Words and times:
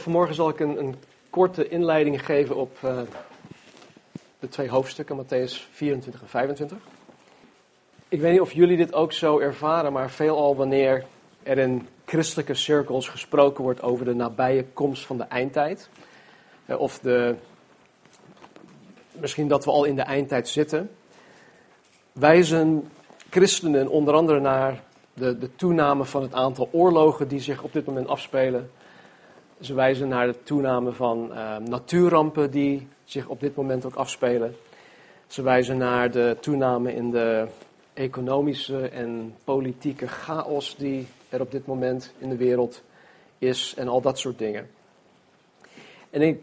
Vanmorgen 0.00 0.34
zal 0.34 0.48
ik 0.48 0.60
een, 0.60 0.78
een 0.78 0.94
korte 1.30 1.68
inleiding 1.68 2.24
geven 2.24 2.56
op 2.56 2.78
uh, 2.84 3.00
de 4.38 4.48
twee 4.48 4.68
hoofdstukken, 4.68 5.24
Matthäus 5.24 5.70
24 5.70 6.20
en 6.20 6.28
25. 6.28 6.78
Ik 8.08 8.20
weet 8.20 8.32
niet 8.32 8.40
of 8.40 8.52
jullie 8.52 8.76
dit 8.76 8.94
ook 8.94 9.12
zo 9.12 9.38
ervaren, 9.38 9.92
maar 9.92 10.10
veelal 10.10 10.56
wanneer 10.56 11.04
er 11.42 11.58
in 11.58 11.88
christelijke 12.04 12.54
cirkels 12.54 13.08
gesproken 13.08 13.64
wordt 13.64 13.82
over 13.82 14.04
de 14.04 14.14
nabije 14.14 14.64
komst 14.72 15.06
van 15.06 15.16
de 15.16 15.24
eindtijd, 15.24 15.88
uh, 16.66 16.80
of 16.80 16.98
de, 16.98 17.34
misschien 19.12 19.48
dat 19.48 19.64
we 19.64 19.70
al 19.70 19.84
in 19.84 19.96
de 19.96 20.02
eindtijd 20.02 20.48
zitten, 20.48 20.90
wijzen 22.12 22.90
christenen 23.30 23.88
onder 23.88 24.14
andere 24.14 24.40
naar 24.40 24.82
de, 25.14 25.38
de 25.38 25.56
toename 25.56 26.04
van 26.04 26.22
het 26.22 26.34
aantal 26.34 26.68
oorlogen 26.72 27.28
die 27.28 27.40
zich 27.40 27.62
op 27.62 27.72
dit 27.72 27.86
moment 27.86 28.08
afspelen 28.08 28.70
ze 29.60 29.74
wijzen 29.74 30.08
naar 30.08 30.26
de 30.26 30.42
toename 30.42 30.92
van 30.92 31.30
uh, 31.32 31.56
natuurrampen 31.56 32.50
die 32.50 32.88
zich 33.04 33.28
op 33.28 33.40
dit 33.40 33.56
moment 33.56 33.84
ook 33.84 33.94
afspelen. 33.94 34.56
Ze 35.26 35.42
wijzen 35.42 35.76
naar 35.76 36.10
de 36.10 36.36
toename 36.40 36.94
in 36.94 37.10
de 37.10 37.46
economische 37.92 38.88
en 38.88 39.34
politieke 39.44 40.08
chaos 40.08 40.76
die 40.76 41.06
er 41.28 41.40
op 41.40 41.50
dit 41.50 41.66
moment 41.66 42.12
in 42.18 42.28
de 42.28 42.36
wereld 42.36 42.82
is 43.38 43.74
en 43.76 43.88
al 43.88 44.00
dat 44.00 44.18
soort 44.18 44.38
dingen. 44.38 44.70
En 46.10 46.22
ik 46.22 46.40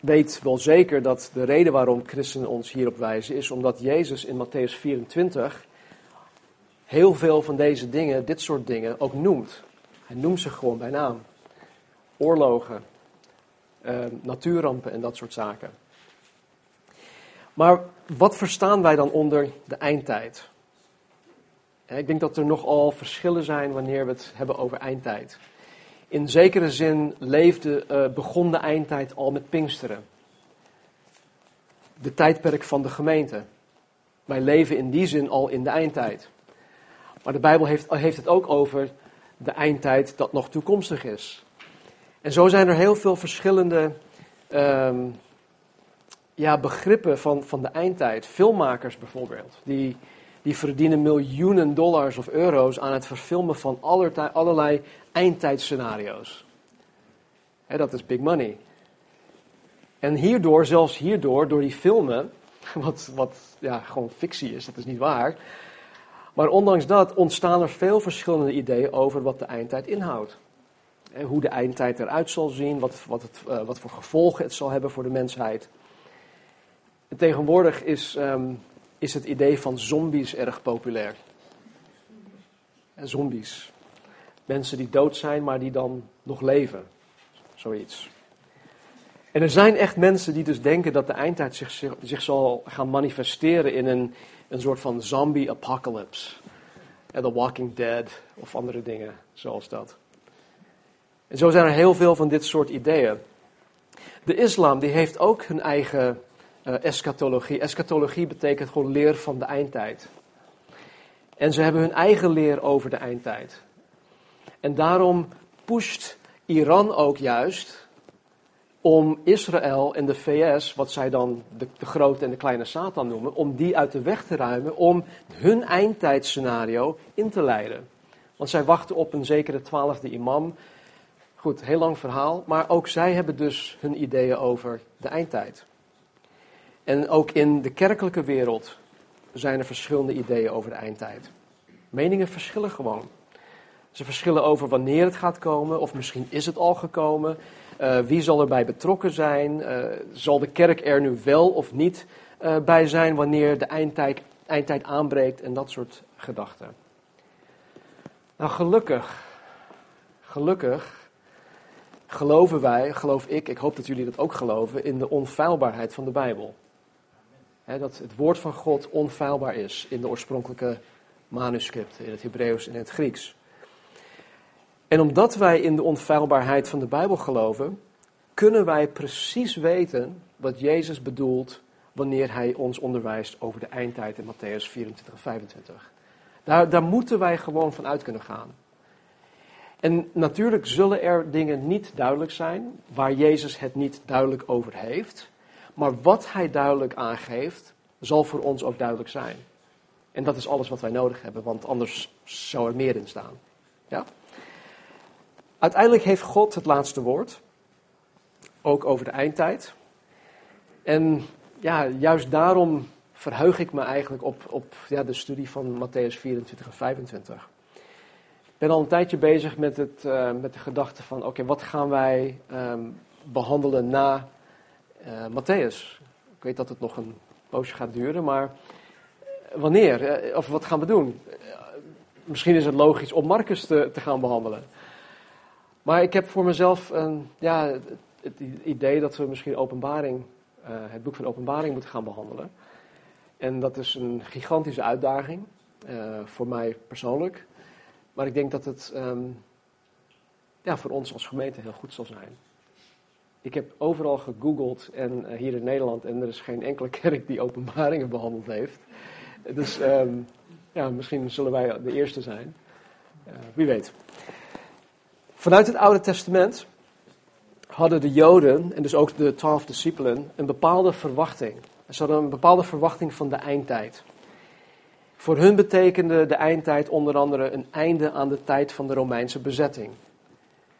weet 0.00 0.40
wel 0.42 0.58
zeker 0.58 1.02
dat 1.02 1.30
de 1.34 1.44
reden 1.44 1.72
waarom 1.72 2.06
christenen 2.06 2.48
ons 2.48 2.72
hierop 2.72 2.96
wijzen 2.96 3.36
is 3.36 3.50
omdat 3.50 3.80
Jezus 3.80 4.24
in 4.24 4.46
Matthäus 4.46 4.78
24 4.78 5.66
heel 6.84 7.14
veel 7.14 7.42
van 7.42 7.56
deze 7.56 7.88
dingen, 7.88 8.24
dit 8.24 8.40
soort 8.40 8.66
dingen, 8.66 9.00
ook 9.00 9.14
noemt. 9.14 9.62
Hij 10.06 10.16
noemt 10.16 10.40
ze 10.40 10.50
gewoon 10.50 10.78
bij 10.78 10.90
naam 10.90 11.20
oorlogen, 12.16 12.84
uh, 13.82 14.04
natuurrampen 14.22 14.92
en 14.92 15.00
dat 15.00 15.16
soort 15.16 15.32
zaken. 15.32 15.70
Maar 17.54 17.80
wat 18.16 18.36
verstaan 18.36 18.82
wij 18.82 18.96
dan 18.96 19.10
onder 19.10 19.48
de 19.64 19.76
eindtijd? 19.76 20.48
Ik 21.86 22.06
denk 22.06 22.20
dat 22.20 22.36
er 22.36 22.46
nogal 22.46 22.90
verschillen 22.90 23.44
zijn 23.44 23.72
wanneer 23.72 24.06
we 24.06 24.12
het 24.12 24.32
hebben 24.34 24.56
over 24.56 24.78
eindtijd. 24.78 25.38
In 26.08 26.28
zekere 26.28 26.70
zin 26.70 27.14
leefde, 27.18 27.84
uh, 27.90 28.14
begon 28.14 28.50
de 28.50 28.56
eindtijd 28.56 29.16
al 29.16 29.30
met 29.30 29.48
Pinksteren. 29.48 30.04
De 32.00 32.14
tijdperk 32.14 32.62
van 32.62 32.82
de 32.82 32.88
gemeente. 32.88 33.42
Wij 34.24 34.40
leven 34.40 34.76
in 34.76 34.90
die 34.90 35.06
zin 35.06 35.28
al 35.28 35.48
in 35.48 35.64
de 35.64 35.70
eindtijd. 35.70 36.28
Maar 37.22 37.32
de 37.32 37.38
Bijbel 37.38 37.66
heeft, 37.66 37.90
heeft 37.90 38.16
het 38.16 38.28
ook 38.28 38.48
over 38.48 38.90
de 39.36 39.50
eindtijd 39.50 40.16
dat 40.16 40.32
nog 40.32 40.48
toekomstig 40.48 41.04
is. 41.04 41.44
En 42.24 42.32
zo 42.32 42.48
zijn 42.48 42.68
er 42.68 42.74
heel 42.74 42.94
veel 42.94 43.16
verschillende 43.16 43.92
um, 44.54 45.16
ja, 46.34 46.58
begrippen 46.58 47.18
van, 47.18 47.42
van 47.42 47.62
de 47.62 47.68
eindtijd. 47.68 48.26
Filmmakers 48.26 48.98
bijvoorbeeld, 48.98 49.58
die, 49.62 49.96
die 50.42 50.56
verdienen 50.56 51.02
miljoenen 51.02 51.74
dollars 51.74 52.16
of 52.16 52.28
euro's 52.28 52.80
aan 52.80 52.92
het 52.92 53.06
verfilmen 53.06 53.56
van 53.56 53.78
allerlei, 53.80 54.30
allerlei 54.32 54.82
eindtijdscenario's. 55.12 56.44
dat 57.66 57.92
is 57.92 58.06
big 58.06 58.18
money. 58.18 58.56
En 59.98 60.14
hierdoor, 60.14 60.66
zelfs 60.66 60.98
hierdoor, 60.98 61.48
door 61.48 61.60
die 61.60 61.72
filmen, 61.72 62.32
wat, 62.74 63.10
wat 63.14 63.36
ja, 63.58 63.78
gewoon 63.78 64.10
fictie 64.10 64.54
is, 64.54 64.64
dat 64.64 64.76
is 64.76 64.84
niet 64.84 64.98
waar. 64.98 65.36
Maar 66.34 66.48
ondanks 66.48 66.86
dat 66.86 67.14
ontstaan 67.14 67.62
er 67.62 67.70
veel 67.70 68.00
verschillende 68.00 68.52
ideeën 68.52 68.92
over 68.92 69.22
wat 69.22 69.38
de 69.38 69.44
eindtijd 69.44 69.86
inhoudt 69.86 70.38
hoe 71.22 71.40
de 71.40 71.48
eindtijd 71.48 72.00
eruit 72.00 72.30
zal 72.30 72.48
zien, 72.48 72.78
wat, 72.78 73.04
wat, 73.06 73.22
het, 73.22 73.40
uh, 73.48 73.62
wat 73.62 73.78
voor 73.78 73.90
gevolgen 73.90 74.44
het 74.44 74.52
zal 74.52 74.70
hebben 74.70 74.90
voor 74.90 75.02
de 75.02 75.10
mensheid. 75.10 75.68
En 77.08 77.16
tegenwoordig 77.16 77.82
is, 77.82 78.16
um, 78.16 78.60
is 78.98 79.14
het 79.14 79.24
idee 79.24 79.58
van 79.58 79.78
zombies 79.78 80.34
erg 80.34 80.62
populair. 80.62 81.14
En 82.94 83.08
zombies. 83.08 83.72
Mensen 84.44 84.78
die 84.78 84.90
dood 84.90 85.16
zijn, 85.16 85.44
maar 85.44 85.58
die 85.58 85.70
dan 85.70 86.08
nog 86.22 86.40
leven. 86.40 86.84
Zoiets. 87.54 88.10
En 89.32 89.42
er 89.42 89.50
zijn 89.50 89.76
echt 89.76 89.96
mensen 89.96 90.34
die 90.34 90.44
dus 90.44 90.62
denken 90.62 90.92
dat 90.92 91.06
de 91.06 91.12
eindtijd 91.12 91.54
zich, 91.54 91.82
zich, 92.02 92.22
zal 92.22 92.62
gaan 92.66 92.90
manifesteren 92.90 93.74
in 93.74 93.86
een, 93.86 94.14
een 94.48 94.60
soort 94.60 94.80
van 94.80 95.02
zombie-apocalypse. 95.02 96.34
The 97.06 97.32
Walking 97.32 97.74
Dead 97.74 98.20
of 98.34 98.54
andere 98.54 98.82
dingen 98.82 99.14
zoals 99.32 99.68
dat. 99.68 99.96
En 101.34 101.40
zo 101.40 101.50
zijn 101.50 101.64
er 101.64 101.72
heel 101.72 101.94
veel 101.94 102.16
van 102.16 102.28
dit 102.28 102.44
soort 102.44 102.68
ideeën. 102.68 103.18
De 104.24 104.34
islam 104.34 104.78
die 104.78 104.90
heeft 104.90 105.18
ook 105.18 105.44
hun 105.44 105.60
eigen 105.60 106.20
uh, 106.64 106.84
eschatologie. 106.84 107.60
Eschatologie 107.60 108.26
betekent 108.26 108.68
gewoon 108.68 108.90
leer 108.90 109.14
van 109.14 109.38
de 109.38 109.44
eindtijd. 109.44 110.08
En 111.36 111.52
ze 111.52 111.62
hebben 111.62 111.80
hun 111.80 111.92
eigen 111.92 112.30
leer 112.30 112.62
over 112.62 112.90
de 112.90 112.96
eindtijd. 112.96 113.62
En 114.60 114.74
daarom 114.74 115.28
pusht 115.64 116.18
Iran 116.46 116.94
ook 116.94 117.16
juist 117.16 117.86
om 118.80 119.20
Israël 119.24 119.94
en 119.94 120.06
de 120.06 120.14
VS, 120.14 120.74
wat 120.74 120.90
zij 120.90 121.10
dan 121.10 121.42
de, 121.56 121.66
de, 121.78 121.86
grote 121.86 122.24
en 122.24 122.30
de 122.30 122.36
kleine 122.36 122.64
Satan 122.64 123.08
noemen, 123.08 123.34
om 123.34 123.56
die 123.56 123.76
uit 123.76 123.92
de 123.92 124.02
weg 124.02 124.24
te 124.24 124.36
ruimen, 124.36 124.76
om 124.76 125.04
hun 125.32 125.62
eindtijdscenario 125.62 126.98
in 127.14 127.30
te 127.30 127.42
leiden. 127.42 127.88
Want 128.36 128.50
zij 128.50 128.64
wachten 128.64 128.96
op 128.96 129.12
een 129.12 129.24
zekere 129.24 129.62
twaalfde 129.62 130.08
imam 130.08 130.54
Goed, 131.44 131.64
heel 131.64 131.78
lang 131.78 131.98
verhaal, 131.98 132.44
maar 132.46 132.68
ook 132.68 132.88
zij 132.88 133.12
hebben 133.12 133.36
dus 133.36 133.76
hun 133.80 134.02
ideeën 134.02 134.36
over 134.36 134.80
de 134.96 135.08
eindtijd. 135.08 135.64
En 136.84 137.08
ook 137.08 137.30
in 137.30 137.62
de 137.62 137.70
kerkelijke 137.70 138.22
wereld 138.22 138.78
zijn 139.32 139.58
er 139.58 139.64
verschillende 139.64 140.12
ideeën 140.12 140.50
over 140.50 140.70
de 140.70 140.76
eindtijd. 140.76 141.30
Meningen 141.90 142.28
verschillen 142.28 142.70
gewoon. 142.70 143.08
Ze 143.90 144.04
verschillen 144.04 144.44
over 144.44 144.68
wanneer 144.68 145.04
het 145.04 145.16
gaat 145.16 145.38
komen, 145.38 145.80
of 145.80 145.94
misschien 145.94 146.26
is 146.28 146.46
het 146.46 146.56
al 146.56 146.74
gekomen. 146.74 147.36
Uh, 147.80 147.98
wie 147.98 148.22
zal 148.22 148.40
erbij 148.40 148.64
betrokken 148.64 149.10
zijn? 149.10 149.58
Uh, 149.58 149.84
zal 150.12 150.38
de 150.38 150.48
kerk 150.48 150.86
er 150.86 151.00
nu 151.00 151.18
wel 151.24 151.48
of 151.48 151.72
niet 151.72 152.06
uh, 152.42 152.56
bij 152.58 152.86
zijn 152.86 153.14
wanneer 153.14 153.58
de 153.58 153.66
eindtijd, 153.66 154.22
eindtijd 154.46 154.84
aanbreekt 154.84 155.40
en 155.40 155.54
dat 155.54 155.70
soort 155.70 156.02
gedachten. 156.16 156.74
Nou, 158.36 158.50
gelukkig, 158.50 159.24
gelukkig 160.20 161.02
geloven 162.14 162.60
wij, 162.60 162.92
geloof 162.92 163.26
ik, 163.26 163.48
ik 163.48 163.58
hoop 163.58 163.76
dat 163.76 163.86
jullie 163.86 164.04
dat 164.04 164.18
ook 164.18 164.32
geloven, 164.32 164.84
in 164.84 164.98
de 164.98 165.10
onfeilbaarheid 165.10 165.94
van 165.94 166.04
de 166.04 166.10
Bijbel. 166.10 166.54
dat 167.64 167.98
het 167.98 168.16
woord 168.16 168.38
van 168.38 168.52
God 168.52 168.90
onfeilbaar 168.90 169.54
is 169.54 169.86
in 169.90 170.00
de 170.00 170.08
oorspronkelijke 170.08 170.78
manuscripten, 171.28 172.04
in 172.04 172.10
het 172.10 172.22
Hebreeuws 172.22 172.66
en 172.66 172.72
in 172.72 172.78
het 172.78 172.90
Grieks. 172.90 173.36
En 174.88 175.00
omdat 175.00 175.34
wij 175.34 175.60
in 175.60 175.76
de 175.76 175.82
onfeilbaarheid 175.82 176.68
van 176.68 176.78
de 176.78 176.86
Bijbel 176.86 177.16
geloven, 177.16 177.80
kunnen 178.34 178.64
wij 178.64 178.88
precies 178.88 179.56
weten 179.56 180.22
wat 180.36 180.60
Jezus 180.60 181.02
bedoelt 181.02 181.62
wanneer 181.92 182.32
hij 182.34 182.54
ons 182.54 182.78
onderwijst 182.78 183.40
over 183.40 183.60
de 183.60 183.66
eindtijd 183.66 184.18
in 184.18 184.24
Matthäus 184.24 184.68
24 184.68 185.14
en 185.14 185.18
25. 185.18 185.92
Daar, 186.44 186.68
daar 186.68 186.82
moeten 186.82 187.18
wij 187.18 187.38
gewoon 187.38 187.72
van 187.72 187.86
uit 187.86 188.02
kunnen 188.02 188.22
gaan. 188.22 188.54
En 189.84 190.10
natuurlijk 190.12 190.66
zullen 190.66 191.02
er 191.02 191.30
dingen 191.30 191.66
niet 191.66 191.92
duidelijk 191.94 192.30
zijn 192.30 192.80
waar 192.94 193.12
Jezus 193.12 193.58
het 193.58 193.74
niet 193.74 194.00
duidelijk 194.04 194.42
over 194.46 194.74
heeft. 194.74 195.30
Maar 195.74 196.02
wat 196.02 196.32
hij 196.32 196.50
duidelijk 196.50 196.94
aangeeft, 196.94 197.74
zal 198.00 198.24
voor 198.24 198.40
ons 198.40 198.62
ook 198.62 198.78
duidelijk 198.78 199.08
zijn. 199.08 199.36
En 200.12 200.24
dat 200.24 200.36
is 200.36 200.48
alles 200.48 200.68
wat 200.68 200.80
wij 200.80 200.90
nodig 200.90 201.22
hebben, 201.22 201.42
want 201.42 201.66
anders 201.66 202.14
zou 202.24 202.68
er 202.68 202.76
meer 202.76 202.96
in 202.96 203.08
staan. 203.08 203.38
Ja? 203.88 204.04
Uiteindelijk 205.58 206.02
heeft 206.02 206.22
God 206.22 206.54
het 206.54 206.66
laatste 206.66 207.00
woord, 207.00 207.40
ook 208.62 208.84
over 208.84 209.04
de 209.04 209.10
eindtijd. 209.10 209.74
En 210.82 211.22
ja, 211.60 211.86
juist 211.86 212.30
daarom 212.30 212.88
verheug 213.12 213.58
ik 213.58 213.72
me 213.72 213.80
eigenlijk 213.80 214.22
op, 214.22 214.44
op 214.50 214.74
ja, 214.88 215.02
de 215.02 215.14
studie 215.14 215.50
van 215.50 215.88
Matthäus 215.88 216.18
24 216.18 216.66
en 216.66 216.72
25 216.72 217.52
ben 218.58 218.70
al 218.70 218.80
een 218.80 218.86
tijdje 218.86 219.16
bezig 219.16 219.56
met, 219.56 219.76
het, 219.76 220.04
uh, 220.06 220.30
met 220.40 220.52
de 220.52 220.58
gedachte 220.58 221.02
van, 221.02 221.24
oké, 221.24 221.44
wat 221.44 221.62
gaan 221.62 221.88
wij 221.88 222.38
um, 222.52 223.00
behandelen 223.24 223.88
na 223.88 224.28
uh, 225.06 225.26
Matthäus? 225.26 226.00
Ik 226.36 226.42
weet 226.42 226.56
dat 226.56 226.68
het 226.68 226.80
nog 226.80 226.96
een 226.96 227.14
poosje 227.48 227.74
gaat 227.74 227.92
duren, 227.92 228.24
maar 228.24 228.50
wanneer? 229.54 230.26
Uh, 230.30 230.36
of 230.36 230.48
wat 230.48 230.64
gaan 230.64 230.80
we 230.80 230.86
doen? 230.86 231.20
misschien 232.24 232.54
is 232.54 232.64
het 232.64 232.74
logisch 232.74 233.12
om 233.12 233.26
Marcus 233.26 233.66
te, 233.66 233.90
te 233.92 234.00
gaan 234.00 234.20
behandelen. 234.20 234.64
Maar 235.82 236.02
ik 236.02 236.12
heb 236.12 236.28
voor 236.28 236.44
mezelf 236.44 236.90
een, 236.90 237.30
ja, 237.38 237.66
het, 237.66 237.82
het 238.20 238.40
idee 238.64 239.00
dat 239.00 239.16
we 239.16 239.26
misschien 239.26 239.56
openbaring, 239.56 240.22
het 240.66 241.02
boek 241.02 241.14
van 241.14 241.26
openbaring 241.26 241.72
moeten 241.72 241.90
gaan 241.90 242.04
behandelen. 242.04 242.50
En 243.36 243.60
dat 243.60 243.76
is 243.76 243.94
een 243.94 244.20
gigantische 244.24 244.82
uitdaging, 244.82 245.42
voor 246.24 246.46
mij 246.46 246.76
persoonlijk. 246.88 247.46
Maar 248.14 248.26
ik 248.26 248.34
denk 248.34 248.50
dat 248.50 248.64
het 248.64 248.92
um, 248.94 249.44
ja, 250.62 250.76
voor 250.76 250.90
ons 250.90 251.12
als 251.12 251.26
gemeente 251.26 251.60
heel 251.60 251.72
goed 251.72 251.92
zal 251.92 252.04
zijn. 252.04 252.36
Ik 253.40 253.54
heb 253.54 253.74
overal 253.78 254.18
gegoogeld 254.18 254.90
en 254.94 255.26
uh, 255.28 255.38
hier 255.38 255.54
in 255.54 255.64
Nederland 255.64 256.04
en 256.04 256.22
er 256.22 256.28
is 256.28 256.40
geen 256.40 256.62
enkele 256.62 256.88
kerk 257.02 257.26
die 257.26 257.40
openbaringen 257.40 258.08
behandeld 258.08 258.46
heeft. 258.46 258.78
Dus 259.54 259.80
um, 259.80 260.26
ja, 260.72 260.90
misschien 260.90 261.30
zullen 261.30 261.52
wij 261.52 261.82
de 261.82 261.92
eerste 261.92 262.20
zijn. 262.20 262.54
Uh, 263.26 263.32
wie 263.54 263.66
weet. 263.66 263.92
Vanuit 265.34 265.66
het 265.66 265.76
Oude 265.76 266.00
Testament 266.00 266.66
hadden 267.66 268.00
de 268.00 268.12
Joden 268.12 268.72
en 268.72 268.82
dus 268.82 268.94
ook 268.94 269.16
de 269.16 269.34
twaalf 269.34 269.64
discipelen 269.64 270.30
een 270.34 270.46
bepaalde 270.46 270.92
verwachting. 270.92 271.54
Ze 271.88 271.98
hadden 271.98 272.22
een 272.22 272.30
bepaalde 272.30 272.62
verwachting 272.62 273.14
van 273.14 273.28
de 273.28 273.36
eindtijd. 273.36 274.04
Voor 275.16 275.36
hun 275.36 275.56
betekende 275.56 276.26
de 276.26 276.34
eindtijd 276.34 276.88
onder 276.88 277.16
andere 277.16 277.50
een 277.50 277.66
einde 277.70 278.10
aan 278.10 278.28
de 278.28 278.44
tijd 278.44 278.72
van 278.72 278.86
de 278.86 278.94
Romeinse 278.94 279.38
bezetting. 279.38 279.90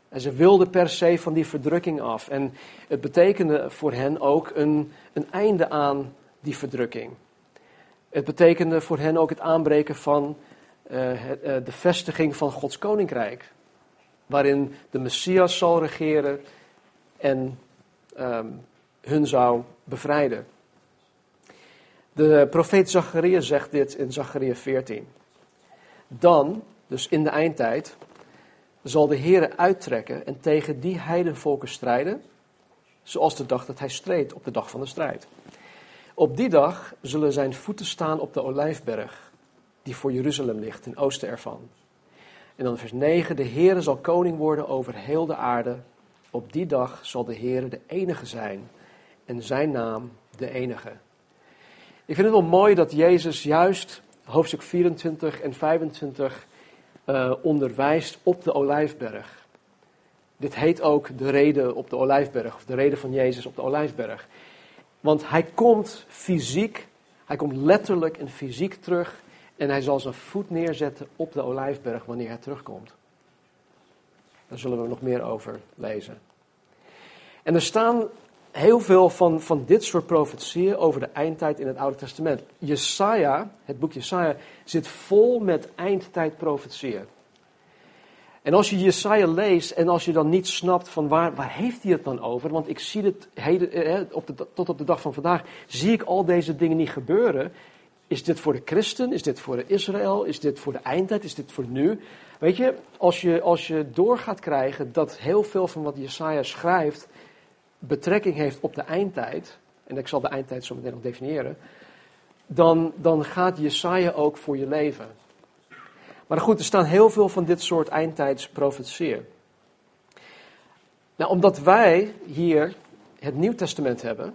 En 0.08 0.20
ze 0.20 0.32
wilden 0.32 0.70
per 0.70 0.88
se 0.88 1.18
van 1.18 1.32
die 1.32 1.46
verdrukking 1.46 2.00
af. 2.00 2.28
En 2.28 2.54
het 2.88 3.00
betekende 3.00 3.70
voor 3.70 3.92
hen 3.92 4.20
ook 4.20 4.52
een, 4.54 4.92
een 5.12 5.30
einde 5.30 5.70
aan 5.70 6.14
die 6.40 6.56
verdrukking. 6.56 7.12
Het 8.08 8.24
betekende 8.24 8.80
voor 8.80 8.98
hen 8.98 9.16
ook 9.16 9.30
het 9.30 9.40
aanbreken 9.40 9.94
van 9.94 10.36
uh, 10.90 10.90
de 11.42 11.72
vestiging 11.72 12.36
van 12.36 12.50
Gods 12.50 12.78
koninkrijk. 12.78 13.52
Waarin 14.26 14.74
de 14.90 14.98
Messias 14.98 15.58
zal 15.58 15.80
regeren 15.80 16.40
en 17.16 17.58
um, 18.18 18.60
hun 19.00 19.26
zou 19.26 19.62
bevrijden. 19.84 20.46
De 22.14 22.46
profeet 22.50 22.90
Zachariah 22.90 23.42
zegt 23.42 23.70
dit 23.70 23.94
in 23.94 24.12
Zachariah 24.12 24.56
14. 24.56 25.06
Dan, 26.08 26.62
dus 26.86 27.08
in 27.08 27.22
de 27.24 27.30
eindtijd, 27.30 27.96
zal 28.82 29.06
de 29.06 29.18
Heere 29.18 29.56
uittrekken 29.56 30.26
en 30.26 30.40
tegen 30.40 30.80
die 30.80 30.98
heidenvolken 30.98 31.68
strijden, 31.68 32.22
zoals 33.02 33.36
de 33.36 33.46
dag 33.46 33.66
dat 33.66 33.78
hij 33.78 33.88
streed 33.88 34.32
op 34.32 34.44
de 34.44 34.50
dag 34.50 34.70
van 34.70 34.80
de 34.80 34.86
strijd. 34.86 35.26
Op 36.14 36.36
die 36.36 36.48
dag 36.48 36.94
zullen 37.00 37.32
zijn 37.32 37.54
voeten 37.54 37.86
staan 37.86 38.20
op 38.20 38.34
de 38.34 38.42
olijfberg, 38.42 39.32
die 39.82 39.96
voor 39.96 40.12
Jeruzalem 40.12 40.58
ligt, 40.58 40.82
ten 40.82 40.96
oosten 40.96 41.28
ervan. 41.28 41.68
En 42.56 42.64
dan 42.64 42.78
vers 42.78 42.92
9, 42.92 43.36
de 43.36 43.48
Heere 43.48 43.82
zal 43.82 43.96
koning 43.96 44.38
worden 44.38 44.68
over 44.68 44.94
heel 44.94 45.26
de 45.26 45.36
aarde. 45.36 45.76
Op 46.30 46.52
die 46.52 46.66
dag 46.66 46.98
zal 47.02 47.24
de 47.24 47.36
Heere 47.36 47.68
de 47.68 47.80
enige 47.86 48.26
zijn 48.26 48.70
en 49.24 49.42
zijn 49.42 49.70
naam 49.70 50.12
de 50.36 50.50
enige. 50.50 50.92
Ik 52.06 52.14
vind 52.14 52.26
het 52.26 52.36
wel 52.36 52.48
mooi 52.48 52.74
dat 52.74 52.92
Jezus 52.92 53.42
juist 53.42 54.02
hoofdstuk 54.24 54.62
24 54.62 55.40
en 55.40 55.54
25 55.54 56.46
uh, 57.06 57.32
onderwijst 57.42 58.18
op 58.22 58.44
de 58.44 58.54
Olijfberg. 58.54 59.46
Dit 60.36 60.54
heet 60.54 60.82
ook 60.82 61.18
de 61.18 61.30
reden 61.30 61.74
op 61.74 61.90
de 61.90 61.96
Olijfberg, 61.96 62.54
of 62.54 62.64
de 62.64 62.74
reden 62.74 62.98
van 62.98 63.12
Jezus 63.12 63.46
op 63.46 63.54
de 63.54 63.62
Olijfberg. 63.62 64.28
Want 65.00 65.28
hij 65.28 65.42
komt 65.42 66.04
fysiek, 66.08 66.86
hij 67.24 67.36
komt 67.36 67.56
letterlijk 67.56 68.16
en 68.16 68.28
fysiek 68.28 68.74
terug 68.74 69.22
en 69.56 69.68
hij 69.68 69.80
zal 69.80 70.00
zijn 70.00 70.14
voet 70.14 70.50
neerzetten 70.50 71.06
op 71.16 71.32
de 71.32 71.42
Olijfberg 71.42 72.04
wanneer 72.04 72.28
hij 72.28 72.36
terugkomt. 72.36 72.94
Daar 74.48 74.58
zullen 74.58 74.82
we 74.82 74.88
nog 74.88 75.02
meer 75.02 75.22
over 75.22 75.60
lezen. 75.74 76.18
En 77.42 77.54
er 77.54 77.62
staan 77.62 78.08
heel 78.54 78.80
veel 78.80 79.10
van, 79.10 79.40
van 79.40 79.64
dit 79.66 79.84
soort 79.84 80.06
profetieën 80.06 80.76
over 80.76 81.00
de 81.00 81.08
eindtijd 81.12 81.60
in 81.60 81.66
het 81.66 81.76
Oude 81.76 81.96
Testament. 81.96 82.42
Jesaja, 82.58 83.50
het 83.64 83.78
boek 83.78 83.92
Jesaja, 83.92 84.36
zit 84.64 84.88
vol 84.88 85.38
met 85.40 85.68
eindtijd 85.74 86.36
profetieën. 86.36 87.04
En 88.42 88.54
als 88.54 88.70
je 88.70 88.78
Jesaja 88.78 89.26
leest 89.26 89.70
en 89.70 89.88
als 89.88 90.04
je 90.04 90.12
dan 90.12 90.28
niet 90.28 90.46
snapt 90.46 90.88
van 90.88 91.08
waar, 91.08 91.34
waar 91.34 91.52
heeft 91.52 91.82
hij 91.82 91.92
het 91.92 92.04
dan 92.04 92.20
over, 92.20 92.50
want 92.50 92.68
ik 92.68 92.78
zie 92.78 93.02
het 93.02 93.28
heden, 93.34 93.72
eh, 93.72 94.00
op 94.10 94.48
tot 94.54 94.68
op 94.68 94.78
de 94.78 94.84
dag 94.84 95.00
van 95.00 95.14
vandaag, 95.14 95.42
zie 95.66 95.92
ik 95.92 96.02
al 96.02 96.24
deze 96.24 96.56
dingen 96.56 96.76
niet 96.76 96.90
gebeuren. 96.90 97.52
Is 98.06 98.24
dit 98.24 98.40
voor 98.40 98.52
de 98.52 98.62
christen? 98.64 99.12
Is 99.12 99.22
dit 99.22 99.40
voor 99.40 99.56
de 99.56 99.66
Israël? 99.66 100.24
Is 100.24 100.40
dit 100.40 100.58
voor 100.58 100.72
de 100.72 100.78
eindtijd? 100.78 101.24
Is 101.24 101.34
dit 101.34 101.52
voor 101.52 101.64
nu? 101.68 102.00
Weet 102.38 102.56
je, 102.56 102.74
als 102.96 103.20
je, 103.20 103.40
als 103.40 103.66
je 103.66 103.86
door 103.90 104.18
gaat 104.18 104.40
krijgen 104.40 104.92
dat 104.92 105.18
heel 105.18 105.42
veel 105.42 105.66
van 105.66 105.82
wat 105.82 105.96
Jesaja 105.96 106.42
schrijft 106.42 107.08
betrekking 107.86 108.34
heeft 108.34 108.60
op 108.60 108.74
de 108.74 108.82
eindtijd, 108.82 109.58
en 109.84 109.96
ik 109.96 110.08
zal 110.08 110.20
de 110.20 110.28
eindtijd 110.28 110.64
zo 110.64 110.74
meteen 110.74 110.92
nog 110.92 111.02
definiëren, 111.02 111.56
dan, 112.46 112.92
dan 112.96 113.24
gaat 113.24 113.58
Jesaja 113.58 114.10
ook 114.10 114.36
voor 114.36 114.56
je 114.56 114.66
leven. 114.66 115.08
Maar 116.26 116.40
goed, 116.40 116.58
er 116.58 116.64
staan 116.64 116.84
heel 116.84 117.10
veel 117.10 117.28
van 117.28 117.44
dit 117.44 117.62
soort 117.62 117.88
eindtijdsprofetieën. 117.88 119.24
Nou, 121.16 121.30
omdat 121.30 121.58
wij 121.58 122.14
hier 122.24 122.74
het 123.18 123.34
Nieuw 123.34 123.54
Testament 123.54 124.02
hebben, 124.02 124.34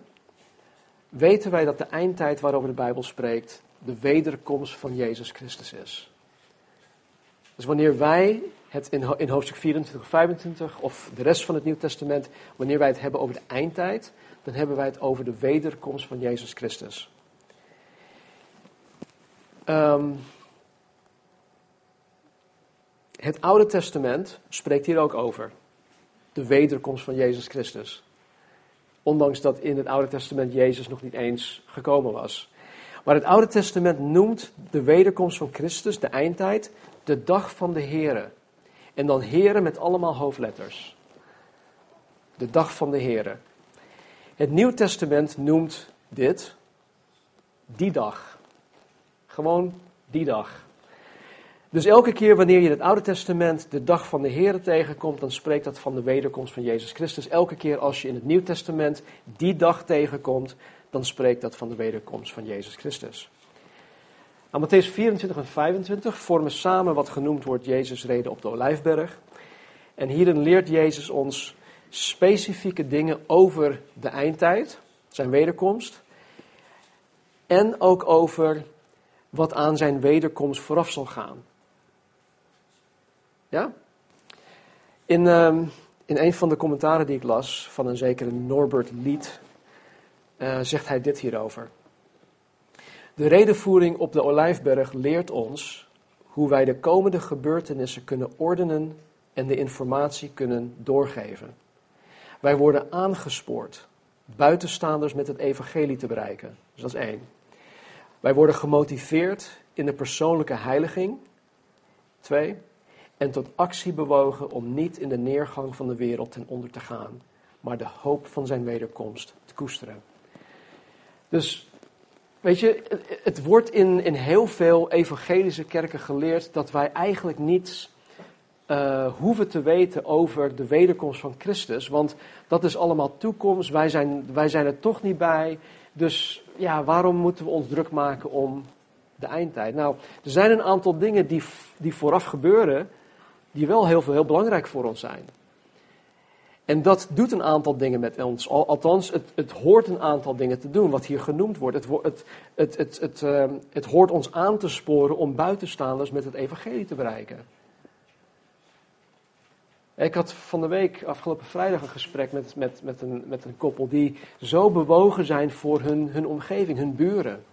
weten 1.10 1.52
wij 1.52 1.66
dat 1.66 1.78
de 1.78 1.84
eindtijd 1.84 2.40
waarover 2.40 2.68
de 2.68 2.76
Bijbel 2.76 3.04
spreekt, 3.04 3.62
de 3.80 4.00
wederkomst 4.00 4.78
van 4.78 4.96
Jezus 4.96 5.32
Christus 5.32 5.74
is. 5.74 6.12
Dus 7.56 7.66
wanneer 7.66 7.98
wij 7.98 8.42
het 8.70 8.88
in, 9.18 9.30
hoofdstuk 9.30 9.58
24 9.58 10.02
of 10.02 10.08
25 10.08 10.80
of 10.80 11.12
de 11.16 11.24
rest 11.24 11.46
van 11.46 11.56
het 11.56 11.64
Nieuw 11.64 11.78
Testament, 11.78 12.30
wanneer 12.56 12.80
wij 12.80 12.88
het 12.88 13.00
hebben 13.00 13.20
over 13.20 13.36
de 13.36 13.42
eindtijd, 13.48 14.14
dan 14.44 14.54
hebben 14.54 14.76
wij 14.76 14.86
het 14.86 15.02
over 15.02 15.24
de 15.24 15.38
wederkomst 15.40 16.08
van 16.08 16.20
Jezus 16.20 16.54
Christus. 16.54 17.12
Um, 19.66 20.20
het 23.20 23.42
Oude 23.42 23.66
Testament 23.66 24.40
spreekt 24.50 24.86
hier 24.86 24.98
ook 24.98 25.14
over. 25.14 25.52
De 26.34 26.46
wederkomst 26.46 27.04
van 27.04 27.16
Jezus 27.16 27.48
Christus. 27.48 28.04
Ondanks 29.04 29.42
dat 29.42 29.60
in 29.60 29.78
het 29.78 29.88
Oude 29.88 30.08
Testament 30.08 30.54
Jezus 30.54 30.88
nog 30.88 31.02
niet 31.02 31.14
eens 31.14 31.64
gekomen 31.66 32.12
was. 32.12 32.52
Maar 33.04 33.16
het 33.16 33.24
Oude 33.24 33.48
Testament 33.48 34.00
noemt 34.00 34.52
de 34.72 34.82
wederkomst 34.82 35.38
van 35.38 35.50
Christus, 35.52 36.00
de 36.00 36.08
eindtijd, 36.08 36.72
de 37.04 37.24
dag 37.24 37.56
van 37.56 37.74
de 37.74 37.82
Here. 37.82 38.30
En 38.94 39.06
dan 39.06 39.22
Here 39.22 39.62
met 39.62 39.78
allemaal 39.78 40.16
hoofdletters. 40.16 40.96
De 42.38 42.50
dag 42.50 42.76
van 42.76 42.92
de 42.92 43.02
Here. 43.02 43.38
Het 44.36 44.52
Nieuw 44.52 44.74
Testament 44.74 45.38
noemt 45.38 45.90
dit 46.10 46.56
die 47.66 47.92
dag. 47.92 48.40
Gewoon 49.26 49.74
die 50.06 50.26
dag. 50.26 50.68
Dus 51.70 51.86
elke 51.86 52.12
keer 52.12 52.36
wanneer 52.36 52.60
je 52.60 52.66
in 52.66 52.72
het 52.72 52.80
Oude 52.80 53.02
Testament 53.02 53.72
de 53.72 53.84
dag 53.84 54.08
van 54.08 54.22
de 54.22 54.32
Here 54.32 54.60
tegenkomt, 54.60 55.20
dan 55.20 55.32
spreekt 55.32 55.64
dat 55.64 55.80
van 55.80 55.96
de 55.96 56.02
wederkomst 56.02 56.54
van 56.54 56.64
Jezus 56.64 56.92
Christus. 56.92 57.28
Elke 57.28 57.56
keer 57.56 57.78
als 57.78 58.02
je 58.02 58.08
in 58.08 58.16
het 58.16 58.26
Nieuw 58.26 58.44
Testament 58.44 59.04
die 59.24 59.56
dag 59.56 59.86
tegenkomt, 59.86 60.56
dan 60.90 61.06
spreekt 61.06 61.42
dat 61.42 61.56
van 61.56 61.70
de 61.70 61.76
wederkomst 61.76 62.34
van 62.34 62.46
Jezus 62.46 62.76
Christus. 62.76 63.30
Nou, 64.52 64.64
Matthäus 64.64 64.88
24 64.88 65.38
en 65.38 65.46
25 65.46 66.18
vormen 66.18 66.52
samen 66.52 66.94
wat 66.94 67.10
genoemd 67.10 67.44
wordt 67.44 67.66
Jezus 67.66 68.06
reden 68.06 68.32
op 68.32 68.42
de 68.42 68.48
Olijfberg. 68.48 69.20
En 69.96 70.08
hierin 70.08 70.40
leert 70.40 70.70
Jezus 70.70 71.10
ons 71.10 71.56
specifieke 71.90 72.88
dingen 72.88 73.20
over 73.28 73.82
de 73.94 74.08
eindtijd, 74.08 74.80
zijn 75.08 75.30
wederkomst. 75.30 76.02
En 77.48 77.82
ook 77.82 78.08
over 78.08 78.66
wat 79.30 79.54
aan 79.54 79.78
zijn 79.78 80.02
wederkomst 80.02 80.62
vooraf 80.62 80.90
zal 80.92 81.06
gaan. 81.06 81.44
Ja? 83.50 83.74
In, 85.06 85.26
uh, 85.26 85.58
in 86.06 86.18
een 86.18 86.34
van 86.34 86.50
de 86.50 86.58
commentaren 86.58 87.06
die 87.06 87.16
ik 87.16 87.24
las 87.24 87.70
van 87.70 87.88
een 87.88 87.98
zekere 87.98 88.32
Norbert 88.32 88.92
Lied, 88.92 89.40
uh, 90.38 90.60
zegt 90.62 90.88
hij 90.88 91.02
dit 91.02 91.20
hierover. 91.20 91.70
De 93.20 93.28
redenvoering 93.28 93.98
op 93.98 94.14
de 94.14 94.24
Olijfberg 94.24 94.94
leert 94.94 95.32
ons 95.32 95.90
hoe 96.24 96.50
wij 96.50 96.66
de 96.66 96.80
komende 96.80 97.20
gebeurtenissen 97.20 98.04
kunnen 98.04 98.32
ordenen 98.38 98.98
en 99.34 99.48
de 99.48 99.56
informatie 99.56 100.32
kunnen 100.34 100.74
doorgeven. 100.78 101.56
Wij 102.40 102.58
worden 102.58 102.92
aangespoord 102.92 103.88
buitenstaanders 104.26 105.14
met 105.14 105.28
het 105.28 105.38
evangelie 105.38 105.98
te 105.98 106.08
bereiken. 106.08 106.58
Dus 106.74 106.82
dat 106.82 106.94
is 106.94 107.08
één. 107.08 107.22
Wij 108.20 108.34
worden 108.34 108.56
gemotiveerd 108.56 109.62
in 109.74 109.86
de 109.86 109.94
persoonlijke 109.94 110.56
heiliging. 110.56 111.18
Twee 112.20 112.58
en 113.18 113.32
tot 113.32 113.50
actie 113.56 113.94
bewogen 113.94 114.52
om 114.52 114.74
niet 114.74 114.98
in 114.98 115.10
de 115.10 115.18
neergang 115.18 115.76
van 115.76 115.88
de 115.88 115.96
wereld 115.96 116.32
ten 116.32 116.46
onder 116.48 116.72
te 116.72 116.80
gaan, 116.80 117.22
maar 117.60 117.78
de 117.78 117.88
hoop 118.02 118.28
van 118.28 118.48
zijn 118.48 118.64
wederkomst 118.64 119.36
te 119.46 119.54
koesteren. 119.54 120.02
Dus, 121.30 121.69
weet 122.40 122.60
je, 122.60 122.84
het, 123.24 123.44
wordt 123.44 123.70
in, 123.70 124.04
in 124.04 124.14
heel 124.14 124.48
veel 124.48 124.92
evangelische 124.92 125.64
kerken 125.64 126.00
geleerd 126.00 126.54
dat 126.54 126.72
wij 126.72 126.92
eigenlijk 126.92 127.40
niets 127.40 127.92
uh, 128.68 129.08
hoeven 129.18 129.48
te 129.48 129.62
weten 129.62 130.06
over 130.06 130.56
de 130.56 130.68
wederkomst 130.68 131.20
van 131.20 131.36
Christus, 131.38 131.88
want 131.88 132.16
dat 132.48 132.64
is 132.64 132.78
allemaal 132.78 133.18
toekomst, 133.18 133.70
wij 133.70 133.90
zijn, 133.90 134.34
wij 134.34 134.50
zijn 134.50 134.66
er 134.66 134.80
toch 134.80 135.02
niet 135.02 135.18
bij. 135.18 135.60
Dus 135.94 136.44
ja, 136.56 136.84
waarom 136.84 137.16
moeten 137.16 137.46
we 137.46 137.52
ons 137.52 137.68
druk 137.68 137.92
maken 137.92 138.32
om 138.32 138.64
de 139.16 139.26
eindtijd? 139.26 139.76
Nou, 139.76 139.96
er 140.24 140.32
zijn 140.32 140.52
een 140.52 140.64
aantal 140.64 140.98
dingen 140.98 141.28
die, 141.28 141.44
die 141.78 141.96
vooraf 141.96 142.24
gebeuren, 142.24 142.90
die 143.52 143.68
wel 143.68 143.88
heel, 143.88 144.02
veel, 144.02 144.14
heel 144.14 144.26
belangrijk 144.26 144.68
voor 144.68 144.84
ons 144.84 145.00
zijn. 145.00 145.26
En 146.70 146.82
dat 146.82 147.08
doet 147.14 147.32
een 147.32 147.44
aantal 147.44 147.78
dingen 147.78 148.00
met 148.00 148.22
ons. 148.24 148.50
Althans, 148.50 149.12
het, 149.12 149.32
het 149.36 149.52
hoort 149.52 149.88
een 149.88 150.02
aantal 150.02 150.36
dingen 150.36 150.60
te 150.60 150.70
doen, 150.70 150.90
wat 150.90 151.06
hier 151.06 151.20
genoemd 151.20 151.58
wordt. 151.58 151.88
Het, 152.56 152.78
het, 152.78 153.24
ehm, 153.24 153.54
het 153.70 153.86
hoort 153.86 154.12
ons 154.12 154.32
aan 154.32 154.58
te 154.58 154.68
sporen 154.68 155.18
om 155.18 155.36
buitenstaanders 155.36 156.12
met 156.12 156.24
het 156.24 156.34
evangelie 156.34 156.86
te 156.86 156.96
bereiken. 156.96 157.46
Ik 159.96 160.14
had 160.14 160.34
van 160.34 160.62
de 160.62 160.68
week, 160.68 161.04
afgelopen 161.04 161.46
vrijdag, 161.46 161.82
een 161.82 161.88
gesprek 161.88 162.32
met, 162.32 162.56
met, 162.56 162.82
met, 162.84 163.02
een, 163.02 163.24
met 163.28 163.46
een 163.46 163.58
koppel 163.58 163.88
die 163.88 164.18
zo 164.42 164.70
bewogen 164.70 165.26
zijn 165.26 165.52
voor 165.52 165.82
hun, 165.82 166.10
hun 166.10 166.28
omgeving, 166.28 166.78
hun 166.78 166.96
buren. 166.96 167.44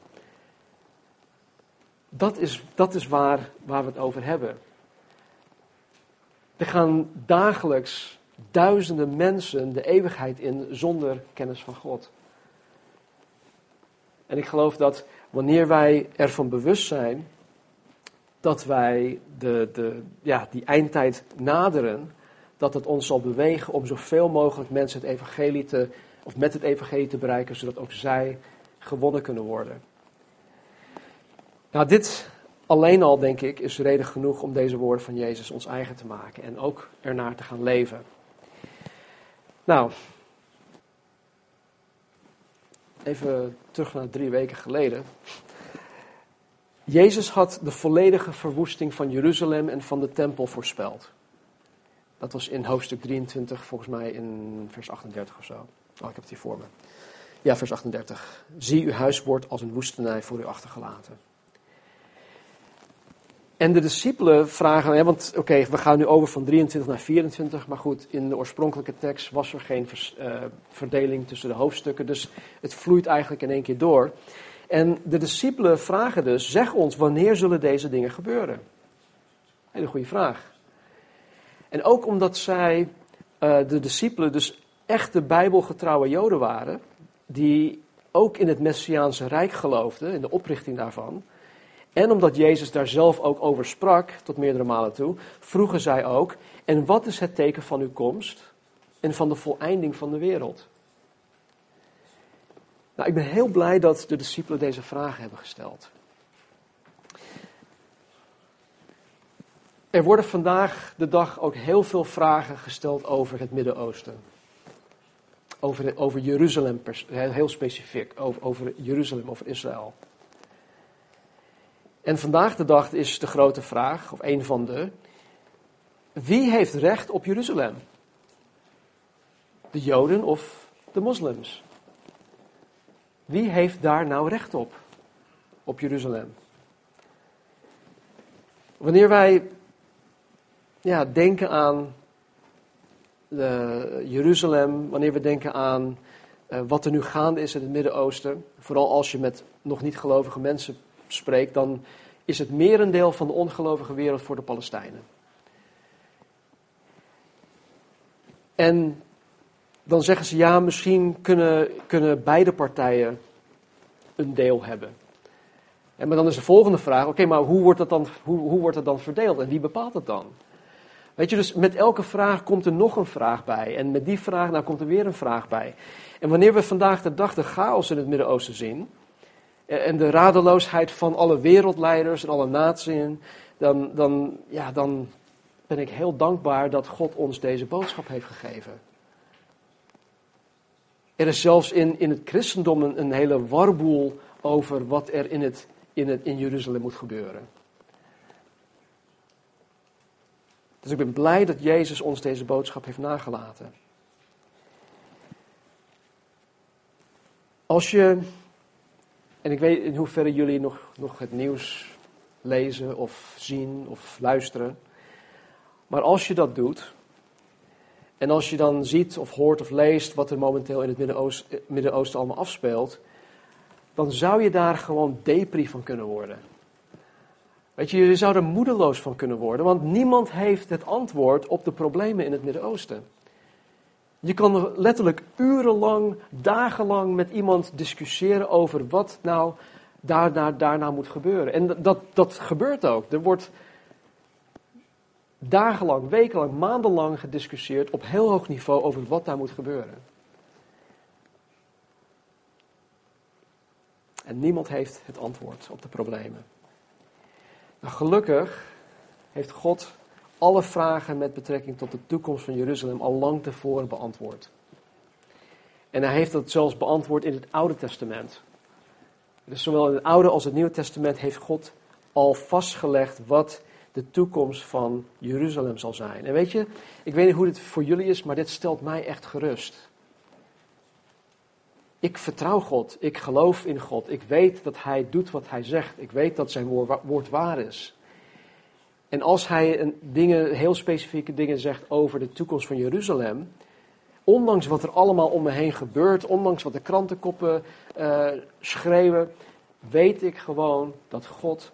Dat 2.08 2.38
is, 2.38 2.64
dat 2.74 2.94
is 2.94 3.06
waar, 3.06 3.50
waar 3.64 3.82
we 3.82 3.88
het 3.88 3.98
over 3.98 4.24
hebben. 4.24 4.58
Er 6.56 6.66
gaan 6.66 7.10
dagelijks 7.26 8.15
duizenden 8.50 9.16
mensen 9.16 9.72
de 9.72 9.82
eeuwigheid 9.82 10.38
in 10.38 10.66
zonder 10.70 11.22
kennis 11.32 11.64
van 11.64 11.74
God. 11.74 12.10
En 14.26 14.38
ik 14.38 14.46
geloof 14.46 14.76
dat 14.76 15.04
wanneer 15.30 15.68
wij 15.68 16.08
ervan 16.16 16.48
bewust 16.48 16.86
zijn 16.86 17.26
dat 18.40 18.64
wij 18.64 19.20
de, 19.38 19.68
de, 19.72 20.02
ja, 20.22 20.48
die 20.50 20.64
eindtijd 20.64 21.24
naderen, 21.36 22.12
dat 22.56 22.74
het 22.74 22.86
ons 22.86 23.06
zal 23.06 23.20
bewegen 23.20 23.72
om 23.72 23.86
zoveel 23.86 24.28
mogelijk 24.28 24.70
mensen 24.70 25.00
het 25.00 25.08
evangelie 25.08 25.64
te, 25.64 25.88
of 26.22 26.36
met 26.36 26.52
het 26.52 26.62
evangelie 26.62 27.06
te 27.06 27.16
bereiken, 27.16 27.56
zodat 27.56 27.78
ook 27.78 27.92
zij 27.92 28.38
gewonnen 28.78 29.22
kunnen 29.22 29.42
worden. 29.42 29.80
Nou, 31.70 31.86
dit 31.86 32.30
alleen 32.66 33.02
al, 33.02 33.18
denk 33.18 33.40
ik, 33.40 33.60
is 33.60 33.78
reden 33.78 34.06
genoeg 34.06 34.42
om 34.42 34.52
deze 34.52 34.76
woorden 34.76 35.04
van 35.04 35.16
Jezus 35.16 35.50
ons 35.50 35.66
eigen 35.66 35.96
te 35.96 36.06
maken 36.06 36.42
en 36.42 36.58
ook 36.58 36.88
ernaar 37.00 37.34
te 37.34 37.42
gaan 37.42 37.62
leven. 37.62 38.02
Nou, 39.66 39.90
even 43.02 43.58
terug 43.70 43.94
naar 43.94 44.10
drie 44.10 44.30
weken 44.30 44.56
geleden. 44.56 45.04
Jezus 46.84 47.30
had 47.30 47.58
de 47.62 47.70
volledige 47.70 48.32
verwoesting 48.32 48.94
van 48.94 49.10
Jeruzalem 49.10 49.68
en 49.68 49.82
van 49.82 50.00
de 50.00 50.12
tempel 50.12 50.46
voorspeld. 50.46 51.10
Dat 52.18 52.32
was 52.32 52.48
in 52.48 52.64
hoofdstuk 52.64 53.00
23, 53.00 53.64
volgens 53.64 53.90
mij 53.90 54.10
in 54.10 54.68
vers 54.70 54.90
38 54.90 55.38
of 55.38 55.44
zo. 55.44 55.54
Oh, 56.02 56.08
ik 56.08 56.14
heb 56.14 56.16
het 56.16 56.28
hier 56.28 56.38
voor 56.38 56.58
me. 56.58 56.64
Ja, 57.42 57.56
vers 57.56 57.72
38. 57.72 58.44
Zie, 58.58 58.84
uw 58.84 58.92
huis 58.92 59.22
wordt 59.22 59.48
als 59.48 59.60
een 59.60 59.72
woestenij 59.72 60.22
voor 60.22 60.38
u 60.38 60.44
achtergelaten. 60.44 61.18
En 63.56 63.72
de 63.72 63.80
discipelen 63.80 64.48
vragen, 64.48 64.92
hè, 64.92 65.04
want 65.04 65.32
oké, 65.36 65.64
we 65.70 65.78
gaan 65.78 65.98
nu 65.98 66.06
over 66.06 66.28
van 66.28 66.44
23 66.44 66.90
naar 66.90 67.00
24, 67.00 67.66
maar 67.66 67.78
goed, 67.78 68.06
in 68.10 68.28
de 68.28 68.36
oorspronkelijke 68.36 68.94
tekst 68.98 69.30
was 69.30 69.52
er 69.52 69.60
geen 69.60 69.88
uh, 70.18 70.42
verdeling 70.68 71.28
tussen 71.28 71.48
de 71.48 71.54
hoofdstukken, 71.54 72.06
dus 72.06 72.30
het 72.60 72.74
vloeit 72.74 73.06
eigenlijk 73.06 73.42
in 73.42 73.50
één 73.50 73.62
keer 73.62 73.78
door. 73.78 74.12
En 74.68 74.98
de 75.02 75.18
discipelen 75.18 75.78
vragen 75.78 76.24
dus, 76.24 76.50
zeg 76.50 76.72
ons, 76.72 76.96
wanneer 76.96 77.36
zullen 77.36 77.60
deze 77.60 77.88
dingen 77.88 78.10
gebeuren? 78.10 78.60
Hele 79.70 79.86
goede 79.86 80.06
vraag. 80.06 80.52
En 81.68 81.84
ook 81.84 82.06
omdat 82.06 82.36
zij, 82.36 82.88
uh, 83.40 83.58
de 83.68 83.80
discipelen, 83.80 84.32
dus 84.32 84.62
echte 84.86 85.22
bijbelgetrouwe 85.22 86.08
joden 86.08 86.38
waren, 86.38 86.80
die 87.26 87.82
ook 88.10 88.36
in 88.36 88.48
het 88.48 88.60
Messiaanse 88.60 89.26
Rijk 89.26 89.52
geloofden, 89.52 90.12
in 90.12 90.20
de 90.20 90.30
oprichting 90.30 90.76
daarvan, 90.76 91.22
en 91.96 92.10
omdat 92.10 92.36
Jezus 92.36 92.70
daar 92.70 92.88
zelf 92.88 93.20
ook 93.20 93.42
over 93.42 93.64
sprak, 93.64 94.10
tot 94.10 94.36
meerdere 94.36 94.64
malen 94.64 94.92
toe, 94.92 95.14
vroegen 95.38 95.80
zij 95.80 96.04
ook: 96.04 96.36
En 96.64 96.84
wat 96.84 97.06
is 97.06 97.18
het 97.18 97.34
teken 97.34 97.62
van 97.62 97.80
uw 97.80 97.92
komst 97.92 98.52
en 99.00 99.14
van 99.14 99.28
de 99.28 99.34
voleinding 99.34 99.96
van 99.96 100.10
de 100.10 100.18
wereld? 100.18 100.66
Nou, 102.94 103.08
ik 103.08 103.14
ben 103.14 103.24
heel 103.24 103.48
blij 103.48 103.78
dat 103.78 104.04
de 104.08 104.16
discipelen 104.16 104.58
deze 104.58 104.82
vragen 104.82 105.20
hebben 105.20 105.38
gesteld. 105.38 105.90
Er 109.90 110.02
worden 110.02 110.24
vandaag 110.24 110.94
de 110.96 111.08
dag 111.08 111.40
ook 111.40 111.54
heel 111.54 111.82
veel 111.82 112.04
vragen 112.04 112.58
gesteld 112.58 113.04
over 113.04 113.38
het 113.38 113.52
Midden-Oosten. 113.52 114.18
Over, 115.60 115.96
over 115.96 116.20
Jeruzalem, 116.20 116.82
heel 117.08 117.48
specifiek, 117.48 118.12
over, 118.16 118.42
over 118.42 118.72
Jeruzalem, 118.76 119.30
over 119.30 119.46
Israël. 119.46 119.94
En 122.06 122.18
vandaag 122.18 122.56
de 122.56 122.64
dag 122.64 122.92
is 122.92 123.18
de 123.18 123.26
grote 123.26 123.62
vraag, 123.62 124.12
of 124.12 124.22
een 124.22 124.44
van 124.44 124.64
de, 124.64 124.90
wie 126.12 126.50
heeft 126.50 126.74
recht 126.74 127.10
op 127.10 127.24
Jeruzalem? 127.24 127.74
De 129.70 129.80
Joden 129.80 130.22
of 130.22 130.70
de 130.92 131.00
moslims? 131.00 131.62
Wie 133.24 133.50
heeft 133.50 133.82
daar 133.82 134.06
nou 134.06 134.28
recht 134.28 134.54
op, 134.54 134.74
op 135.64 135.80
Jeruzalem? 135.80 136.34
Wanneer 138.76 139.08
wij 139.08 139.50
ja, 140.80 141.04
denken 141.04 141.50
aan 141.50 141.94
uh, 143.28 144.10
Jeruzalem, 144.10 144.90
wanneer 144.90 145.12
we 145.12 145.20
denken 145.20 145.52
aan 145.52 145.98
uh, 146.48 146.60
wat 146.66 146.84
er 146.84 146.90
nu 146.90 147.02
gaande 147.02 147.40
is 147.40 147.54
in 147.54 147.60
het 147.60 147.70
Midden-Oosten, 147.70 148.44
vooral 148.58 148.90
als 148.90 149.12
je 149.12 149.18
met 149.18 149.44
nog 149.62 149.82
niet 149.82 149.98
gelovige 149.98 150.40
mensen 150.40 150.76
spreekt, 151.06 151.54
dan 151.54 151.84
is 152.24 152.38
het 152.38 152.50
merendeel 152.50 153.12
van 153.12 153.26
de 153.26 153.32
ongelovige 153.32 153.94
wereld 153.94 154.22
voor 154.22 154.36
de 154.36 154.42
Palestijnen. 154.42 155.02
En 158.54 159.02
dan 159.82 160.02
zeggen 160.02 160.26
ze 160.26 160.36
ja, 160.36 160.60
misschien 160.60 161.16
kunnen, 161.20 161.68
kunnen 161.86 162.22
beide 162.22 162.52
partijen 162.52 163.20
een 164.14 164.34
deel 164.34 164.64
hebben. 164.64 164.94
En 165.96 166.08
maar 166.08 166.16
dan 166.16 166.26
is 166.26 166.34
de 166.34 166.42
volgende 166.42 166.78
vraag: 166.78 167.06
oké, 167.06 167.26
maar 167.26 167.40
hoe 167.40 167.62
wordt, 167.62 167.78
dat 167.78 167.88
dan, 167.88 168.06
hoe, 168.22 168.38
hoe 168.38 168.60
wordt 168.60 168.76
dat 168.76 168.84
dan 168.84 168.98
verdeeld 168.98 169.38
en 169.38 169.48
wie 169.48 169.60
bepaalt 169.60 169.94
het 169.94 170.06
dan? 170.06 170.26
Weet 171.14 171.30
je, 171.30 171.36
dus 171.36 171.52
met 171.52 171.74
elke 171.74 172.02
vraag 172.02 172.42
komt 172.42 172.66
er 172.66 172.72
nog 172.72 172.96
een 172.96 173.06
vraag 173.06 173.44
bij. 173.44 173.76
En 173.76 173.90
met 173.90 174.04
die 174.04 174.20
vraag 174.20 174.50
nou 174.50 174.64
komt 174.64 174.80
er 174.80 174.86
weer 174.86 175.06
een 175.06 175.14
vraag 175.14 175.48
bij. 175.48 175.74
En 176.20 176.28
wanneer 176.28 176.54
we 176.54 176.62
vandaag 176.62 177.02
de 177.02 177.14
dag 177.14 177.34
de 177.34 177.42
chaos 177.42 177.90
in 177.90 177.96
het 177.96 178.06
Midden-Oosten 178.06 178.54
zien, 178.54 178.88
en 179.66 179.96
de 179.96 180.10
radeloosheid 180.10 180.90
van 180.90 181.14
alle 181.14 181.40
wereldleiders 181.40 182.22
en 182.22 182.28
alle 182.28 182.46
naties, 182.46 183.16
dan, 183.58 183.90
dan, 183.94 184.36
ja, 184.48 184.72
dan 184.72 185.08
ben 185.66 185.78
ik 185.78 185.88
heel 185.88 186.16
dankbaar 186.16 186.70
dat 186.70 186.86
God 186.86 187.14
ons 187.14 187.40
deze 187.40 187.66
boodschap 187.66 188.08
heeft 188.08 188.26
gegeven. 188.26 188.80
Er 191.16 191.26
is 191.26 191.40
zelfs 191.40 191.72
in, 191.72 191.98
in 191.98 192.10
het 192.10 192.20
christendom 192.24 192.82
een, 192.82 193.00
een 193.00 193.12
hele 193.12 193.46
warboel 193.46 194.18
over 194.40 194.86
wat 194.86 195.08
er 195.12 195.30
in, 195.30 195.42
het, 195.42 195.66
in, 195.92 196.08
het, 196.08 196.24
in 196.24 196.38
Jeruzalem 196.38 196.80
moet 196.80 196.94
gebeuren. 196.94 197.48
Dus 200.80 200.90
ik 200.90 200.96
ben 200.96 201.12
blij 201.12 201.44
dat 201.44 201.62
Jezus 201.62 202.00
ons 202.00 202.20
deze 202.20 202.44
boodschap 202.44 202.84
heeft 202.84 202.98
nagelaten. 202.98 203.74
Als 207.66 207.90
je 207.90 208.18
en 209.46 209.52
ik 209.52 209.58
weet 209.58 209.82
in 209.82 209.96
hoeverre 209.96 210.32
jullie 210.32 210.60
nog, 210.60 210.90
nog 210.98 211.18
het 211.18 211.32
nieuws 211.32 211.96
lezen 212.40 212.96
of 212.96 213.34
zien 213.38 213.86
of 213.88 214.18
luisteren. 214.20 214.78
Maar 215.86 216.00
als 216.02 216.28
je 216.28 216.34
dat 216.34 216.54
doet, 216.54 216.94
en 218.18 218.30
als 218.30 218.50
je 218.50 218.56
dan 218.56 218.84
ziet 218.84 219.18
of 219.18 219.30
hoort 219.30 219.60
of 219.60 219.70
leest 219.70 220.14
wat 220.14 220.30
er 220.30 220.38
momenteel 220.38 220.82
in 220.82 220.88
het 220.88 220.98
Midden-Oosten 221.66 222.18
allemaal 222.18 222.36
afspeelt, 222.36 223.00
dan 223.94 224.12
zou 224.12 224.42
je 224.42 224.50
daar 224.50 224.76
gewoon 224.76 225.18
depri 225.22 225.68
van 225.68 225.82
kunnen 225.82 226.04
worden. 226.04 226.38
Weet 227.74 227.90
je, 227.90 227.98
je 227.98 228.16
zou 228.16 228.36
er 228.36 228.42
moedeloos 228.42 229.00
van 229.00 229.16
kunnen 229.16 229.36
worden, 229.36 229.66
want 229.66 229.82
niemand 229.82 230.32
heeft 230.32 230.68
het 230.68 230.86
antwoord 230.86 231.46
op 231.46 231.64
de 231.64 231.72
problemen 231.72 232.24
in 232.24 232.32
het 232.32 232.44
Midden-Oosten. 232.44 233.04
Je 234.26 234.34
kan 234.34 234.72
letterlijk 234.76 235.22
urenlang, 235.36 236.16
dagenlang 236.28 237.14
met 237.14 237.30
iemand 237.30 237.72
discussiëren 237.74 238.48
over 238.48 238.88
wat 238.88 239.18
nou 239.22 239.54
daarna, 240.00 240.52
daarna 240.52 240.90
moet 240.90 241.08
gebeuren. 241.08 241.52
En 241.52 241.82
dat, 241.82 241.98
dat 242.12 242.38
gebeurt 242.38 242.86
ook. 242.86 243.12
Er 243.12 243.22
wordt 243.22 243.50
dagenlang, 245.38 246.08
wekenlang, 246.08 246.58
maandenlang 246.58 247.20
gediscussieerd 247.20 247.90
op 247.90 248.02
heel 248.04 248.30
hoog 248.30 248.48
niveau 248.48 248.82
over 248.82 249.04
wat 249.04 249.24
daar 249.24 249.36
moet 249.36 249.50
gebeuren. 249.50 250.02
En 254.24 254.38
niemand 254.38 254.68
heeft 254.68 255.02
het 255.04 255.18
antwoord 255.18 255.68
op 255.70 255.82
de 255.82 255.88
problemen. 255.88 256.44
Nou, 257.80 257.94
gelukkig 257.94 258.66
heeft 259.32 259.50
God 259.50 259.92
alle 260.38 260.62
vragen 260.62 261.18
met 261.18 261.34
betrekking 261.34 261.78
tot 261.78 261.90
de 261.90 261.98
toekomst 262.06 262.44
van 262.44 262.56
Jeruzalem 262.56 263.00
al 263.00 263.12
lang 263.12 263.42
tevoren 263.42 263.88
beantwoord. 263.88 264.50
En 265.90 266.02
hij 266.02 266.14
heeft 266.14 266.32
dat 266.32 266.50
zelfs 266.50 266.76
beantwoord 266.76 267.24
in 267.24 267.32
het 267.32 267.46
Oude 267.50 267.74
Testament. 267.74 268.42
Dus 269.44 269.62
zowel 269.62 269.88
in 269.88 269.94
het 269.94 270.04
Oude 270.04 270.28
als 270.28 270.44
het 270.44 270.54
Nieuwe 270.54 270.70
Testament 270.70 271.18
heeft 271.18 271.36
God 271.36 271.72
al 272.12 272.34
vastgelegd 272.34 273.26
wat 273.26 273.62
de 273.92 274.10
toekomst 274.10 274.62
van 274.62 275.06
Jeruzalem 275.18 275.78
zal 275.78 275.94
zijn. 275.94 276.26
En 276.26 276.32
weet 276.32 276.52
je, 276.52 276.66
ik 277.02 277.14
weet 277.14 277.26
niet 277.26 277.34
hoe 277.34 277.46
dit 277.46 277.58
voor 277.58 277.84
jullie 277.84 278.06
is, 278.06 278.22
maar 278.22 278.34
dit 278.34 278.48
stelt 278.48 278.80
mij 278.80 279.06
echt 279.06 279.26
gerust. 279.26 279.88
Ik 281.98 282.18
vertrouw 282.18 282.60
God, 282.60 282.96
ik 283.00 283.18
geloof 283.18 283.64
in 283.64 283.80
God, 283.80 284.10
ik 284.10 284.22
weet 284.22 284.64
dat 284.64 284.82
Hij 284.82 285.06
doet 285.10 285.30
wat 285.30 285.48
Hij 285.48 285.62
zegt, 285.62 286.00
ik 286.00 286.10
weet 286.10 286.36
dat 286.36 286.50
Zijn 286.50 286.66
woord 287.02 287.28
waar 287.28 287.58
is. 287.58 287.96
En 289.08 289.22
als 289.22 289.48
Hij 289.48 289.94
dingen, 290.00 290.54
heel 290.54 290.74
specifieke 290.74 291.34
dingen 291.34 291.58
zegt 291.58 291.90
over 291.90 292.18
de 292.18 292.28
toekomst 292.28 292.66
van 292.66 292.76
Jeruzalem, 292.76 293.52
ondanks 294.24 294.66
wat 294.66 294.82
er 294.82 294.90
allemaal 294.90 295.28
om 295.28 295.42
me 295.42 295.50
heen 295.50 295.72
gebeurt, 295.72 296.26
ondanks 296.26 296.62
wat 296.62 296.72
de 296.72 296.80
krantenkoppen 296.80 297.62
uh, 297.98 298.28
schreeuwen, 298.60 299.32
weet 299.88 300.22
ik 300.22 300.38
gewoon 300.38 300.94
dat 301.08 301.26
God 301.26 301.72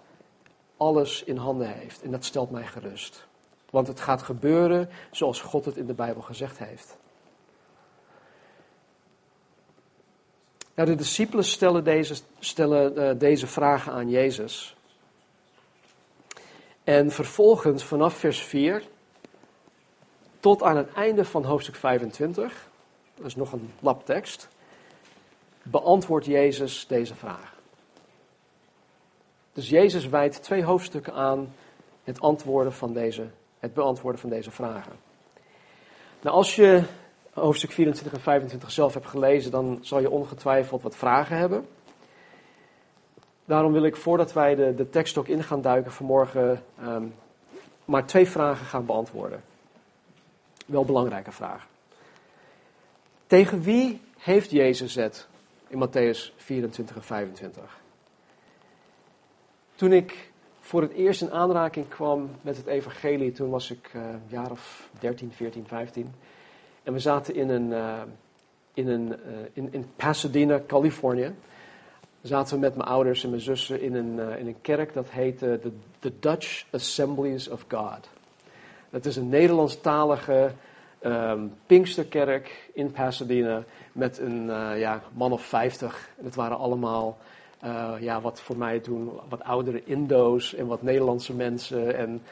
alles 0.77 1.25
in 1.25 1.37
handen 1.37 1.69
heeft. 1.69 2.03
En 2.03 2.11
dat 2.11 2.25
stelt 2.25 2.51
mij 2.51 2.67
gerust. 2.67 3.27
Want 3.71 3.87
het 3.87 4.01
gaat 4.01 4.23
gebeuren 4.23 4.89
zoals 5.11 5.41
God 5.41 5.65
het 5.65 5.77
in 5.77 5.87
de 5.87 5.95
Bijbel 5.95 6.23
gezegd 6.23 6.59
heeft. 6.59 6.97
De 10.75 10.95
discipelen 10.95 11.45
stellen 11.45 11.85
deze, 11.85 12.15
stellen, 12.39 12.99
uh, 12.99 13.19
deze 13.19 13.47
vragen 13.47 13.93
aan 13.93 14.11
Jezus. 14.11 14.77
En 16.85 17.11
vervolgens 17.11 17.85
vanaf 17.85 18.15
vers 18.15 18.43
4 18.43 18.83
tot 20.41 20.63
aan 20.63 20.77
het 20.77 20.93
einde 20.93 21.25
van 21.25 21.45
hoofdstuk 21.45 21.75
25, 21.75 22.69
dat 23.15 23.27
is 23.27 23.37
nog 23.37 23.53
een 23.53 23.73
labtekst, 23.81 24.49
beantwoordt 25.63 26.27
Jezus 26.27 26.87
deze 26.87 27.15
vraag. 27.15 27.55
Dus 29.53 29.69
Jezus 29.69 30.09
wijdt 30.09 30.43
twee 30.43 30.65
hoofdstukken 30.65 31.15
aan 31.15 31.55
het, 32.05 32.21
antwoorden 32.21 32.73
van 32.73 32.93
deze, 32.93 33.27
het 33.59 33.75
beantwoorden 33.75 34.21
van 34.21 34.31
deze 34.31 34.51
vragen. 34.51 34.93
Nou, 36.23 36.37
als 36.37 36.57
je 36.57 36.83
hoofdstuk 37.33 37.73
24 37.73 38.15
en 38.15 38.21
25 38.21 38.71
zelf 38.71 38.95
hebt 38.95 39.07
gelezen, 39.07 39.51
dan 39.51 39.79
zal 39.81 40.01
je 40.01 40.11
ongetwijfeld 40.11 40.83
wat 40.83 40.97
vragen 40.97 41.37
hebben. 41.37 41.67
Daarom 43.45 43.73
wil 43.73 43.85
ik, 43.85 43.97
voordat 43.97 44.33
wij 44.33 44.55
de, 44.55 44.75
de 44.75 44.91
tekst 44.91 45.19
ook 45.19 45.29
in 45.29 45.43
gaan 45.43 45.61
duiken, 45.61 45.93
vanmorgen 45.93 46.63
um, 46.85 47.15
maar 47.85 48.07
twee 48.07 48.29
vragen 48.29 48.67
gaan 48.67 48.87
beantwoorden. 48.87 49.43
Wel 50.67 50.85
belangrijke 50.85 51.33
vragen. 51.33 51.69
Tegen 53.27 53.63
wie 53.63 54.01
heeft 54.19 54.51
Jezus 54.51 54.95
het 54.95 55.29
in 55.69 55.89
Matthäus 55.89 56.35
24 56.37 56.97
en 56.97 57.03
25? 57.03 57.81
Toen 59.75 59.93
ik 59.93 60.31
voor 60.61 60.83
het 60.83 60.93
eerst 60.93 61.23
in 61.23 61.31
aanraking 61.31 61.89
kwam 61.89 62.31
met 62.41 62.57
het 62.57 62.67
evangelie, 62.67 63.33
toen 63.33 63.51
was 63.51 63.71
ik 63.71 63.91
uh, 63.97 64.03
jaar 64.27 64.51
of 64.51 64.91
13, 65.01 65.33
14, 65.33 65.67
15. 65.67 66.15
En 66.83 66.93
we 66.93 66.99
zaten 66.99 67.35
in, 67.35 67.49
een, 67.49 67.71
uh, 67.71 68.03
in, 68.75 68.89
een, 68.89 69.09
uh, 69.09 69.17
in, 69.53 69.69
in 69.73 69.91
Pasadena, 69.97 70.61
Californië. 70.67 71.35
Zaten 72.23 72.55
we 72.55 72.61
met 72.61 72.77
mijn 72.77 72.89
ouders 72.89 73.25
en 73.25 73.31
mijn 73.31 73.43
zussen 73.43 73.81
in 73.81 73.95
een, 73.95 74.39
in 74.39 74.47
een 74.47 74.61
kerk 74.61 74.95
dat 74.95 75.11
heette 75.11 75.59
de, 75.63 75.73
the 75.99 76.13
Dutch 76.21 76.65
Assemblies 76.71 77.49
of 77.49 77.65
God. 77.69 78.09
Dat 78.91 79.05
is 79.05 79.17
een 79.17 79.29
Nederlandstalige 79.29 80.51
um, 81.05 81.55
Pinksterkerk 81.67 82.71
in 82.75 82.91
Pasadena 82.91 83.65
met 83.93 84.19
een 84.19 84.47
ja, 84.79 85.03
man 85.13 85.33
of 85.33 85.43
50. 85.43 86.09
En 86.19 86.25
het 86.25 86.35
waren 86.35 86.59
allemaal 86.59 87.19
ja, 88.01 88.21
wat 88.21 88.41
voor 88.41 88.57
mij 88.57 88.79
toen 88.79 89.11
wat 89.29 89.43
oudere 89.43 89.83
Indo's 89.85 90.55
en 90.55 90.67
wat 90.67 90.83
Nederlandse 90.83 91.35
mensen. 91.35 91.97
En 91.97 92.23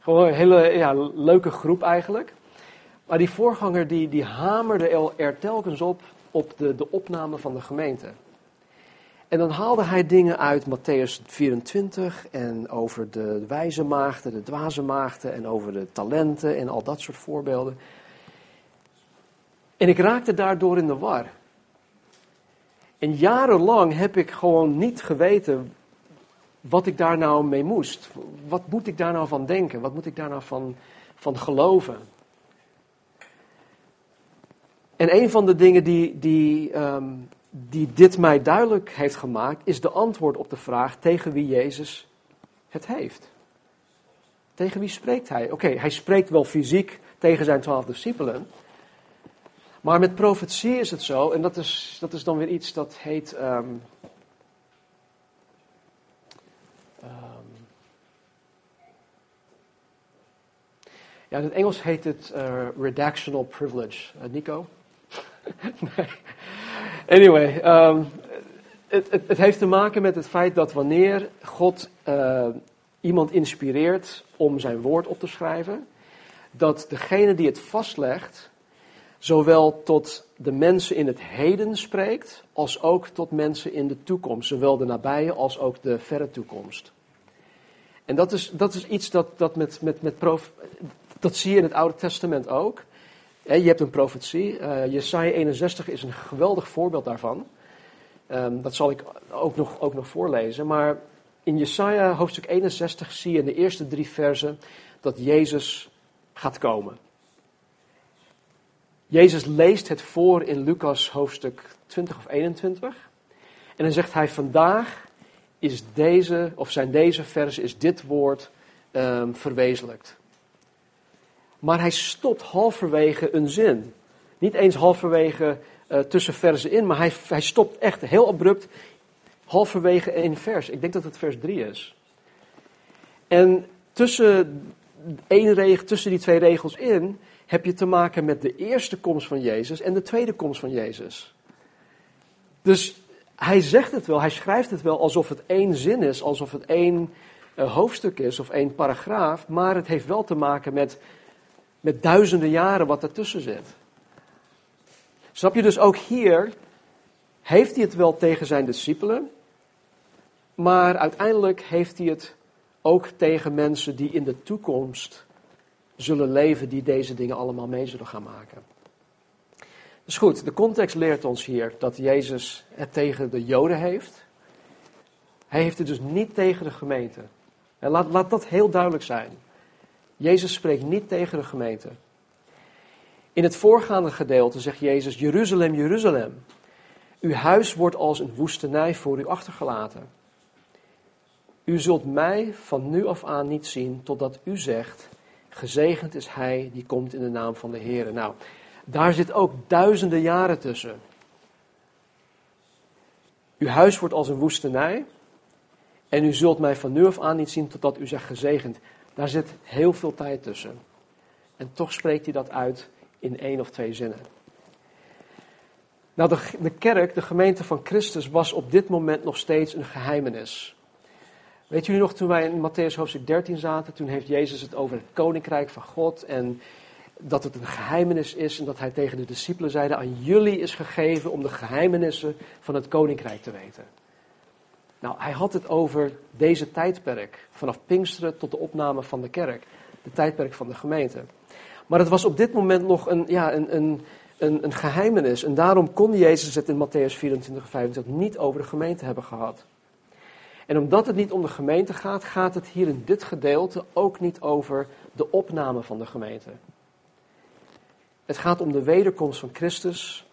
gewoon 0.00 0.26
een 0.26 0.34
hele 0.34 0.68
ja, 0.68 0.92
leuke 1.14 1.50
groep 1.50 1.82
eigenlijk. 1.82 2.32
Maar 3.06 3.18
die 3.18 3.30
voorganger 3.30 3.86
die, 3.86 4.08
die 4.08 4.24
hamerde 4.24 5.12
er 5.16 5.38
telkens 5.38 5.80
op, 5.80 6.02
op 6.30 6.52
de, 6.56 6.74
de 6.74 6.90
opname 6.90 7.38
van 7.38 7.54
de 7.54 7.60
gemeente. 7.60 8.06
En 9.30 9.38
dan 9.38 9.50
haalde 9.50 9.84
hij 9.84 10.06
dingen 10.06 10.38
uit 10.38 10.64
Matthäus 10.64 11.22
24 11.26 12.26
en 12.30 12.68
over 12.68 13.10
de 13.10 13.46
wijze 13.46 13.84
maagden, 13.84 14.32
de 14.32 14.42
dwaze 14.42 14.82
maagden 14.82 15.34
en 15.34 15.46
over 15.46 15.72
de 15.72 15.92
talenten 15.92 16.56
en 16.56 16.68
al 16.68 16.82
dat 16.82 17.00
soort 17.00 17.16
voorbeelden. 17.16 17.78
En 19.76 19.88
ik 19.88 19.98
raakte 19.98 20.34
daardoor 20.34 20.78
in 20.78 20.86
de 20.86 20.96
war. 20.96 21.30
En 22.98 23.14
jarenlang 23.14 23.96
heb 23.96 24.16
ik 24.16 24.30
gewoon 24.30 24.78
niet 24.78 25.02
geweten 25.02 25.72
wat 26.60 26.86
ik 26.86 26.98
daar 26.98 27.18
nou 27.18 27.44
mee 27.44 27.64
moest. 27.64 28.10
Wat 28.48 28.62
moet 28.68 28.86
ik 28.86 28.98
daar 28.98 29.12
nou 29.12 29.28
van 29.28 29.46
denken? 29.46 29.80
Wat 29.80 29.94
moet 29.94 30.06
ik 30.06 30.16
daar 30.16 30.28
nou 30.28 30.42
van, 30.42 30.76
van 31.14 31.38
geloven? 31.38 31.98
En 34.96 35.16
een 35.16 35.30
van 35.30 35.46
de 35.46 35.54
dingen 35.54 35.84
die, 35.84 36.18
die, 36.18 36.78
um, 36.78 37.28
die 37.50 37.92
dit 37.92 38.18
mij 38.18 38.42
duidelijk 38.42 38.90
heeft 38.90 39.16
gemaakt, 39.16 39.60
is 39.64 39.80
de 39.80 39.90
antwoord 39.90 40.36
op 40.36 40.50
de 40.50 40.56
vraag 40.56 40.96
tegen 40.96 41.32
wie 41.32 41.46
Jezus 41.46 42.08
het 42.68 42.86
heeft. 42.86 43.30
Tegen 44.54 44.80
wie 44.80 44.88
spreekt 44.88 45.28
hij? 45.28 45.50
Oké, 45.50 45.68
hij 45.68 45.90
spreekt 45.90 46.30
wel 46.30 46.44
fysiek 46.44 47.00
tegen 47.18 47.44
zijn 47.44 47.60
twaalf 47.60 47.84
discipelen. 47.84 48.46
Maar 49.80 49.98
met 49.98 50.14
profetie 50.14 50.78
is 50.78 50.90
het 50.90 51.02
zo, 51.02 51.30
en 51.30 51.42
dat 51.42 51.56
is, 51.56 51.96
dat 52.00 52.12
is 52.12 52.24
dan 52.24 52.38
weer 52.38 52.48
iets 52.48 52.72
dat 52.72 52.96
heet. 52.98 53.36
Um, 53.38 53.82
um, 57.02 57.48
ja, 61.28 61.38
in 61.38 61.44
het 61.44 61.52
Engels 61.52 61.82
heet 61.82 62.04
het 62.04 62.32
uh, 62.34 62.68
redactional 62.80 63.44
privilege. 63.44 64.12
Uh, 64.22 64.30
Nico? 64.30 64.66
nee. 65.96 66.08
Anyway, 67.10 67.60
um, 67.64 68.08
het, 68.86 69.08
het, 69.10 69.38
heeft 69.38 69.58
te 69.58 69.66
maken 69.66 70.02
met 70.02 70.14
het 70.14 70.26
feit 70.26 70.54
dat 70.54 70.72
wanneer 70.72 71.28
God 71.42 71.88
uh, 72.08 72.46
iemand 73.00 73.32
inspireert 73.32 74.24
om 74.36 74.58
zijn 74.58 74.80
woord 74.80 75.06
op 75.06 75.20
te 75.20 75.26
schrijven, 75.26 75.86
dat 76.50 76.86
degene 76.88 77.34
die 77.34 77.46
het 77.46 77.58
vastlegt 77.60 78.50
zowel 79.18 79.82
tot 79.82 80.26
de 80.36 80.52
mensen 80.52 80.96
in 80.96 81.06
het 81.06 81.20
heden 81.20 81.76
spreekt, 81.76 82.44
als 82.52 82.82
ook 82.82 83.06
tot 83.06 83.30
mensen 83.30 83.72
in 83.72 83.88
de 83.88 84.02
toekomst, 84.02 84.48
zowel 84.48 84.76
de 84.76 84.84
nabije 84.84 85.32
als 85.32 85.58
ook 85.58 85.82
de 85.82 85.98
verre 85.98 86.30
toekomst. 86.30 86.92
En 88.04 88.16
dat 88.16 88.32
is, 88.32 88.50
dat 88.50 88.74
is 88.74 88.86
iets 88.86 89.10
dat, 89.10 89.26
dat, 89.36 89.56
met, 89.56 89.82
met, 89.82 90.02
met 90.02 90.18
prof, 90.18 90.52
dat 91.18 91.36
zie 91.36 91.50
je 91.50 91.56
in 91.56 91.64
het 91.64 91.72
Oude 91.72 91.94
Testament 91.94 92.48
ook. 92.48 92.82
Je 93.58 93.66
hebt 93.66 93.80
een 93.80 93.90
profetie. 93.90 94.58
Uh, 94.58 94.86
Jesaja 94.86 95.30
61 95.30 95.88
is 95.88 96.02
een 96.02 96.12
geweldig 96.12 96.68
voorbeeld 96.68 97.04
daarvan. 97.04 97.46
Um, 98.28 98.62
dat 98.62 98.74
zal 98.74 98.90
ik 98.90 99.04
ook 99.30 99.56
nog, 99.56 99.80
ook 99.80 99.94
nog 99.94 100.08
voorlezen. 100.08 100.66
Maar 100.66 100.98
in 101.42 101.58
Jesaja 101.58 102.14
hoofdstuk 102.14 102.48
61 102.48 103.12
zie 103.12 103.32
je 103.32 103.38
in 103.38 103.44
de 103.44 103.54
eerste 103.54 103.86
drie 103.86 104.08
versen 104.08 104.58
dat 105.00 105.18
Jezus 105.18 105.90
gaat 106.32 106.58
komen. 106.58 106.98
Jezus 109.06 109.44
leest 109.44 109.88
het 109.88 110.02
voor 110.02 110.42
in 110.42 110.62
Lucas 110.62 111.10
hoofdstuk 111.10 111.62
20 111.86 112.16
of 112.16 112.28
21. 112.28 113.10
En 113.76 113.84
dan 113.84 113.92
zegt 113.92 114.12
hij: 114.12 114.28
Vandaag 114.28 115.06
is 115.58 115.82
deze, 115.94 116.52
of 116.54 116.70
zijn 116.70 116.90
deze 116.90 117.24
versen, 117.24 117.62
is 117.62 117.78
dit 117.78 118.02
woord 118.02 118.50
um, 118.92 119.34
verwezenlijkt. 119.34 120.19
Maar 121.60 121.80
hij 121.80 121.90
stopt 121.90 122.42
halverwege 122.42 123.34
een 123.34 123.48
zin. 123.48 123.94
Niet 124.38 124.54
eens 124.54 124.74
halverwege 124.74 125.58
uh, 125.88 125.98
tussen 125.98 126.34
versen 126.34 126.70
in, 126.70 126.86
maar 126.86 126.96
hij, 126.96 127.12
hij 127.28 127.40
stopt 127.40 127.78
echt 127.78 128.00
heel 128.00 128.28
abrupt 128.28 128.68
halverwege 129.44 130.12
één 130.12 130.36
vers. 130.36 130.68
Ik 130.68 130.80
denk 130.80 130.92
dat 130.92 131.04
het 131.04 131.18
vers 131.18 131.38
3 131.38 131.66
is. 131.66 131.94
En 133.28 133.66
tussen, 133.92 134.62
één 135.26 135.54
regel, 135.54 135.84
tussen 135.84 136.10
die 136.10 136.20
twee 136.20 136.38
regels 136.38 136.76
in 136.76 137.18
heb 137.46 137.64
je 137.64 137.72
te 137.72 137.86
maken 137.86 138.24
met 138.24 138.42
de 138.42 138.56
eerste 138.56 138.98
komst 138.98 139.26
van 139.26 139.40
Jezus 139.40 139.80
en 139.80 139.94
de 139.94 140.02
tweede 140.02 140.32
komst 140.32 140.60
van 140.60 140.70
Jezus. 140.70 141.34
Dus 142.62 143.00
hij 143.36 143.60
zegt 143.60 143.92
het 143.92 144.06
wel, 144.06 144.20
hij 144.20 144.30
schrijft 144.30 144.70
het 144.70 144.82
wel 144.82 145.00
alsof 145.00 145.28
het 145.28 145.42
één 145.46 145.74
zin 145.74 146.02
is, 146.02 146.22
alsof 146.22 146.52
het 146.52 146.66
één 146.66 147.12
uh, 147.54 147.72
hoofdstuk 147.74 148.18
is 148.18 148.40
of 148.40 148.50
één 148.50 148.74
paragraaf, 148.74 149.48
maar 149.48 149.74
het 149.74 149.86
heeft 149.86 150.06
wel 150.06 150.24
te 150.24 150.34
maken 150.34 150.72
met, 150.72 151.00
met 151.80 152.02
duizenden 152.02 152.50
jaren 152.50 152.86
wat 152.86 153.02
ertussen 153.02 153.40
zit. 153.40 153.74
Snap 155.32 155.54
je 155.54 155.62
dus 155.62 155.78
ook 155.78 155.96
hier, 155.96 156.52
heeft 157.42 157.74
hij 157.74 157.84
het 157.84 157.94
wel 157.94 158.16
tegen 158.16 158.46
zijn 158.46 158.64
discipelen, 158.64 159.30
maar 160.54 160.96
uiteindelijk 160.96 161.60
heeft 161.60 161.98
hij 161.98 162.06
het 162.06 162.34
ook 162.82 163.06
tegen 163.06 163.54
mensen 163.54 163.96
die 163.96 164.10
in 164.10 164.24
de 164.24 164.42
toekomst 164.42 165.26
zullen 165.96 166.32
leven 166.32 166.68
die 166.68 166.82
deze 166.82 167.14
dingen 167.14 167.36
allemaal 167.36 167.66
mee 167.66 167.86
zullen 167.86 168.06
gaan 168.06 168.22
maken. 168.22 168.62
Dus 170.04 170.18
goed, 170.18 170.44
de 170.44 170.52
context 170.52 170.94
leert 170.94 171.24
ons 171.24 171.44
hier 171.44 171.74
dat 171.78 171.96
Jezus 171.96 172.64
het 172.68 172.92
tegen 172.92 173.30
de 173.30 173.44
Joden 173.44 173.78
heeft. 173.78 174.24
Hij 175.48 175.62
heeft 175.62 175.78
het 175.78 175.86
dus 175.86 176.00
niet 176.00 176.34
tegen 176.34 176.64
de 176.64 176.70
gemeente. 176.70 177.20
En 177.78 177.90
laat, 177.90 178.10
laat 178.10 178.30
dat 178.30 178.46
heel 178.46 178.70
duidelijk 178.70 179.02
zijn. 179.02 179.30
Jezus 180.20 180.52
spreekt 180.52 180.82
niet 180.82 181.08
tegen 181.08 181.38
de 181.38 181.44
gemeente. 181.44 181.88
In 183.32 183.42
het 183.42 183.56
voorgaande 183.56 184.10
gedeelte 184.10 184.60
zegt 184.60 184.78
Jezus: 184.78 185.18
Jeruzalem, 185.18 185.74
Jeruzalem. 185.74 186.44
Uw 187.20 187.32
huis 187.32 187.74
wordt 187.74 187.96
als 187.96 188.18
een 188.18 188.34
woestenij 188.34 188.94
voor 188.94 189.18
u 189.18 189.26
achtergelaten. 189.26 190.08
U 191.64 191.78
zult 191.78 192.04
mij 192.04 192.54
van 192.54 192.90
nu 192.90 193.06
af 193.06 193.24
aan 193.24 193.48
niet 193.48 193.66
zien 193.66 194.02
totdat 194.02 194.38
u 194.42 194.58
zegt: 194.58 195.08
Gezegend 195.48 196.14
is 196.14 196.28
hij 196.28 196.70
die 196.72 196.86
komt 196.86 197.14
in 197.14 197.20
de 197.20 197.30
naam 197.30 197.54
van 197.54 197.70
de 197.70 197.78
Heer. 197.78 198.12
Nou, 198.12 198.34
daar 198.84 199.12
zit 199.12 199.32
ook 199.32 199.52
duizenden 199.66 200.20
jaren 200.20 200.58
tussen. 200.58 201.00
Uw 203.58 203.68
huis 203.68 203.98
wordt 203.98 204.14
als 204.14 204.28
een 204.28 204.38
woestenij. 204.38 205.04
En 206.08 206.24
u 206.24 206.32
zult 206.32 206.58
mij 206.58 206.76
van 206.76 206.92
nu 206.92 207.06
af 207.06 207.20
aan 207.20 207.36
niet 207.36 207.50
zien 207.50 207.68
totdat 207.68 207.98
u 207.98 208.06
zegt 208.06 208.24
gezegend. 208.24 208.78
Daar 209.14 209.28
zit 209.28 209.54
heel 209.62 209.92
veel 209.92 210.14
tijd 210.14 210.42
tussen. 210.42 210.78
En 211.56 211.70
toch 211.72 211.92
spreekt 211.92 212.24
hij 212.24 212.32
dat 212.32 212.50
uit 212.50 212.88
in 213.18 213.38
één 213.38 213.60
of 213.60 213.70
twee 213.70 213.92
zinnen. 213.92 214.18
Nou, 216.14 216.36
de, 216.60 216.70
kerk, 216.70 217.14
de 217.14 217.22
gemeente 217.22 217.64
van 217.64 217.80
Christus, 217.84 218.28
was 218.28 218.52
op 218.52 218.70
dit 218.70 218.88
moment 218.88 219.24
nog 219.24 219.36
steeds 219.36 219.74
een 219.74 219.84
geheimenis. 219.84 220.76
Weet 221.66 221.86
jullie 221.86 222.00
nog, 222.00 222.14
toen 222.14 222.28
wij 222.28 222.44
in 222.44 222.70
Matthäus 222.70 222.94
hoofdstuk 222.94 223.26
13 223.26 223.58
zaten, 223.58 223.92
toen 223.92 224.08
heeft 224.08 224.26
Jezus 224.26 224.60
het 224.60 224.74
over 224.74 224.96
het 224.96 225.06
koninkrijk 225.12 225.68
van 225.68 225.82
God 225.82 226.24
en 226.24 226.60
dat 227.18 227.44
het 227.44 227.54
een 227.54 227.66
geheimenis 227.66 228.34
is 228.34 228.58
en 228.58 228.64
dat 228.64 228.78
hij 228.78 228.90
tegen 228.90 229.16
de 229.16 229.24
discipelen 229.24 229.70
zeide, 229.70 229.96
aan 229.96 230.22
jullie 230.22 230.58
is 230.58 230.74
gegeven 230.74 231.30
om 231.30 231.42
de 231.42 231.48
geheimenissen 231.48 232.36
van 232.60 232.74
het 232.74 232.88
koninkrijk 232.88 233.42
te 233.42 233.50
weten. 233.50 233.84
Nou, 235.00 235.14
hij 235.18 235.32
had 235.32 235.52
het 235.52 235.68
over 235.68 236.12
deze 236.30 236.70
tijdperk, 236.70 237.48
vanaf 237.50 237.78
Pinksteren 237.86 238.38
tot 238.38 238.50
de 238.50 238.58
opname 238.58 239.02
van 239.02 239.20
de 239.20 239.28
kerk, 239.28 239.66
de 240.02 240.12
tijdperk 240.12 240.54
van 240.54 240.68
de 240.68 240.74
gemeente. 240.74 241.24
Maar 241.86 241.98
het 241.98 242.08
was 242.08 242.24
op 242.24 242.36
dit 242.36 242.52
moment 242.52 242.86
nog 242.86 243.08
een, 243.08 243.24
ja, 243.26 243.52
een, 243.54 243.76
een, 243.76 244.00
een, 244.38 244.64
een 244.64 244.72
geheimenis 244.72 245.44
en 245.44 245.54
daarom 245.54 245.92
kon 245.92 246.16
Jezus 246.16 246.54
het 246.54 246.68
in 246.68 246.86
Matthäus 246.86 247.14
24 247.14 247.68
25 247.68 248.14
niet 248.14 248.38
over 248.38 248.60
de 248.60 248.66
gemeente 248.66 249.04
hebben 249.04 249.24
gehad. 249.24 249.64
En 250.66 250.78
omdat 250.78 251.06
het 251.06 251.16
niet 251.16 251.32
om 251.32 251.42
de 251.42 251.48
gemeente 251.48 251.94
gaat, 251.94 252.24
gaat 252.24 252.54
het 252.54 252.66
hier 252.66 252.88
in 252.88 253.02
dit 253.04 253.22
gedeelte 253.22 253.84
ook 253.92 254.20
niet 254.20 254.40
over 254.40 254.86
de 255.12 255.30
opname 255.30 255.82
van 255.82 255.98
de 255.98 256.06
gemeente. 256.06 256.50
Het 258.26 258.38
gaat 258.38 258.60
om 258.60 258.72
de 258.72 258.82
wederkomst 258.82 259.40
van 259.40 259.50
Christus 259.52 260.26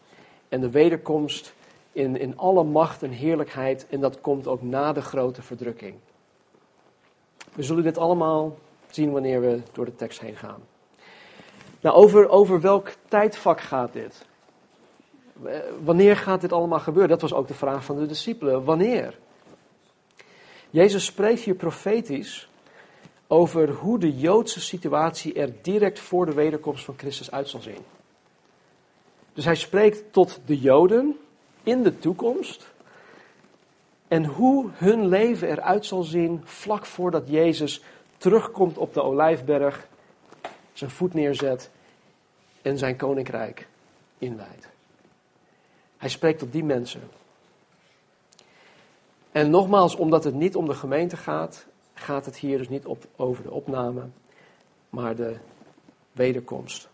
en 0.50 0.62
de 0.62 0.70
wederkomst 0.70 1.54
in, 1.98 2.20
in 2.20 2.38
alle 2.38 2.64
macht 2.64 3.04
en 3.04 3.10
heerlijkheid. 3.10 3.88
En 3.90 4.00
dat 4.00 4.22
komt 4.22 4.48
ook 4.48 4.62
na 4.62 4.94
de 4.94 5.02
grote 5.02 5.42
verdrukking. 5.42 5.96
We 7.54 7.64
zullen 7.64 7.84
dit 7.84 7.98
allemaal 7.98 8.58
zien 8.90 9.12
wanneer 9.12 9.42
we 9.42 9.62
door 9.72 9.86
de 9.86 9.96
tekst 9.96 10.20
heen 10.20 10.36
gaan. 10.36 10.62
Nou, 11.82 11.96
over, 11.96 12.30
over 12.30 12.62
welk 12.62 12.94
tijdvak 13.08 13.62
gaat 13.62 13.94
dit? 13.94 14.26
Wanneer 15.84 16.18
gaat 16.18 16.42
dit 16.42 16.52
allemaal 16.52 16.80
gebeuren? 16.80 17.10
Dat 17.10 17.22
was 17.22 17.34
ook 17.34 17.48
de 17.48 17.54
vraag 17.54 17.84
van 17.84 17.98
de 17.98 18.06
discipelen. 18.06 18.64
Wanneer? 18.64 19.18
Jezus 20.70 21.06
spreekt 21.06 21.42
hier 21.42 21.56
profetisch 21.56 22.50
over 23.28 23.70
hoe 23.70 24.00
de 24.00 24.18
Joodse 24.18 24.62
situatie 24.62 25.34
er 25.34 25.54
direct 25.62 26.00
voor 26.00 26.26
de 26.26 26.34
wederkomst 26.34 26.86
van 26.86 26.98
Christus 26.98 27.32
uit 27.32 27.50
zal 27.50 27.62
zien. 27.62 27.86
Dus 29.34 29.46
hij 29.46 29.56
spreekt 29.56 30.14
tot 30.14 30.40
de 30.46 30.60
Joden 30.60 31.18
in 31.68 31.84
de 31.84 32.00
toekomst 32.00 32.72
en 34.08 34.26
hoe 34.26 34.70
hun 34.74 35.08
leven 35.08 35.50
eruit 35.50 35.86
zal 35.86 36.04
zien 36.04 36.42
vlak 36.44 36.86
voordat 36.86 37.28
Jezus 37.28 37.84
terugkomt 38.18 38.78
op 38.78 38.94
de 38.94 39.02
Olijfberg, 39.02 39.88
zijn 40.74 40.90
voet 40.90 41.14
neerzet 41.14 41.70
en 42.62 42.78
zijn 42.78 42.96
koninkrijk 42.96 43.68
inwijdt. 44.18 44.68
Hij 45.98 46.10
spreekt 46.10 46.40
tot 46.40 46.52
die 46.52 46.64
mensen. 46.64 47.02
En 49.32 49.50
nogmaals, 49.50 49.96
omdat 49.96 50.24
het 50.24 50.34
niet 50.34 50.56
om 50.56 50.68
de 50.68 50.76
gemeente 50.76 51.18
gaat, 51.18 51.66
gaat 51.94 52.26
het 52.26 52.38
hier 52.38 52.58
dus 52.58 52.70
niet 52.70 52.86
op, 52.86 53.06
over 53.16 53.44
de 53.44 53.52
opname, 53.52 54.08
maar 54.90 55.16
de 55.16 55.38
wederkomst. 56.12 56.90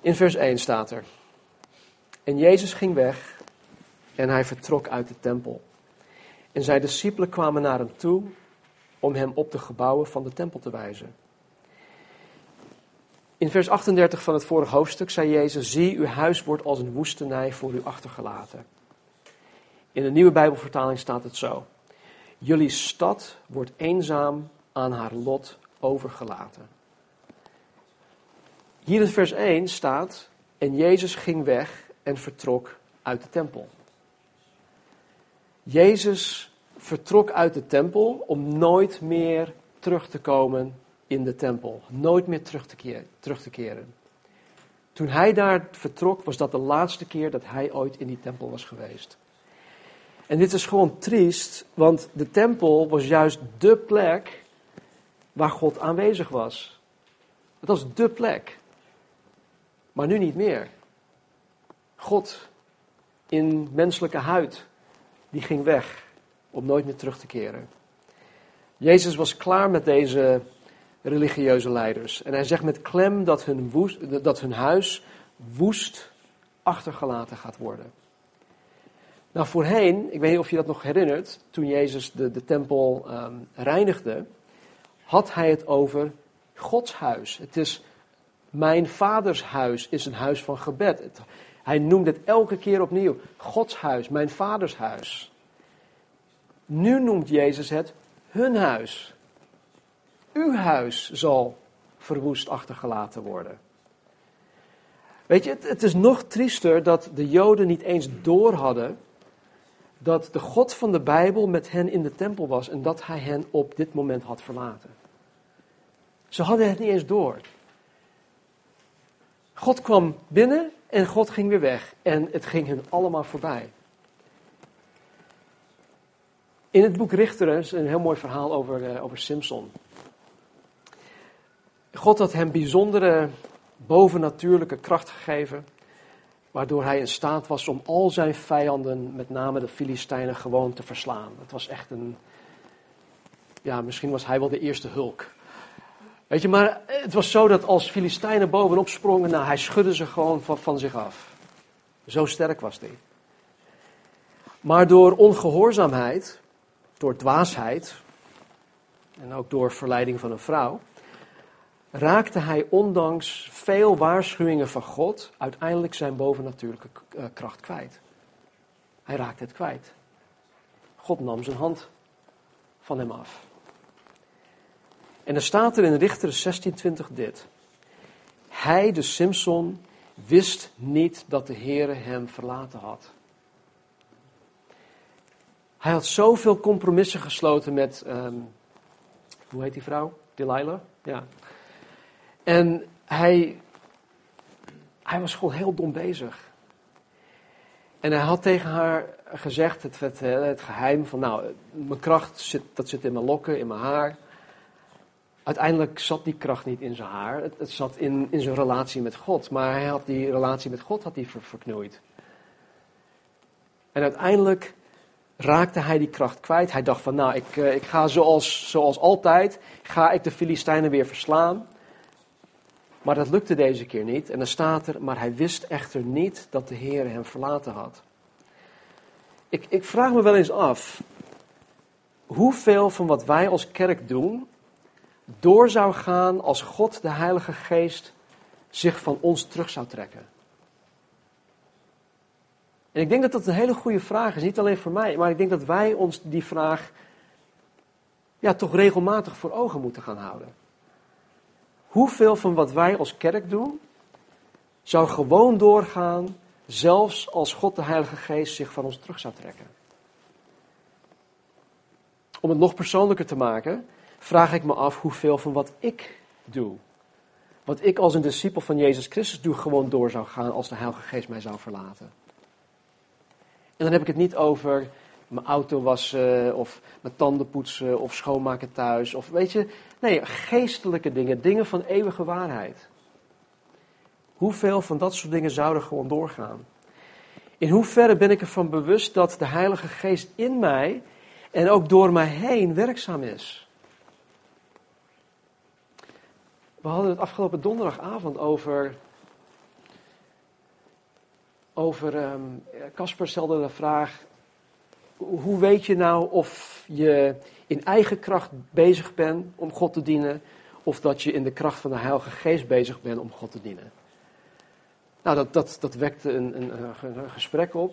In 0.00 0.14
vers 0.14 0.34
1 0.34 0.58
staat 0.58 0.90
er: 0.90 1.04
En 2.24 2.38
Jezus 2.38 2.72
ging 2.72 2.94
weg 2.94 3.37
en 4.18 4.28
hij 4.28 4.44
vertrok 4.44 4.88
uit 4.88 5.08
de 5.08 5.14
tempel. 5.20 5.60
En 6.52 6.62
zijn 6.62 6.80
discipelen 6.80 7.28
kwamen 7.28 7.62
naar 7.62 7.78
hem 7.78 7.96
toe 7.96 8.22
om 8.98 9.14
hem 9.14 9.32
op 9.34 9.50
de 9.50 9.58
gebouwen 9.58 10.06
van 10.06 10.22
de 10.22 10.32
tempel 10.32 10.60
te 10.60 10.70
wijzen. 10.70 11.14
In 13.36 13.50
vers 13.50 13.68
38 13.68 14.22
van 14.22 14.34
het 14.34 14.44
vorige 14.44 14.74
hoofdstuk 14.74 15.10
zei 15.10 15.30
Jezus: 15.30 15.70
Zie, 15.70 15.96
uw 15.96 16.04
huis 16.04 16.44
wordt 16.44 16.64
als 16.64 16.78
een 16.78 16.92
woestenij 16.92 17.52
voor 17.52 17.72
u 17.72 17.80
achtergelaten. 17.82 18.66
In 19.92 20.02
de 20.02 20.10
nieuwe 20.10 20.32
Bijbelvertaling 20.32 20.98
staat 20.98 21.22
het 21.22 21.36
zo: 21.36 21.66
Jullie 22.38 22.68
stad 22.70 23.36
wordt 23.46 23.72
eenzaam 23.76 24.48
aan 24.72 24.92
haar 24.92 25.14
lot 25.14 25.58
overgelaten. 25.80 26.68
Hier 28.84 29.00
in 29.00 29.08
vers 29.08 29.32
1 29.32 29.68
staat: 29.68 30.28
En 30.58 30.76
Jezus 30.76 31.14
ging 31.14 31.44
weg 31.44 31.90
en 32.02 32.16
vertrok 32.16 32.78
uit 33.02 33.22
de 33.22 33.30
tempel. 33.30 33.68
Jezus 35.70 36.52
vertrok 36.76 37.30
uit 37.30 37.54
de 37.54 37.66
tempel 37.66 38.24
om 38.26 38.58
nooit 38.58 39.00
meer 39.00 39.52
terug 39.78 40.08
te 40.08 40.18
komen 40.18 40.74
in 41.06 41.24
de 41.24 41.34
tempel. 41.34 41.82
Nooit 41.88 42.26
meer 42.26 42.42
terug 42.42 42.66
te, 42.66 42.76
keren, 42.76 43.06
terug 43.18 43.42
te 43.42 43.50
keren. 43.50 43.94
Toen 44.92 45.08
hij 45.08 45.32
daar 45.32 45.68
vertrok, 45.70 46.22
was 46.22 46.36
dat 46.36 46.50
de 46.50 46.58
laatste 46.58 47.06
keer 47.06 47.30
dat 47.30 47.42
hij 47.44 47.72
ooit 47.72 47.96
in 47.96 48.06
die 48.06 48.20
tempel 48.20 48.50
was 48.50 48.64
geweest. 48.64 49.16
En 50.26 50.38
dit 50.38 50.52
is 50.52 50.66
gewoon 50.66 50.98
triest, 50.98 51.64
want 51.74 52.08
de 52.12 52.30
tempel 52.30 52.88
was 52.88 53.06
juist 53.06 53.38
de 53.58 53.76
plek 53.76 54.44
waar 55.32 55.50
God 55.50 55.78
aanwezig 55.78 56.28
was. 56.28 56.80
Het 57.60 57.68
was 57.68 57.94
de 57.94 58.08
plek. 58.08 58.58
Maar 59.92 60.06
nu 60.06 60.18
niet 60.18 60.34
meer. 60.34 60.68
God 61.96 62.48
in 63.28 63.68
menselijke 63.72 64.18
huid, 64.18 64.66
die 65.30 65.42
ging 65.42 65.64
weg 65.64 66.06
om 66.50 66.64
nooit 66.64 66.84
meer 66.84 66.96
terug 66.96 67.18
te 67.18 67.26
keren. 67.26 67.68
Jezus 68.76 69.14
was 69.14 69.36
klaar 69.36 69.70
met 69.70 69.84
deze 69.84 70.40
religieuze 71.02 71.70
leiders. 71.70 72.22
En 72.22 72.32
hij 72.32 72.44
zegt 72.44 72.62
met 72.62 72.82
klem 72.82 73.24
dat 73.24 73.44
hun, 73.44 73.70
woest, 73.70 74.24
dat 74.24 74.40
hun 74.40 74.52
huis 74.52 75.04
woest 75.56 76.10
achtergelaten 76.62 77.36
gaat 77.36 77.56
worden. 77.56 77.92
Nou, 79.32 79.46
voorheen, 79.46 80.12
ik 80.12 80.20
weet 80.20 80.30
niet 80.30 80.38
of 80.38 80.50
je 80.50 80.56
dat 80.56 80.66
nog 80.66 80.82
herinnert, 80.82 81.40
toen 81.50 81.66
Jezus 81.66 82.12
de, 82.12 82.30
de 82.30 82.44
tempel 82.44 83.04
ehm, 83.08 83.34
reinigde, 83.54 84.24
had 85.04 85.34
hij 85.34 85.50
het 85.50 85.66
over 85.66 86.12
Gods 86.54 86.94
huis. 86.94 87.38
Het 87.38 87.56
is 87.56 87.82
mijn 88.50 88.86
vaders 88.86 89.42
huis, 89.42 89.88
is 89.88 90.06
een 90.06 90.14
huis 90.14 90.44
van 90.44 90.58
gebed. 90.58 91.20
Hij 91.68 91.78
noemde 91.78 92.10
het 92.10 92.24
elke 92.24 92.56
keer 92.56 92.80
opnieuw. 92.80 93.16
Gods 93.36 93.76
huis, 93.76 94.08
mijn 94.08 94.28
vaders 94.28 94.76
huis. 94.76 95.32
Nu 96.66 97.00
noemt 97.00 97.28
Jezus 97.28 97.70
het 97.70 97.94
hun 98.30 98.56
huis. 98.56 99.14
Uw 100.32 100.54
huis 100.54 101.10
zal 101.10 101.58
verwoest 101.98 102.48
achtergelaten 102.48 103.22
worden. 103.22 103.58
Weet 105.26 105.44
je, 105.44 105.50
het, 105.50 105.68
het 105.68 105.82
is 105.82 105.94
nog 105.94 106.22
triester 106.22 106.82
dat 106.82 107.10
de 107.14 107.28
Joden 107.28 107.66
niet 107.66 107.82
eens 107.82 108.08
door 108.22 108.52
hadden 108.52 108.98
dat 109.98 110.28
de 110.32 110.38
God 110.38 110.74
van 110.74 110.92
de 110.92 111.00
Bijbel 111.00 111.46
met 111.46 111.70
hen 111.70 111.88
in 111.88 112.02
de 112.02 112.14
tempel 112.14 112.48
was 112.48 112.68
en 112.68 112.82
dat 112.82 113.06
hij 113.06 113.18
hen 113.18 113.44
op 113.50 113.76
dit 113.76 113.94
moment 113.94 114.22
had 114.22 114.42
verlaten. 114.42 114.90
Ze 116.28 116.42
hadden 116.42 116.68
het 116.68 116.78
niet 116.78 116.88
eens 116.88 117.06
door. 117.06 117.40
God 119.54 119.82
kwam 119.82 120.18
binnen 120.28 120.72
en 120.88 121.06
God 121.06 121.30
ging 121.30 121.48
weer 121.48 121.60
weg 121.60 121.94
en 122.02 122.28
het 122.32 122.46
ging 122.46 122.66
hun 122.66 122.82
allemaal 122.88 123.24
voorbij. 123.24 123.70
In 126.70 126.82
het 126.82 126.96
boek 126.96 127.12
Richter 127.12 127.48
is 127.48 127.72
een 127.72 127.86
heel 127.86 128.00
mooi 128.00 128.16
verhaal 128.16 128.52
over, 128.52 128.94
uh, 128.94 129.04
over 129.04 129.18
Simpson. 129.18 129.70
God 131.94 132.18
had 132.18 132.32
hem 132.32 132.52
bijzondere 132.52 133.28
bovennatuurlijke 133.76 134.76
kracht 134.76 135.10
gegeven 135.10 135.64
waardoor 136.50 136.84
hij 136.84 136.98
in 136.98 137.08
staat 137.08 137.46
was 137.46 137.68
om 137.68 137.80
al 137.84 138.10
zijn 138.10 138.34
vijanden, 138.34 139.16
met 139.16 139.30
name 139.30 139.60
de 139.60 139.68
Filistijnen, 139.68 140.36
gewoon 140.36 140.72
te 140.72 140.82
verslaan. 140.82 141.32
Het 141.40 141.52
was 141.52 141.68
echt 141.68 141.90
een, 141.90 142.16
ja, 143.62 143.80
misschien 143.80 144.10
was 144.10 144.26
hij 144.26 144.38
wel 144.38 144.48
de 144.48 144.58
eerste 144.58 144.88
hulk. 144.88 145.26
Weet 146.28 146.42
je, 146.42 146.48
maar 146.48 146.80
het 146.86 147.12
was 147.12 147.30
zo 147.30 147.48
dat 147.48 147.64
als 147.64 147.90
Filistijnen 147.90 148.50
bovenop 148.50 148.88
sprongen, 148.88 149.30
nou, 149.30 149.44
hij 149.44 149.56
schudde 149.56 149.94
ze 149.94 150.06
gewoon 150.06 150.42
van, 150.42 150.58
van 150.58 150.78
zich 150.78 150.94
af. 150.94 151.34
Zo 152.06 152.26
sterk 152.26 152.60
was 152.60 152.80
hij. 152.80 152.98
Maar 154.60 154.86
door 154.86 155.12
ongehoorzaamheid, 155.12 156.40
door 156.98 157.16
dwaasheid, 157.16 157.94
en 159.20 159.32
ook 159.32 159.50
door 159.50 159.72
verleiding 159.72 160.20
van 160.20 160.30
een 160.30 160.38
vrouw, 160.38 160.80
raakte 161.90 162.38
hij 162.38 162.66
ondanks 162.68 163.48
veel 163.52 163.96
waarschuwingen 163.96 164.68
van 164.68 164.82
God 164.82 165.32
uiteindelijk 165.36 165.94
zijn 165.94 166.16
bovennatuurlijke 166.16 166.88
eh, 167.16 167.24
kracht 167.32 167.60
kwijt. 167.60 168.00
Hij 169.02 169.16
raakte 169.16 169.42
het 169.42 169.52
kwijt. 169.52 169.92
God 170.96 171.20
nam 171.20 171.42
zijn 171.42 171.56
hand 171.56 171.88
van 172.80 172.98
hem 172.98 173.10
af. 173.10 173.46
En 175.28 175.34
er 175.34 175.42
staat 175.42 175.76
er 175.76 175.84
in 175.84 175.94
Richter 175.94 176.32
16:20 176.32 177.06
dit. 177.10 177.46
Hij, 178.48 178.92
de 178.92 179.02
Simpson, 179.02 179.84
wist 180.14 180.70
niet 180.74 181.24
dat 181.26 181.46
de 181.46 181.54
Heere 181.54 181.92
hem 181.92 182.28
verlaten 182.28 182.78
had. 182.78 183.10
Hij 185.78 185.92
had 185.92 186.06
zoveel 186.06 186.60
compromissen 186.60 187.20
gesloten 187.20 187.74
met, 187.74 188.02
ehm, 188.06 188.34
hoe 189.48 189.62
heet 189.62 189.72
die 189.72 189.82
vrouw? 189.82 190.18
Delilah? 190.34 190.80
Ja. 191.02 191.24
En 192.42 192.86
hij, 193.04 193.60
hij 195.02 195.20
was 195.20 195.34
gewoon 195.34 195.54
heel 195.54 195.74
dom 195.74 195.92
bezig. 195.92 196.50
En 198.00 198.12
hij 198.12 198.20
had 198.20 198.42
tegen 198.42 198.70
haar 198.70 199.04
gezegd, 199.24 199.82
het, 199.82 200.00
het, 200.00 200.20
het 200.20 200.60
geheim 200.60 201.06
van, 201.06 201.18
nou, 201.18 201.54
mijn 201.70 202.00
kracht 202.00 202.38
zit, 202.38 202.62
dat 202.74 202.88
zit 202.88 203.04
in 203.04 203.12
mijn 203.12 203.24
lokken, 203.24 203.58
in 203.58 203.66
mijn 203.66 203.80
haar. 203.80 204.16
Uiteindelijk 205.48 205.98
zat 205.98 206.24
die 206.24 206.34
kracht 206.34 206.64
niet 206.64 206.80
in 206.80 206.94
zijn 206.94 207.08
haar, 207.08 207.42
het, 207.42 207.58
het 207.58 207.70
zat 207.70 207.96
in, 207.96 208.28
in 208.30 208.40
zijn 208.40 208.54
relatie 208.54 209.02
met 209.02 209.14
God. 209.14 209.50
Maar 209.50 209.72
hij 209.72 209.86
had 209.86 210.06
die 210.06 210.30
relatie 210.30 210.70
met 210.70 210.80
God 210.80 211.02
had 211.02 211.14
hij 211.14 211.26
verknoeid. 211.26 212.00
En 213.92 214.02
uiteindelijk 214.02 214.74
raakte 215.36 215.80
hij 215.80 215.98
die 215.98 216.08
kracht 216.08 216.40
kwijt. 216.40 216.72
Hij 216.72 216.82
dacht 216.82 217.00
van, 217.00 217.14
nou, 217.14 217.34
ik, 217.34 217.56
eh, 217.56 217.74
ik 217.74 217.82
ga 217.82 218.06
zoals, 218.06 218.70
zoals 218.70 218.98
altijd, 218.98 219.60
ga 219.82 220.10
ik 220.10 220.24
de 220.24 220.30
Filistijnen 220.30 220.90
weer 220.90 221.06
verslaan. 221.06 221.66
Maar 223.02 223.14
dat 223.14 223.30
lukte 223.30 223.54
deze 223.54 223.86
keer 223.86 224.04
niet. 224.04 224.30
En 224.30 224.38
dan 224.38 224.46
staat 224.46 224.86
er, 224.86 225.02
maar 225.02 225.18
hij 225.18 225.34
wist 225.34 225.62
echter 225.62 226.02
niet 226.02 226.46
dat 226.50 226.68
de 226.68 226.74
Heer 226.74 227.10
hem 227.10 227.24
verlaten 227.24 227.72
had. 227.72 228.02
Ik, 229.48 229.66
ik 229.68 229.84
vraag 229.84 230.12
me 230.12 230.22
wel 230.22 230.36
eens 230.36 230.50
af, 230.50 231.02
hoeveel 232.26 232.90
van 232.90 233.06
wat 233.06 233.24
wij 233.24 233.48
als 233.48 233.70
kerk 233.70 234.08
doen, 234.08 234.48
door 235.40 235.70
zou 235.70 235.92
gaan 235.92 236.40
als 236.40 236.62
God, 236.62 237.02
de 237.02 237.10
Heilige 237.10 237.52
Geest, 237.52 238.12
zich 238.70 239.00
van 239.00 239.18
ons 239.20 239.44
terug 239.44 239.70
zou 239.70 239.86
trekken. 239.86 240.26
En 242.92 243.00
ik 243.00 243.08
denk 243.08 243.22
dat 243.22 243.32
dat 243.32 243.46
een 243.46 243.54
hele 243.54 243.74
goede 243.74 244.00
vraag 244.00 244.36
is, 244.36 244.42
niet 244.42 244.58
alleen 244.58 244.76
voor 244.76 244.92
mij, 244.92 245.16
maar 245.16 245.30
ik 245.30 245.38
denk 245.38 245.50
dat 245.50 245.64
wij 245.64 245.92
ons 245.92 246.20
die 246.22 246.44
vraag 246.44 246.90
ja, 248.38 248.54
toch 248.54 248.74
regelmatig 248.74 249.36
voor 249.36 249.52
ogen 249.52 249.80
moeten 249.80 250.02
gaan 250.02 250.16
houden. 250.16 250.54
Hoeveel 251.88 252.36
van 252.36 252.54
wat 252.54 252.72
wij 252.72 252.96
als 252.96 253.16
kerk 253.16 253.50
doen, 253.50 253.80
zou 254.82 255.08
gewoon 255.08 255.58
doorgaan, 255.58 256.36
zelfs 256.66 257.30
als 257.30 257.54
God 257.54 257.76
de 257.76 257.82
Heilige 257.82 258.16
Geest 258.16 258.54
zich 258.54 258.72
van 258.72 258.84
ons 258.84 258.98
terug 258.98 259.18
zou 259.18 259.34
trekken? 259.34 259.66
Om 262.40 262.50
het 262.50 262.58
nog 262.58 262.74
persoonlijker 262.74 263.26
te 263.26 263.36
maken, 263.36 263.86
vraag 264.18 264.52
ik 264.52 264.64
me 264.64 264.74
af 264.74 265.00
hoeveel 265.00 265.38
van 265.38 265.52
wat 265.52 265.72
ik 265.78 266.18
doe, 266.44 266.76
wat 267.64 267.84
ik 267.84 267.98
als 267.98 268.14
een 268.14 268.22
discipel 268.22 268.60
van 268.60 268.76
Jezus 268.76 269.06
Christus 269.06 269.40
doe, 269.40 269.54
gewoon 269.54 269.88
door 269.88 270.10
zou 270.10 270.26
gaan 270.26 270.52
als 270.52 270.68
de 270.68 270.74
Heilige 270.74 271.02
Geest 271.02 271.28
mij 271.28 271.40
zou 271.40 271.58
verlaten. 271.58 272.12
En 273.76 273.84
dan 273.84 273.92
heb 273.92 274.00
ik 274.00 274.06
het 274.06 274.16
niet 274.16 274.36
over 274.36 274.88
mijn 275.28 275.46
auto 275.46 275.82
wassen 275.82 276.56
of 276.56 276.80
mijn 277.00 277.16
tanden 277.16 277.50
poetsen 277.50 278.00
of 278.00 278.14
schoonmaken 278.14 278.72
thuis. 278.72 279.14
Of 279.14 279.28
weet 279.28 279.52
je, 279.52 279.66
nee, 279.98 280.26
geestelijke 280.26 281.12
dingen, 281.12 281.40
dingen 281.40 281.66
van 281.66 281.82
eeuwige 281.82 282.24
waarheid. 282.24 282.88
Hoeveel 284.34 284.80
van 284.80 284.98
dat 284.98 285.14
soort 285.14 285.32
dingen 285.32 285.50
zouden 285.50 285.82
gewoon 285.82 286.08
doorgaan? 286.08 286.66
In 287.58 287.68
hoeverre 287.68 288.16
ben 288.16 288.30
ik 288.30 288.40
ervan 288.40 288.70
bewust 288.70 289.14
dat 289.14 289.36
de 289.38 289.46
Heilige 289.46 289.88
Geest 289.88 290.28
in 290.34 290.58
mij 290.58 291.02
en 291.50 291.70
ook 291.70 291.88
door 291.88 292.12
mij 292.12 292.26
heen 292.26 292.74
werkzaam 292.74 293.22
is? 293.22 293.67
We 296.80 296.88
hadden 296.88 297.10
het 297.10 297.18
afgelopen 297.18 297.60
donderdagavond 297.60 298.38
over 298.38 298.94
over 301.78 302.16
ehm, 302.16 302.40
Casper 302.94 303.28
stelde 303.28 303.60
de 303.60 303.68
vraag: 303.68 304.24
hoe 305.16 305.58
weet 305.58 305.86
je 305.86 305.96
nou 305.96 306.30
of 306.30 306.84
je 306.86 307.34
in 307.66 307.84
eigen 307.84 308.18
kracht 308.18 308.50
bezig 308.70 309.14
bent 309.14 309.46
om 309.54 309.72
God 309.72 309.92
te 309.92 310.02
dienen, 310.02 310.42
of 310.82 311.00
dat 311.00 311.22
je 311.22 311.32
in 311.32 311.42
de 311.42 311.52
kracht 311.52 311.80
van 311.80 311.90
de 311.90 311.96
Heilige 311.96 312.30
Geest 312.30 312.68
bezig 312.68 313.00
bent 313.00 313.18
om 313.18 313.30
God 313.30 313.50
te 313.50 313.60
dienen? 313.60 313.92
Nou, 315.22 315.36
dat, 315.36 315.52
dat, 315.52 315.76
dat 315.80 315.94
wekte 315.94 316.32
een, 316.32 316.62
een, 316.62 316.94
een 317.02 317.30
gesprek 317.30 317.74
op. 317.74 317.90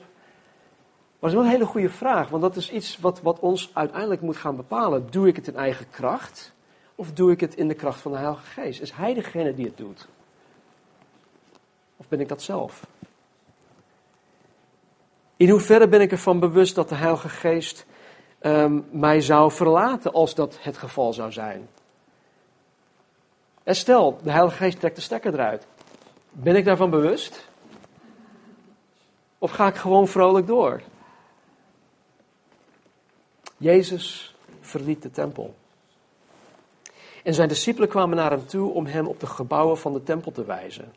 Maar 1.20 1.30
dat 1.30 1.30
is 1.30 1.36
wel 1.36 1.44
een 1.44 1.60
hele 1.60 1.72
goede 1.72 1.90
vraag, 1.90 2.30
want 2.30 2.42
dat 2.42 2.56
is 2.56 2.72
iets 2.72 3.00
wat, 3.00 3.22
wat 3.22 3.40
ons 3.40 3.70
uiteindelijk 3.74 4.22
moet 4.22 4.38
gaan 4.38 4.56
bepalen. 4.56 5.08
Doe 5.10 5.28
ik 5.28 5.36
het 5.36 5.48
in 5.48 5.56
eigen 5.56 5.90
kracht, 5.90 6.54
of 6.96 7.12
doe 7.12 7.32
ik 7.32 7.40
het 7.40 7.56
in 7.56 7.68
de 7.68 7.74
kracht 7.74 8.02
van 8.02 8.12
de 8.12 8.18
Heilige 8.18 8.46
Geest? 8.46 8.82
Is 8.82 8.92
Hij 8.92 9.14
degene 9.14 9.54
die 9.54 9.66
het 9.66 9.78
doet? 9.78 10.08
Of 11.98 12.08
ben 12.08 12.20
ik 12.20 12.28
dat 12.28 12.42
zelf? 12.42 12.88
In 15.38 15.50
hoeverre 15.50 15.88
ben 15.88 16.02
ik 16.02 16.12
ervan 16.12 16.40
bewust 16.40 16.76
dat 16.76 16.90
de 16.90 16.96
Heilige 16.96 17.30
Geest 17.30 17.86
um, 18.42 18.88
mij 18.92 19.22
zou 19.22 19.52
verlaten 19.52 20.14
als 20.14 20.36
dat 20.36 20.58
het 20.62 20.78
geval 20.78 21.14
zou 21.14 21.32
zijn? 21.32 21.68
En 23.64 23.76
stel, 23.76 24.20
de 24.24 24.32
Heilige 24.32 24.58
Geest 24.58 24.80
trekt 24.80 24.96
de 24.96 25.02
stekker 25.02 25.34
eruit. 25.34 25.68
Ben 26.32 26.56
ik 26.56 26.66
daarvan 26.66 26.90
bewust? 26.90 27.50
Of 29.38 29.52
ga 29.52 29.68
ik 29.68 29.76
gewoon 29.76 30.08
vrolijk 30.08 30.48
door? 30.48 30.82
Jezus 33.58 34.36
verliet 34.60 35.02
de 35.02 35.12
tempel. 35.12 35.56
En 37.26 37.34
zijn 37.34 37.48
discipelen 37.48 37.90
kwamen 37.90 38.18
naar 38.18 38.32
hem 38.32 38.46
toe 38.46 38.72
om 38.72 38.86
hem 38.86 39.08
op 39.08 39.20
de 39.20 39.28
gebouwen 39.28 39.78
van 39.78 39.94
de 39.94 40.04
tempel 40.04 40.32
te 40.32 40.46
wijzen. 40.46 40.94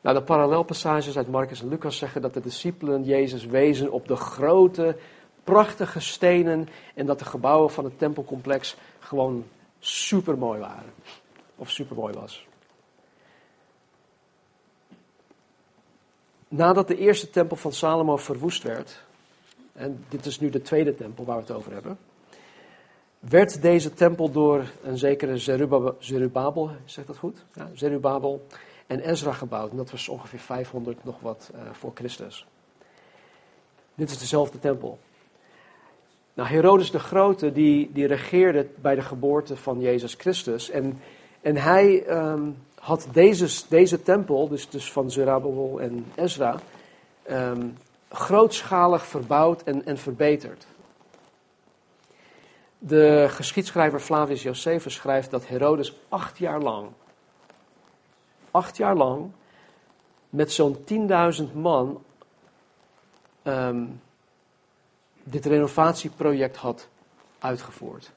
Nou, 0.00 0.16
de 0.16 0.22
parallelpassages 0.22 1.16
uit 1.16 1.28
Marcus 1.28 1.60
en 1.62 1.68
Lucas 1.68 1.96
zeggen 1.96 2.22
dat 2.22 2.34
de 2.34 2.40
discipelen 2.40 3.04
Jezus 3.04 3.46
wezen 3.46 3.92
op 3.92 4.08
de 4.08 4.16
grote, 4.16 4.96
prachtige 5.44 6.00
stenen 6.00 6.68
en 6.94 7.06
dat 7.06 7.18
de 7.18 7.24
gebouwen 7.24 7.70
van 7.70 7.84
het 7.84 7.98
tempelcomplex 7.98 8.76
gewoon 8.98 9.44
super 9.78 10.38
mooi 10.38 10.60
waren. 10.60 10.92
Of 11.56 11.70
super 11.70 11.96
mooi 11.96 12.14
was. 12.14 12.46
Nadat 16.48 16.88
de 16.88 16.96
eerste 16.96 17.30
tempel 17.30 17.56
van 17.56 17.72
Salomo 17.72 18.16
verwoest 18.16 18.62
werd, 18.62 19.04
en 19.72 20.04
dit 20.08 20.26
is 20.26 20.40
nu 20.40 20.50
de 20.50 20.62
tweede 20.62 20.94
tempel 20.94 21.24
waar 21.24 21.36
we 21.36 21.42
het 21.42 21.52
over 21.52 21.72
hebben, 21.72 21.98
werd 23.28 23.62
deze 23.62 23.94
tempel 23.94 24.30
door 24.30 24.64
een 24.82 24.98
zekere 24.98 25.38
Zerubabel, 25.98 26.70
zegt 26.84 27.06
dat 27.06 27.16
goed? 27.16 27.44
Ja, 27.54 27.70
en 28.86 29.00
Ezra 29.00 29.32
gebouwd. 29.32 29.70
En 29.70 29.76
dat 29.76 29.90
was 29.90 30.08
ongeveer 30.08 30.38
500 30.38 31.04
nog 31.04 31.20
wat 31.20 31.50
uh, 31.54 31.60
voor 31.72 31.90
Christus. 31.94 32.46
Dit 33.94 34.10
is 34.10 34.18
dezelfde 34.18 34.58
tempel. 34.58 34.98
Nou, 36.34 36.48
Herodes 36.48 36.90
de 36.90 36.98
Grote, 36.98 37.52
die, 37.52 37.90
die 37.92 38.06
regeerde 38.06 38.66
bij 38.80 38.94
de 38.94 39.02
geboorte 39.02 39.56
van 39.56 39.80
Jezus 39.80 40.14
Christus. 40.14 40.70
En, 40.70 41.00
en 41.40 41.56
hij 41.56 42.10
um, 42.10 42.56
had 42.78 43.08
deze, 43.12 43.64
deze 43.68 44.02
tempel, 44.02 44.48
dus, 44.48 44.68
dus 44.68 44.92
van 44.92 45.10
Zerubbabel 45.10 45.80
en 45.80 46.06
Ezra, 46.14 46.60
um, 47.30 47.76
grootschalig 48.08 49.06
verbouwd 49.06 49.62
en, 49.62 49.86
en 49.86 49.98
verbeterd. 49.98 50.66
De 52.84 53.26
geschiedschrijver 53.28 54.00
Flavius 54.00 54.42
Josephus 54.42 54.94
schrijft 54.94 55.30
dat 55.30 55.48
Herodes 55.48 55.96
acht 56.08 56.38
jaar 56.38 56.60
lang 56.60 56.88
acht 58.52 58.76
jaar 58.76 58.96
lang 58.96 59.30
met 60.30 60.52
zo'n 60.52 60.76
10.000 61.48 61.52
man 61.54 62.02
um, 63.42 64.00
dit 65.22 65.46
renovatieproject 65.46 66.56
had 66.56 66.88
uitgevoerd. 67.38 68.10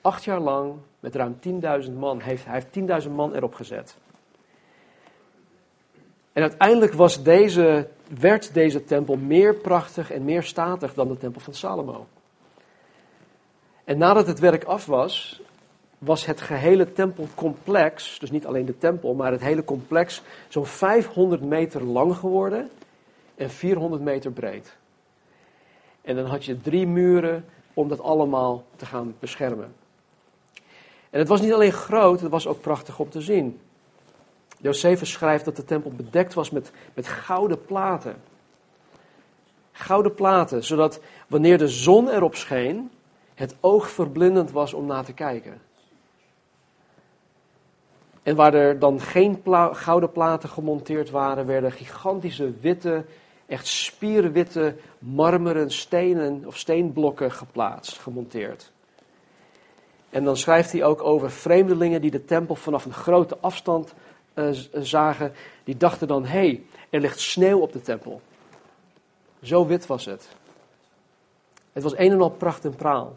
Acht 0.00 0.24
jaar 0.24 0.40
lang 0.40 0.74
met 1.00 1.14
ruim 1.14 1.38
10.000 1.86 1.92
man 1.92 2.20
heeft 2.20 2.44
hij 2.44 2.64
heeft 2.72 3.04
10.000 3.04 3.10
man 3.10 3.34
erop 3.34 3.54
gezet. 3.54 3.96
En 6.32 6.42
uiteindelijk 6.42 6.92
was 6.92 7.22
deze, 7.22 7.88
werd 8.18 8.54
deze 8.54 8.84
tempel 8.84 9.16
meer 9.16 9.54
prachtig 9.54 10.10
en 10.10 10.24
meer 10.24 10.42
statig 10.42 10.94
dan 10.94 11.08
de 11.08 11.16
tempel 11.16 11.40
van 11.40 11.54
Salomo. 11.54 12.06
En 13.86 13.98
nadat 13.98 14.26
het 14.26 14.38
werk 14.38 14.64
af 14.64 14.86
was, 14.86 15.42
was 15.98 16.26
het 16.26 16.40
gehele 16.40 16.92
tempelcomplex, 16.92 18.18
dus 18.18 18.30
niet 18.30 18.46
alleen 18.46 18.66
de 18.66 18.78
tempel, 18.78 19.14
maar 19.14 19.32
het 19.32 19.40
hele 19.40 19.64
complex, 19.64 20.22
zo'n 20.48 20.66
500 20.66 21.42
meter 21.42 21.84
lang 21.84 22.16
geworden 22.16 22.70
en 23.34 23.50
400 23.50 24.02
meter 24.02 24.32
breed. 24.32 24.76
En 26.02 26.16
dan 26.16 26.24
had 26.24 26.44
je 26.44 26.60
drie 26.60 26.86
muren 26.86 27.44
om 27.74 27.88
dat 27.88 28.00
allemaal 28.00 28.64
te 28.76 28.86
gaan 28.86 29.14
beschermen. 29.18 29.74
En 31.10 31.18
het 31.18 31.28
was 31.28 31.40
niet 31.40 31.52
alleen 31.52 31.72
groot, 31.72 32.20
het 32.20 32.30
was 32.30 32.46
ook 32.46 32.60
prachtig 32.60 32.98
om 32.98 33.10
te 33.10 33.20
zien. 33.20 33.60
Josephus 34.60 35.12
schrijft 35.12 35.44
dat 35.44 35.56
de 35.56 35.64
tempel 35.64 35.90
bedekt 35.90 36.34
was 36.34 36.50
met, 36.50 36.70
met 36.94 37.08
gouden 37.08 37.64
platen. 37.64 38.16
Gouden 39.72 40.14
platen, 40.14 40.64
zodat 40.64 41.00
wanneer 41.28 41.58
de 41.58 41.68
zon 41.68 42.08
erop 42.08 42.34
scheen, 42.34 42.90
het 43.36 43.56
oog 43.60 43.90
verblindend 43.90 44.50
was 44.50 44.72
om 44.72 44.86
naar 44.86 45.04
te 45.04 45.12
kijken. 45.12 45.60
En 48.22 48.36
waar 48.36 48.54
er 48.54 48.78
dan 48.78 49.00
geen 49.00 49.42
gouden 49.72 50.12
platen 50.12 50.48
gemonteerd 50.48 51.10
waren, 51.10 51.46
werden 51.46 51.72
gigantische 51.72 52.52
witte, 52.60 53.04
echt 53.46 53.66
spierwitte 53.66 54.76
marmeren 54.98 55.70
stenen 55.70 56.42
of 56.46 56.56
steenblokken 56.56 57.32
geplaatst, 57.32 57.98
gemonteerd. 57.98 58.72
En 60.10 60.24
dan 60.24 60.36
schrijft 60.36 60.72
hij 60.72 60.84
ook 60.84 61.02
over 61.02 61.30
vreemdelingen 61.30 62.00
die 62.00 62.10
de 62.10 62.24
tempel 62.24 62.54
vanaf 62.54 62.84
een 62.84 62.92
grote 62.92 63.36
afstand 63.40 63.94
uh, 64.34 64.48
zagen. 64.72 65.32
Die 65.64 65.76
dachten 65.76 66.08
dan, 66.08 66.24
hé, 66.24 66.38
hey, 66.38 66.64
er 66.90 67.00
ligt 67.00 67.20
sneeuw 67.20 67.60
op 67.60 67.72
de 67.72 67.80
tempel. 67.80 68.20
Zo 69.42 69.66
wit 69.66 69.86
was 69.86 70.04
het. 70.04 70.28
Het 71.72 71.82
was 71.82 71.96
een 71.96 72.12
en 72.12 72.20
al 72.20 72.30
pracht 72.30 72.64
en 72.64 72.74
praal. 72.74 73.16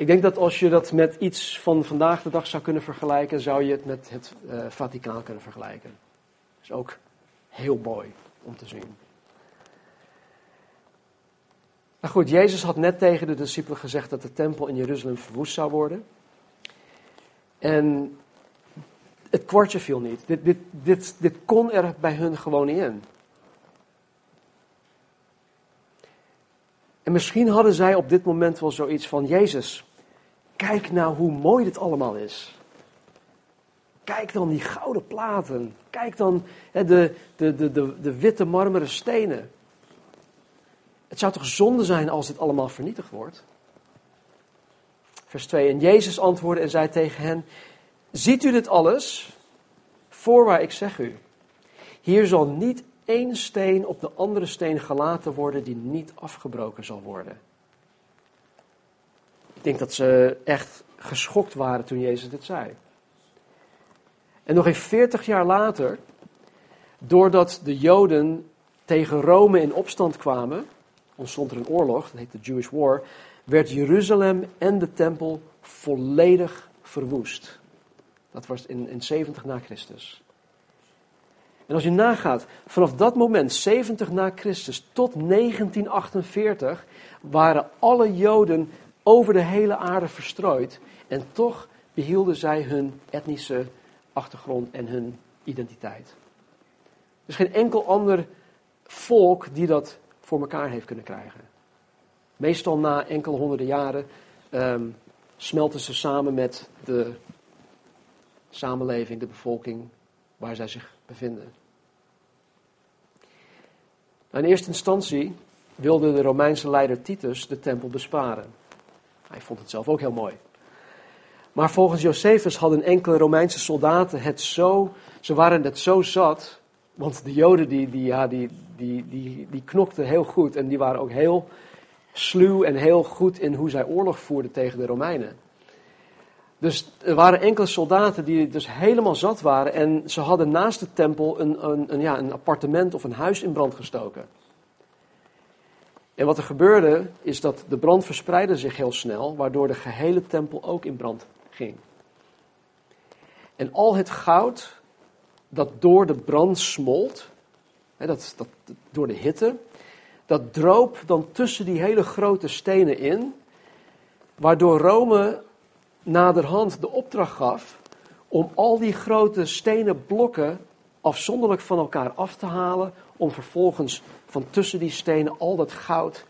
Ik 0.00 0.06
denk 0.06 0.22
dat 0.22 0.36
als 0.36 0.58
je 0.58 0.68
dat 0.68 0.92
met 0.92 1.16
iets 1.18 1.60
van 1.60 1.84
vandaag 1.84 2.22
de 2.22 2.30
dag 2.30 2.46
zou 2.46 2.62
kunnen 2.62 2.82
vergelijken, 2.82 3.40
zou 3.40 3.62
je 3.62 3.72
het 3.72 3.84
met 3.84 4.10
het 4.10 4.34
uh, 4.44 4.66
Vaticaan 4.68 5.22
kunnen 5.22 5.42
vergelijken. 5.42 5.90
Dat 5.90 6.62
is 6.62 6.72
ook 6.72 6.98
heel 7.48 7.80
mooi 7.82 8.12
om 8.42 8.56
te 8.56 8.66
zien. 8.66 8.96
Nou 12.00 12.14
goed, 12.14 12.28
Jezus 12.30 12.62
had 12.62 12.76
net 12.76 12.98
tegen 12.98 13.26
de 13.26 13.34
discipelen 13.34 13.78
gezegd 13.78 14.10
dat 14.10 14.22
de 14.22 14.32
tempel 14.32 14.66
in 14.66 14.76
Jeruzalem 14.76 15.16
verwoest 15.16 15.52
zou 15.52 15.70
worden. 15.70 16.04
En 17.58 18.16
het 19.30 19.44
kwartje 19.44 19.80
viel 19.80 20.00
niet. 20.00 20.22
Dit, 20.26 20.44
dit, 20.44 20.58
dit, 20.70 21.14
dit 21.18 21.36
kon 21.44 21.72
er 21.72 21.94
bij 22.00 22.14
hun 22.14 22.36
gewoon 22.36 22.66
niet 22.66 22.78
in. 22.78 23.02
En 27.02 27.12
misschien 27.12 27.48
hadden 27.48 27.72
zij 27.72 27.94
op 27.94 28.08
dit 28.08 28.24
moment 28.24 28.58
wel 28.58 28.70
zoiets 28.70 29.08
van: 29.08 29.26
Jezus, 29.26 29.84
kijk 30.66 30.92
nou 30.92 31.16
hoe 31.16 31.30
mooi 31.30 31.64
dit 31.64 31.78
allemaal 31.78 32.14
is. 32.14 32.58
Kijk 34.04 34.32
dan 34.32 34.48
die 34.48 34.60
gouden 34.60 35.06
platen. 35.06 35.76
Kijk 35.90 36.16
dan 36.16 36.44
hè, 36.70 36.84
de, 36.84 37.14
de, 37.36 37.54
de, 37.54 37.72
de, 37.72 38.00
de 38.00 38.18
witte 38.18 38.44
marmeren 38.44 38.88
stenen. 38.88 39.50
Het 41.08 41.18
zou 41.18 41.32
toch 41.32 41.46
zonde 41.46 41.84
zijn 41.84 42.08
als 42.08 42.26
dit 42.26 42.38
allemaal 42.38 42.68
vernietigd 42.68 43.10
wordt? 43.10 43.44
Vers 45.26 45.46
2. 45.46 45.68
En 45.68 45.78
Jezus 45.78 46.18
antwoordde 46.18 46.62
en 46.62 46.70
zei 46.70 46.88
tegen 46.88 47.22
hen: 47.22 47.44
Ziet 48.10 48.44
u 48.44 48.52
dit 48.52 48.68
alles? 48.68 49.36
Voorwaar 50.08 50.62
ik 50.62 50.72
zeg 50.72 50.98
u: 50.98 51.18
Hier 52.00 52.26
zal 52.26 52.46
niet 52.46 52.82
één 53.04 53.36
steen 53.36 53.86
op 53.86 54.00
de 54.00 54.10
andere 54.14 54.46
steen 54.46 54.80
gelaten 54.80 55.32
worden 55.32 55.64
die 55.64 55.76
niet 55.76 56.12
afgebroken 56.14 56.84
zal 56.84 57.02
worden. 57.02 57.40
Ik 59.60 59.66
denk 59.66 59.78
dat 59.78 59.92
ze 59.92 60.36
echt 60.44 60.84
geschokt 60.96 61.54
waren 61.54 61.84
toen 61.84 62.00
Jezus 62.00 62.28
dit 62.28 62.44
zei. 62.44 62.74
En 64.42 64.54
nog 64.54 64.66
een 64.66 64.74
veertig 64.74 65.26
jaar 65.26 65.44
later, 65.44 65.98
doordat 66.98 67.60
de 67.64 67.78
Joden 67.78 68.50
tegen 68.84 69.20
Rome 69.20 69.60
in 69.60 69.74
opstand 69.74 70.16
kwamen, 70.16 70.66
ontstond 71.14 71.50
er 71.50 71.56
een 71.56 71.66
oorlog, 71.66 72.10
dat 72.10 72.20
heet 72.20 72.32
de 72.32 72.38
Jewish 72.38 72.68
War, 72.68 73.02
werd 73.44 73.70
Jeruzalem 73.70 74.44
en 74.58 74.78
de 74.78 74.92
tempel 74.92 75.42
volledig 75.60 76.70
verwoest. 76.82 77.58
Dat 78.30 78.46
was 78.46 78.66
in, 78.66 78.88
in 78.88 79.02
70 79.02 79.44
na 79.44 79.58
Christus. 79.58 80.22
En 81.66 81.74
als 81.74 81.84
je 81.84 81.90
nagaat, 81.90 82.46
vanaf 82.66 82.94
dat 82.94 83.16
moment, 83.16 83.52
70 83.52 84.10
na 84.10 84.32
Christus, 84.34 84.88
tot 84.92 85.12
1948, 85.12 86.84
waren 87.20 87.68
alle 87.78 88.16
Joden 88.16 88.70
over 89.10 89.32
de 89.32 89.42
hele 89.42 89.76
aarde 89.76 90.08
verstrooid. 90.08 90.80
En 91.08 91.24
toch 91.32 91.68
behielden 91.94 92.36
zij 92.36 92.62
hun 92.62 93.00
etnische 93.10 93.66
achtergrond 94.12 94.70
en 94.70 94.86
hun 94.86 95.18
identiteit. 95.44 96.14
Er 97.24 97.26
is 97.26 97.36
geen 97.36 97.52
enkel 97.52 97.86
ander 97.86 98.26
volk 98.84 99.54
die 99.54 99.66
dat 99.66 99.98
voor 100.20 100.40
elkaar 100.40 100.70
heeft 100.70 100.86
kunnen 100.86 101.04
krijgen. 101.04 101.40
Meestal 102.36 102.78
na 102.78 103.06
enkele 103.06 103.36
honderden 103.36 103.66
jaren 103.66 104.06
um, 104.50 104.96
smelten 105.36 105.80
ze 105.80 105.94
samen 105.94 106.34
met 106.34 106.68
de 106.84 107.12
samenleving, 108.50 109.20
de 109.20 109.26
bevolking 109.26 109.88
waar 110.36 110.56
zij 110.56 110.68
zich 110.68 110.94
bevinden. 111.06 111.52
In 114.32 114.44
eerste 114.44 114.68
instantie 114.68 115.34
wilde 115.74 116.12
de 116.12 116.22
Romeinse 116.22 116.70
leider 116.70 117.02
Titus 117.02 117.48
de 117.48 117.58
tempel 117.58 117.88
besparen. 117.88 118.59
Hij 119.30 119.40
vond 119.40 119.58
het 119.58 119.70
zelf 119.70 119.88
ook 119.88 120.00
heel 120.00 120.12
mooi. 120.12 120.34
Maar 121.52 121.70
volgens 121.70 122.02
Josephus 122.02 122.56
hadden 122.56 122.82
enkele 122.82 123.18
Romeinse 123.18 123.58
soldaten 123.58 124.20
het 124.20 124.40
zo, 124.40 124.92
ze 125.20 125.34
waren 125.34 125.62
het 125.62 125.78
zo 125.78 126.02
zat, 126.02 126.60
want 126.94 127.24
de 127.24 127.32
Joden 127.32 127.68
die, 127.68 127.90
die, 127.90 128.04
ja, 128.04 128.26
die, 128.26 128.48
die, 128.76 129.08
die, 129.08 129.46
die 129.50 129.62
knokten 129.64 130.04
heel 130.04 130.24
goed 130.24 130.56
en 130.56 130.68
die 130.68 130.78
waren 130.78 131.00
ook 131.00 131.10
heel 131.10 131.48
sluw 132.12 132.62
en 132.62 132.74
heel 132.74 133.02
goed 133.02 133.38
in 133.38 133.54
hoe 133.54 133.70
zij 133.70 133.84
oorlog 133.84 134.18
voerden 134.18 134.50
tegen 134.50 134.78
de 134.78 134.86
Romeinen. 134.86 135.36
Dus 136.58 136.92
er 137.04 137.14
waren 137.14 137.40
enkele 137.40 137.66
soldaten 137.66 138.24
die 138.24 138.48
dus 138.48 138.72
helemaal 138.72 139.14
zat 139.14 139.40
waren 139.40 139.72
en 139.72 140.02
ze 140.06 140.20
hadden 140.20 140.50
naast 140.50 140.80
de 140.80 140.92
tempel 140.92 141.40
een, 141.40 141.64
een, 141.68 141.92
een, 141.92 142.00
ja, 142.00 142.18
een 142.18 142.32
appartement 142.32 142.94
of 142.94 143.04
een 143.04 143.12
huis 143.12 143.42
in 143.42 143.52
brand 143.52 143.74
gestoken. 143.74 144.24
En 146.20 146.26
wat 146.26 146.38
er 146.38 146.44
gebeurde 146.44 147.06
is 147.22 147.40
dat 147.40 147.64
de 147.68 147.78
brand 147.78 148.04
verspreidde 148.04 148.56
zich 148.56 148.76
heel 148.76 148.92
snel, 148.92 149.36
waardoor 149.36 149.66
de 149.66 149.74
gehele 149.74 150.26
tempel 150.26 150.62
ook 150.64 150.84
in 150.84 150.96
brand 150.96 151.26
ging. 151.50 151.74
En 153.56 153.72
al 153.72 153.94
het 153.94 154.10
goud 154.10 154.80
dat 155.48 155.70
door 155.78 156.06
de 156.06 156.14
brand 156.14 156.58
smolt, 156.58 157.28
hè, 157.96 158.06
dat, 158.06 158.34
dat, 158.36 158.46
door 158.90 159.06
de 159.06 159.14
hitte, 159.14 159.56
dat 160.26 160.52
droop 160.52 161.02
dan 161.06 161.28
tussen 161.32 161.64
die 161.64 161.80
hele 161.80 162.02
grote 162.02 162.48
stenen 162.48 162.98
in, 162.98 163.34
waardoor 164.34 164.78
Rome 164.78 165.42
naderhand 166.02 166.80
de 166.80 166.90
opdracht 166.90 167.36
gaf 167.36 167.80
om 168.28 168.50
al 168.54 168.78
die 168.78 168.92
grote 168.92 169.46
stenen 169.46 170.06
blokken 170.06 170.60
afzonderlijk 171.00 171.60
van 171.60 171.78
elkaar 171.78 172.10
af 172.10 172.36
te 172.36 172.46
halen, 172.46 172.92
om 173.16 173.30
vervolgens 173.30 174.02
van 174.30 174.50
tussen 174.50 174.78
die 174.78 174.90
stenen 174.90 175.38
al 175.38 175.56
dat 175.56 175.72
goud 175.72 176.24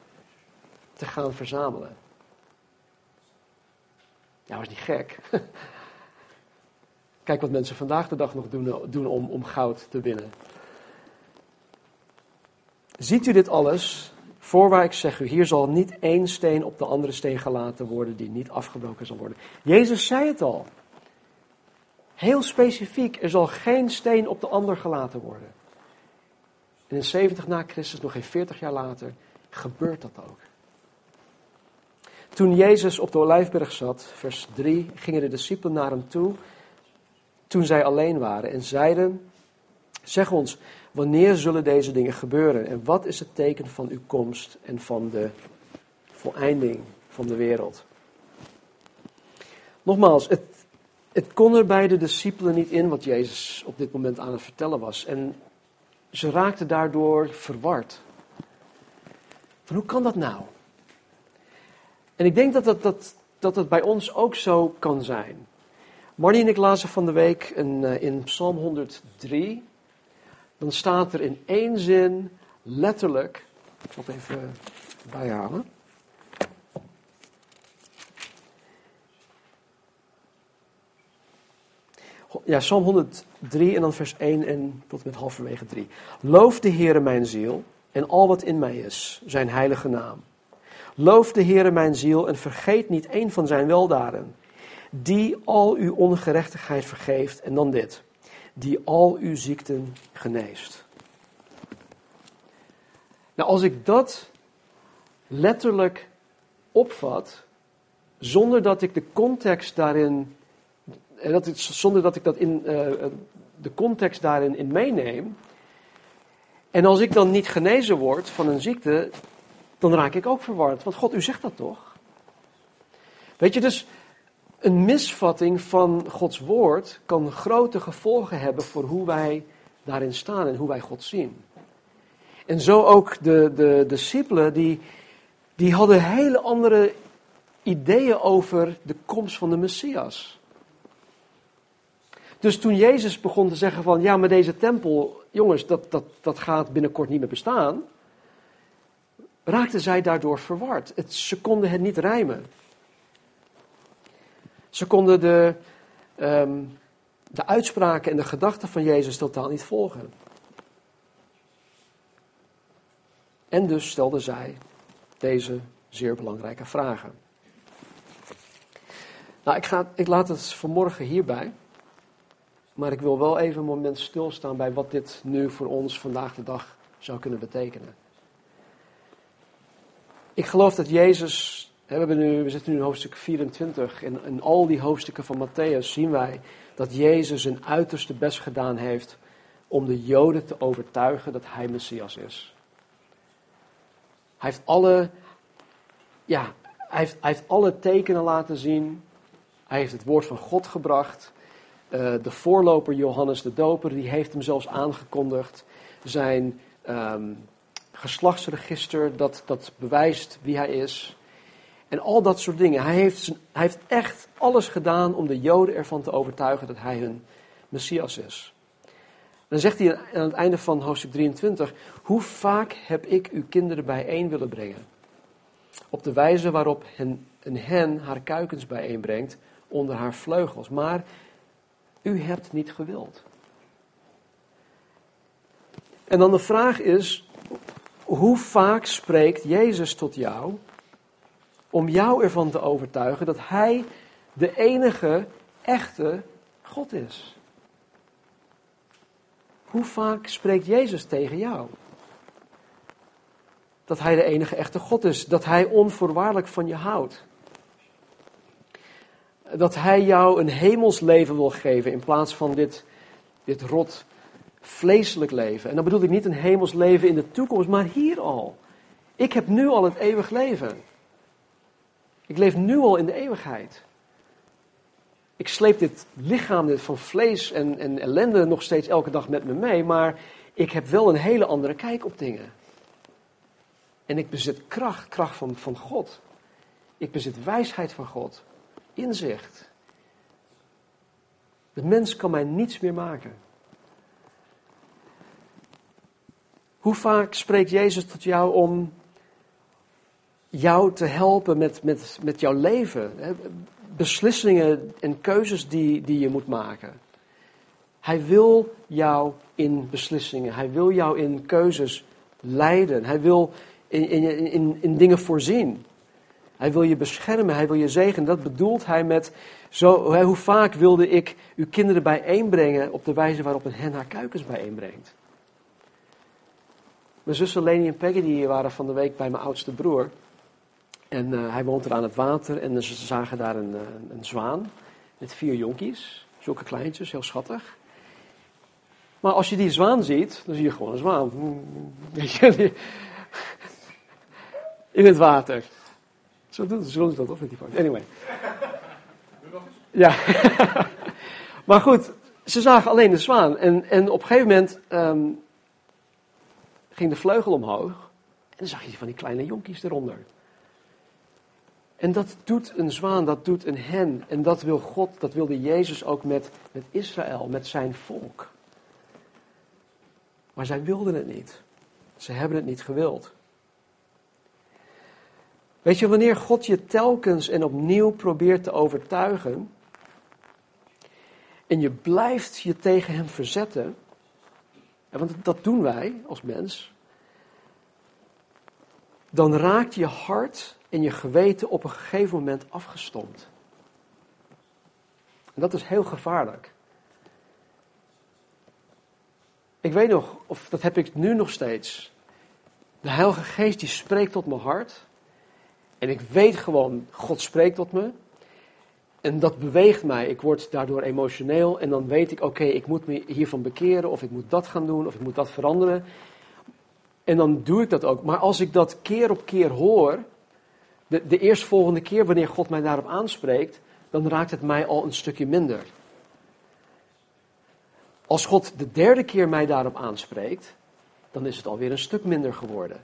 te 0.93 1.05
gaan 1.05 1.33
verzamelen. 1.33 1.97
Ja, 4.45 4.57
was 4.57 4.69
niet 4.69 4.79
gek. 4.79 5.19
Kijk 7.23 7.41
wat 7.41 7.51
mensen 7.51 7.77
vandaag 7.77 8.09
de 8.09 8.17
dag 8.17 8.35
nog 8.35 8.49
doen, 8.49 8.91
doen 8.91 9.07
om, 9.07 9.31
om 9.31 9.45
goud 9.45 9.87
te 9.91 10.01
winnen. 10.01 10.33
Ziet 12.99 13.27
u 13.27 13.33
dit 13.33 13.49
alles? 13.49 14.13
Voorwaar 14.39 14.85
ik 14.85 14.93
zeg 14.93 15.21
u, 15.21 15.27
hier 15.27 15.47
zal 15.47 15.69
niet 15.69 15.99
één 15.99 16.29
steen 16.29 16.65
op 16.65 16.79
de 16.79 16.85
andere 16.85 17.13
steen 17.13 17.39
gelaten 17.39 17.87
worden 17.87 18.17
die 18.17 18.31
niet 18.31 18.51
afgebroken 18.51 19.07
zal 19.07 19.17
worden. 19.17 19.37
Jezus 19.63 20.07
zei 20.07 20.27
het 20.27 20.43
al. 20.43 20.67
Heel 22.15 22.43
specifiek, 22.43 23.23
er 23.23 23.31
zal 23.31 23.47
geen 23.47 23.91
steen 23.91 24.29
op 24.29 24.41
de 24.41 24.49
ander 24.49 24.77
gelaten 24.77 25.21
worden. 25.21 25.53
En 26.91 26.97
in 26.97 27.05
70 27.05 27.47
na 27.47 27.65
Christus, 27.67 28.01
nog 28.01 28.13
geen 28.13 28.23
40 28.23 28.61
jaar 28.61 28.73
later, 28.73 29.15
gebeurt 29.51 30.03
dat 30.03 30.11
ook. 30.29 30.39
Toen 32.29 32.55
Jezus 32.55 32.99
op 32.99 33.13
de 33.13 33.19
Olijfberg 33.19 33.73
zat, 33.73 34.03
vers 34.15 34.49
3, 34.55 34.91
gingen 34.95 35.21
de 35.21 35.29
discipelen 35.29 35.73
naar 35.73 35.91
hem 35.91 36.09
toe 36.09 36.35
toen 37.47 37.65
zij 37.65 37.85
alleen 37.85 38.19
waren 38.19 38.51
en 38.51 38.63
zeiden, 38.63 39.31
zeg 40.03 40.33
ons, 40.33 40.59
wanneer 40.91 41.37
zullen 41.37 41.65
deze 41.65 41.93
dingen 41.93 42.13
gebeuren 42.13 42.67
en 42.67 42.85
wat 42.85 43.07
is 43.07 43.19
het 43.19 43.35
teken 43.35 43.67
van 43.67 43.89
uw 43.89 44.01
komst 44.07 44.59
en 44.63 44.81
van 44.81 45.11
de 45.11 45.29
voleinding 46.13 46.81
van 47.09 47.27
de 47.27 47.35
wereld? 47.35 47.85
Nogmaals, 49.83 50.29
het, 50.29 50.43
het 51.13 51.33
kon 51.33 51.57
er 51.57 51.67
bij 51.67 51.89
de 51.89 51.97
discipelen 51.97 52.55
niet 52.55 52.71
in 52.71 52.89
wat 52.89 53.05
Jezus 53.05 53.63
op 53.67 53.79
dit 53.79 53.93
moment 53.93 54.19
aan 54.19 54.33
het 54.33 54.43
vertellen 54.43 54.79
was. 54.79 55.05
En 55.05 55.35
ze 56.11 56.31
raakten 56.31 56.69
daardoor 56.69 57.29
verward. 57.29 58.01
Van 59.65 59.77
hoe 59.77 59.85
kan 59.85 60.03
dat 60.03 60.15
nou? 60.15 60.43
En 62.17 62.27
ik 62.27 62.35
denk 62.35 62.53
dat 62.53 62.65
dat, 62.65 62.83
dat, 62.83 63.15
dat, 63.39 63.57
het 63.57 63.69
bij 63.69 63.83
ons 63.83 64.15
ook 64.15 64.35
zo 64.35 64.77
kan 64.79 65.03
zijn. 65.03 65.47
Marnie 66.15 66.43
en 66.43 66.49
ik 66.49 66.57
lazen 66.57 66.89
van 66.89 67.07
de 67.07 67.13
week 67.13 67.53
een, 67.57 67.85
eh, 67.85 68.03
in 68.03 68.23
Psalm 68.25 68.57
103. 68.57 69.65
Dan 70.59 70.73
staat 70.73 71.13
er 71.13 71.21
in 71.21 71.43
één 71.47 71.79
zin 71.79 72.31
letterlijk. 72.63 73.45
Ik 73.83 73.93
zal 73.93 74.03
het 74.07 74.15
even 74.15 74.53
bijhalen. 75.11 75.65
Ja, 82.45 82.59
Psalm 82.59 82.85
103. 82.85 83.30
103 83.41 83.75
en 83.75 83.81
dan 83.81 83.93
vers 83.93 84.15
1 84.19 84.47
en 84.47 84.83
tot 84.87 85.05
met 85.05 85.15
halverwege 85.15 85.67
3. 85.67 85.87
Loof 86.21 86.61
de 86.61 86.71
Heere 86.71 87.01
mijn 87.01 87.27
ziel 87.27 87.65
en 87.93 88.09
al 88.09 88.29
wat 88.29 88.43
in 88.43 88.59
mij 88.59 88.77
is, 88.77 89.23
zijn 89.27 89.49
heilige 89.49 89.89
naam. 89.89 90.23
Loof 90.95 91.33
de 91.33 91.45
Heere 91.45 91.71
mijn 91.71 91.95
ziel 91.95 92.29
en 92.29 92.37
vergeet 92.37 92.89
niet 92.89 93.07
één 93.07 93.31
van 93.31 93.47
zijn 93.47 93.67
weldaden. 93.67 94.35
Die 94.91 95.37
al 95.45 95.75
uw 95.75 95.95
ongerechtigheid 95.95 96.85
vergeeft 96.85 97.41
en 97.41 97.55
dan 97.55 97.71
dit. 97.71 98.03
Die 98.55 98.79
al 98.85 99.17
uw 99.21 99.37
ziekten 99.37 99.95
geneest. 100.13 100.85
Nou, 103.35 103.51
als 103.51 103.63
ik 103.63 103.87
dat 103.87 104.31
letterlijk 105.27 106.09
opvat, 106.73 107.43
zonder 108.19 108.63
dat 108.63 108.83
ik 108.83 108.95
de 108.95 109.05
context 109.13 109.77
daarin, 109.77 110.37
eh, 111.21 111.33
dat 111.33 111.47
ik, 111.47 111.57
zonder 111.57 112.03
dat 112.03 112.17
ik 112.17 112.25
dat 112.25 112.37
in 112.37 112.63
uh, 112.65 112.89
de 113.57 113.75
context 113.75 114.23
daarin 114.23 114.57
in 114.57 114.73
meeneem, 114.73 115.37
en 116.71 116.85
als 116.85 117.01
ik 117.01 117.13
dan 117.13 117.31
niet 117.31 117.49
genezen 117.49 117.97
word 117.97 118.31
van 118.31 118.49
een 118.49 118.61
ziekte, 118.61 119.11
dan 119.79 119.95
raak 119.95 120.15
ik 120.15 120.27
ook 120.27 120.43
verward. 120.43 120.83
Want 120.83 120.97
God, 120.97 121.15
u 121.15 121.23
zegt 121.23 121.43
dat 121.43 121.57
toch? 121.57 121.97
Weet 123.37 123.55
je, 123.55 123.61
dus 123.61 123.87
een 124.59 124.85
misvatting 124.85 125.61
van 125.61 126.05
Gods 126.09 126.39
woord 126.39 127.01
kan 127.07 127.31
grote 127.31 127.81
gevolgen 127.81 128.41
hebben 128.41 128.65
voor 128.65 128.85
hoe 128.85 129.07
wij 129.07 129.45
daarin 129.85 130.15
staan 130.15 130.47
en 130.47 130.57
hoe 130.57 130.69
wij 130.69 130.81
God 130.81 131.03
zien. 131.03 131.37
En 132.47 132.61
zo 132.61 132.83
ook 132.83 133.17
de, 133.23 133.53
de 133.55 133.85
discipelen, 133.89 134.53
die, 134.53 134.81
die 135.55 135.75
hadden 135.75 136.03
hele 136.03 136.41
andere 136.41 136.95
ideeën 137.63 138.19
over 138.19 138.79
de 138.83 138.97
komst 139.05 139.39
van 139.39 139.51
de 139.51 139.57
Messias. 139.57 140.40
Dus 142.41 142.59
toen 142.59 142.77
Jezus 142.77 143.21
begon 143.21 143.49
te 143.49 143.57
zeggen 143.57 143.83
van, 143.83 144.01
ja, 144.01 144.17
maar 144.17 144.29
deze 144.29 144.57
tempel, 144.57 145.23
jongens, 145.31 145.67
dat, 145.67 145.91
dat, 145.91 146.05
dat 146.21 146.39
gaat 146.39 146.73
binnenkort 146.73 147.09
niet 147.09 147.21
meer 147.21 147.29
bestaan, 147.29 147.83
raakten 149.45 149.81
zij 149.81 150.01
daardoor 150.01 150.39
verward. 150.39 150.93
Het, 150.95 151.13
ze 151.13 151.41
konden 151.41 151.71
het 151.71 151.81
niet 151.81 151.99
rijmen. 151.99 152.45
Ze 154.71 154.87
konden 154.87 155.21
de, 155.21 155.55
um, 156.21 156.79
de 157.31 157.47
uitspraken 157.47 158.11
en 158.11 158.17
de 158.17 158.25
gedachten 158.25 158.69
van 158.69 158.83
Jezus 158.83 159.17
totaal 159.17 159.49
niet 159.49 159.63
volgen. 159.63 160.13
En 163.49 163.67
dus 163.67 163.91
stelden 163.91 164.21
zij 164.21 164.59
deze 165.19 165.59
zeer 165.89 166.15
belangrijke 166.15 166.65
vragen. 166.65 167.13
Nou, 169.45 169.57
ik, 169.57 169.67
ga, 169.67 169.91
ik 169.95 170.07
laat 170.07 170.29
het 170.29 170.53
vanmorgen 170.53 171.05
hierbij. 171.05 171.53
Maar 172.75 172.93
ik 172.93 173.01
wil 173.01 173.19
wel 173.19 173.39
even 173.39 173.61
een 173.61 173.67
moment 173.67 173.99
stilstaan 173.99 174.57
bij 174.57 174.73
wat 174.73 174.91
dit 174.91 175.21
nu 175.25 175.51
voor 175.51 175.67
ons 175.67 176.01
vandaag 176.01 176.35
de 176.35 176.43
dag 176.43 176.77
zou 176.99 177.19
kunnen 177.19 177.39
betekenen. 177.39 177.95
Ik 180.35 180.47
geloof 180.47 180.75
dat 180.75 180.91
Jezus, 180.91 181.73
we, 181.87 182.15
nu, 182.15 182.43
we 182.43 182.51
zitten 182.51 182.73
nu 182.73 182.79
in 182.79 182.85
hoofdstuk 182.85 183.17
24, 183.17 184.03
en 184.03 184.25
in 184.25 184.43
al 184.43 184.67
die 184.67 184.81
hoofdstukken 184.81 185.25
van 185.25 185.49
Matthäus 185.49 185.79
zien 185.79 186.11
wij 186.11 186.41
dat 186.75 186.97
Jezus 186.97 187.43
zijn 187.43 187.65
uiterste 187.65 188.15
best 188.15 188.41
gedaan 188.41 188.77
heeft 188.77 189.19
om 189.69 189.87
de 189.87 190.05
Joden 190.05 190.47
te 190.47 190.61
overtuigen 190.61 191.33
dat 191.33 191.43
hij 191.47 191.69
Messias 191.69 192.17
is. 192.17 192.55
Hij 194.39 194.51
heeft 194.51 194.63
alle, 194.65 195.11
ja, 196.25 196.53
hij 196.77 196.99
heeft, 196.99 197.17
hij 197.21 197.31
heeft 197.31 197.49
alle 197.49 197.79
tekenen 197.79 198.23
laten 198.23 198.57
zien. 198.57 199.03
Hij 199.67 199.79
heeft 199.79 199.93
het 199.93 200.05
woord 200.05 200.27
van 200.27 200.37
God 200.37 200.67
gebracht. 200.67 201.33
Uh, 201.91 202.15
de 202.23 202.31
voorloper 202.31 202.95
Johannes 202.95 203.43
de 203.43 203.55
Doper, 203.55 203.91
die 203.91 204.09
heeft 204.09 204.33
hem 204.33 204.43
zelfs 204.43 204.69
aangekondigd. 204.69 205.65
Zijn 206.05 206.61
um, 206.89 207.39
geslachtsregister, 207.93 209.17
dat, 209.17 209.43
dat 209.47 209.73
bewijst 209.77 210.39
wie 210.43 210.57
hij 210.57 210.69
is. 210.69 211.17
En 211.89 211.99
al 211.99 212.23
dat 212.23 212.41
soort 212.41 212.59
dingen. 212.59 212.83
Hij 212.83 212.95
heeft, 212.95 213.27
hij 213.27 213.63
heeft 213.63 213.79
echt 213.87 214.29
alles 214.39 214.69
gedaan 214.69 215.15
om 215.15 215.27
de 215.27 215.41
Joden 215.41 215.75
ervan 215.75 216.03
te 216.03 216.13
overtuigen 216.13 216.67
dat 216.67 216.79
hij 216.79 216.99
hun 216.99 217.25
Messias 217.69 218.19
is. 218.19 218.55
Dan 219.49 219.59
zegt 219.59 219.79
hij 219.79 219.97
aan 220.15 220.23
het 220.23 220.33
einde 220.33 220.59
van 220.59 220.81
hoofdstuk 220.81 221.13
23: 221.13 221.73
Hoe 222.03 222.21
vaak 222.21 222.77
heb 222.87 223.07
ik 223.07 223.29
uw 223.33 223.45
kinderen 223.49 223.85
bijeen 223.85 224.29
willen 224.29 224.49
brengen? 224.49 224.87
Op 225.89 226.03
de 226.03 226.13
wijze 226.13 226.51
waarop 226.51 226.85
een 227.43 227.57
hen 227.57 227.99
haar 227.99 228.21
kuikens 228.21 228.67
bijeenbrengt 228.67 229.39
onder 229.69 229.95
haar 229.95 230.15
vleugels. 230.15 230.69
Maar 230.69 231.05
u 232.03 232.23
hebt 232.23 232.53
niet 232.53 232.73
gewild. 232.73 233.23
En 236.05 236.19
dan 236.19 236.31
de 236.31 236.39
vraag 236.39 236.81
is: 236.81 237.29
hoe 238.05 238.37
vaak 238.37 238.85
spreekt 238.85 239.45
Jezus 239.45 239.95
tot 239.95 240.15
jou 240.15 240.55
om 241.71 241.89
jou 241.89 242.23
ervan 242.23 242.51
te 242.51 242.61
overtuigen 242.61 243.27
dat 243.27 243.49
Hij 243.49 243.85
de 244.33 244.57
enige 244.57 245.27
echte 245.63 246.23
God 246.63 246.93
is? 246.93 247.37
Hoe 249.65 249.85
vaak 249.85 250.27
spreekt 250.27 250.67
Jezus 250.67 251.05
tegen 251.05 251.39
jou? 251.39 251.69
Dat 253.85 253.99
Hij 253.99 254.15
de 254.15 254.25
enige 254.25 254.57
echte 254.57 254.79
God 254.79 255.05
is, 255.05 255.27
dat 255.27 255.45
Hij 255.45 255.65
onvoorwaardelijk 255.65 256.47
van 256.47 256.67
je 256.67 256.75
houdt. 256.75 257.25
Dat 259.57 259.75
Hij 259.75 260.03
jou 260.03 260.41
een 260.41 260.49
hemels 260.49 261.01
leven 261.01 261.35
wil 261.35 261.51
geven 261.51 261.93
in 261.93 262.01
plaats 262.01 262.35
van 262.35 262.55
dit, 262.55 262.85
dit 263.45 263.63
rot 263.63 264.05
vleeselijk 264.61 265.31
leven. 265.31 265.71
En 265.71 265.75
dan 265.75 265.85
bedoel 265.85 266.03
ik 266.03 266.11
niet 266.11 266.25
een 266.25 266.33
hemels 266.33 266.73
leven 266.73 267.09
in 267.09 267.15
de 267.15 267.31
toekomst, 267.31 267.69
maar 267.69 267.85
hier 267.85 268.21
al. 268.21 268.57
Ik 269.17 269.33
heb 269.33 269.47
nu 269.47 269.69
al 269.69 269.85
het 269.85 269.95
eeuwig 269.95 270.31
leven. 270.31 270.83
Ik 272.27 272.39
leef 272.39 272.57
nu 272.57 272.79
al 272.79 272.97
in 272.97 273.07
de 273.07 273.13
eeuwigheid. 273.13 273.83
Ik 275.37 275.49
sleep 275.49 275.79
dit 275.79 276.07
lichaam 276.15 276.79
van 276.79 276.99
vlees 276.99 277.53
en, 277.53 277.79
en 277.79 277.99
ellende 277.99 278.45
nog 278.45 278.63
steeds 278.63 278.89
elke 278.89 279.11
dag 279.11 279.29
met 279.29 279.45
me 279.45 279.53
mee, 279.53 279.85
maar 279.85 280.21
ik 280.55 280.73
heb 280.73 280.87
wel 280.87 281.09
een 281.09 281.17
hele 281.17 281.47
andere 281.47 281.75
kijk 281.75 282.05
op 282.05 282.19
dingen. 282.19 282.53
En 284.07 284.19
ik 284.19 284.31
bezit 284.31 284.61
kracht, 284.69 285.09
kracht 285.09 285.37
van, 285.37 285.57
van 285.57 285.77
God. 285.77 286.21
Ik 286.97 287.11
bezit 287.11 287.45
wijsheid 287.45 287.93
van 287.93 288.07
God, 288.07 288.43
inzicht. 288.95 289.69
De 291.73 291.85
mens 291.85 292.17
kan 292.17 292.31
mij 292.31 292.45
niets 292.45 292.81
meer 292.81 292.95
maken. 292.95 293.35
Hoe 296.79 296.95
vaak 296.95 297.35
spreekt 297.35 297.71
Jezus 297.71 298.05
tot 298.05 298.23
jou 298.23 298.55
om 298.55 298.93
jou 300.49 300.93
te 300.93 301.05
helpen 301.05 301.59
met, 301.59 301.83
met, 301.83 302.19
met 302.23 302.41
jouw 302.41 302.53
leven? 302.53 303.37
Beslissingen 303.97 304.95
en 305.01 305.21
keuzes 305.21 305.69
die, 305.69 306.01
die 306.01 306.19
je 306.19 306.29
moet 306.29 306.47
maken. 306.47 307.01
Hij 308.01 308.27
wil 308.27 308.75
jou 308.87 309.33
in 309.55 309.89
beslissingen, 309.91 310.55
hij 310.55 310.71
wil 310.71 310.91
jou 310.93 311.19
in 311.19 311.47
keuzes 311.47 312.05
leiden, 312.41 313.05
hij 313.05 313.21
wil 313.21 313.53
in, 313.89 314.09
in, 314.09 314.53
in, 314.53 314.79
in 314.81 314.97
dingen 314.97 315.19
voorzien. 315.19 315.85
Hij 316.61 316.73
wil 316.73 316.83
je 316.83 316.97
beschermen, 316.97 317.55
hij 317.55 317.67
wil 317.67 317.77
je 317.77 317.89
zegenen. 317.89 318.25
Dat 318.25 318.43
bedoelt 318.43 318.87
hij 318.87 319.05
met, 319.05 319.33
zo, 319.69 320.23
hoe 320.23 320.37
vaak 320.37 320.75
wilde 320.75 321.09
ik 321.09 321.37
uw 321.57 321.67
kinderen 321.71 322.03
bijeenbrengen 322.03 322.93
op 322.93 323.05
de 323.05 323.13
wijze 323.13 323.43
waarop 323.43 323.65
een 323.65 323.73
hen 323.73 323.93
haar 323.93 324.05
kuikens 324.05 324.47
bijeenbrengt. 324.47 325.15
Mijn 327.23 327.37
zussen 327.37 327.63
Leni 327.63 327.87
en 327.87 327.97
Peggy 327.97 328.23
die 328.23 328.47
waren 328.47 328.71
van 328.71 328.87
de 328.87 328.93
week 328.93 329.17
bij 329.17 329.31
mijn 329.31 329.43
oudste 329.43 329.73
broer. 329.73 330.11
En 331.09 331.33
uh, 331.33 331.53
hij 331.53 331.65
woont 331.65 331.85
er 331.85 331.93
aan 331.93 332.03
het 332.03 332.15
water 332.15 332.59
en 332.59 332.83
ze 332.83 332.95
zagen 332.95 333.39
daar 333.39 333.57
een, 333.57 333.71
uh, 333.71 333.81
een 334.11 334.25
zwaan 334.25 334.71
met 335.19 335.35
vier 335.35 335.55
jonkies. 335.55 336.27
Zulke 336.39 336.65
kleintjes, 336.65 337.13
heel 337.13 337.23
schattig. 337.23 337.77
Maar 339.21 339.33
als 339.33 339.49
je 339.49 339.57
die 339.57 339.71
zwaan 339.71 340.03
ziet, 340.03 340.43
dan 340.47 340.55
zie 340.55 340.65
je 340.65 340.71
gewoon 340.71 340.93
een 340.93 340.99
zwaan. 340.99 341.31
In 344.91 345.07
het 345.07 345.17
water. 345.17 345.65
Zo 346.51 346.67
doen 346.67 346.83
ze 346.83 347.15
dat, 347.15 347.29
of 347.29 347.41
met 347.41 347.49
die 347.49 347.59
foto? 347.59 347.79
Anyway. 347.79 348.05
Ja. 349.91 350.15
maar 351.69 351.81
goed, 351.81 352.13
ze 352.45 352.61
zagen 352.61 352.91
alleen 352.91 353.11
de 353.11 353.19
zwaan. 353.19 353.57
En, 353.57 353.85
en 353.85 354.11
op 354.11 354.21
een 354.21 354.27
gegeven 354.27 354.49
moment 354.49 354.79
um, 354.89 355.43
ging 356.91 357.11
de 357.11 357.17
vleugel 357.17 357.53
omhoog. 357.53 357.91
En 358.49 358.57
dan 358.57 358.67
zag 358.67 358.83
je 358.83 358.97
van 358.97 359.07
die 359.07 359.17
kleine 359.17 359.45
jonkies 359.45 359.83
eronder. 359.83 360.19
En 361.97 362.13
dat 362.13 362.37
doet 362.45 362.73
een 362.77 362.93
zwaan, 362.93 363.25
dat 363.25 363.45
doet 363.45 363.67
een 363.67 363.79
hen. 363.79 364.25
En 364.29 364.43
dat 364.43 364.63
wil 364.63 364.79
God, 364.79 365.21
dat 365.21 365.35
wilde 365.35 365.61
Jezus 365.61 366.05
ook 366.05 366.25
met, 366.25 366.51
met 366.73 366.85
Israël, 366.91 367.47
met 367.51 367.67
zijn 367.67 367.95
volk. 367.95 368.49
Maar 370.55 370.67
zij 370.67 370.83
wilden 370.83 371.15
het 371.15 371.27
niet. 371.27 371.63
Ze 372.17 372.33
hebben 372.33 372.57
het 372.57 372.67
niet 372.67 372.83
gewild. 372.83 373.33
Weet 375.83 375.99
je, 375.99 376.09
wanneer 376.09 376.37
God 376.37 376.67
je 376.67 376.85
telkens 376.85 377.49
en 377.49 377.65
opnieuw 377.65 378.11
probeert 378.11 378.65
te 378.65 378.73
overtuigen, 378.73 379.71
en 381.67 381.81
je 381.81 381.91
blijft 381.91 382.61
je 382.61 382.77
tegen 382.77 383.15
hem 383.15 383.27
verzetten, 383.27 383.97
want 385.09 385.45
dat 385.45 385.65
doen 385.65 385.83
wij 385.83 386.23
als 386.27 386.43
mens, 386.43 386.93
dan 389.31 389.55
raakt 389.55 389.95
je 389.95 390.07
hart 390.07 390.77
en 390.89 391.03
je 391.03 391.11
geweten 391.11 391.71
op 391.71 391.85
een 391.85 391.91
gegeven 391.91 392.39
moment 392.39 392.65
afgestompt. 392.71 393.49
En 395.55 395.61
dat 395.61 395.75
is 395.75 395.83
heel 395.83 396.05
gevaarlijk. 396.05 396.73
Ik 399.81 399.93
weet 399.93 400.09
nog, 400.09 400.37
of 400.47 400.69
dat 400.69 400.83
heb 400.83 400.97
ik 400.97 401.15
nu 401.15 401.35
nog 401.35 401.51
steeds. 401.51 402.13
De 403.01 403.11
Heilige 403.11 403.43
Geest 403.43 403.81
die 403.81 403.89
spreekt 403.89 404.33
tot 404.33 404.47
mijn 404.47 404.61
hart. 404.61 405.07
En 406.01 406.09
ik 406.09 406.21
weet 406.21 406.57
gewoon, 406.57 407.07
God 407.11 407.41
spreekt 407.41 407.77
tot 407.77 407.93
me. 407.93 408.11
En 409.21 409.39
dat 409.39 409.59
beweegt 409.59 410.05
mij. 410.05 410.27
Ik 410.27 410.41
word 410.41 410.71
daardoor 410.71 411.03
emotioneel. 411.03 411.81
En 411.81 411.91
dan 411.91 412.07
weet 412.07 412.31
ik, 412.31 412.41
oké, 412.43 412.65
ik 412.65 412.87
moet 412.87 413.07
me 413.07 413.23
hiervan 413.27 413.63
bekeren. 413.63 414.11
Of 414.11 414.23
ik 414.23 414.31
moet 414.31 414.51
dat 414.51 414.67
gaan 414.67 414.87
doen. 414.87 415.07
Of 415.07 415.15
ik 415.15 415.21
moet 415.21 415.35
dat 415.35 415.51
veranderen. 415.51 416.05
En 417.25 417.37
dan 417.37 417.63
doe 417.63 417.83
ik 417.83 417.91
dat 417.91 418.05
ook. 418.05 418.23
Maar 418.23 418.37
als 418.37 418.61
ik 418.61 418.73
dat 418.73 418.99
keer 419.03 419.31
op 419.31 419.45
keer 419.45 419.71
hoor. 419.71 420.25
De, 421.07 421.27
de 421.27 421.39
eerstvolgende 421.39 422.01
keer 422.01 422.27
wanneer 422.27 422.49
God 422.49 422.69
mij 422.69 422.81
daarop 422.81 423.07
aanspreekt. 423.07 423.81
Dan 424.11 424.29
raakt 424.29 424.51
het 424.51 424.63
mij 424.63 424.87
al 424.87 425.05
een 425.05 425.15
stukje 425.15 425.47
minder. 425.47 425.85
Als 428.27 428.47
God 428.47 428.79
de 428.79 428.93
derde 428.93 429.23
keer 429.23 429.49
mij 429.49 429.67
daarop 429.67 429.97
aanspreekt. 429.97 430.75
Dan 431.31 431.47
is 431.47 431.57
het 431.57 431.67
alweer 431.67 431.91
een 431.91 431.99
stuk 431.99 432.25
minder 432.25 432.55
geworden. 432.55 433.01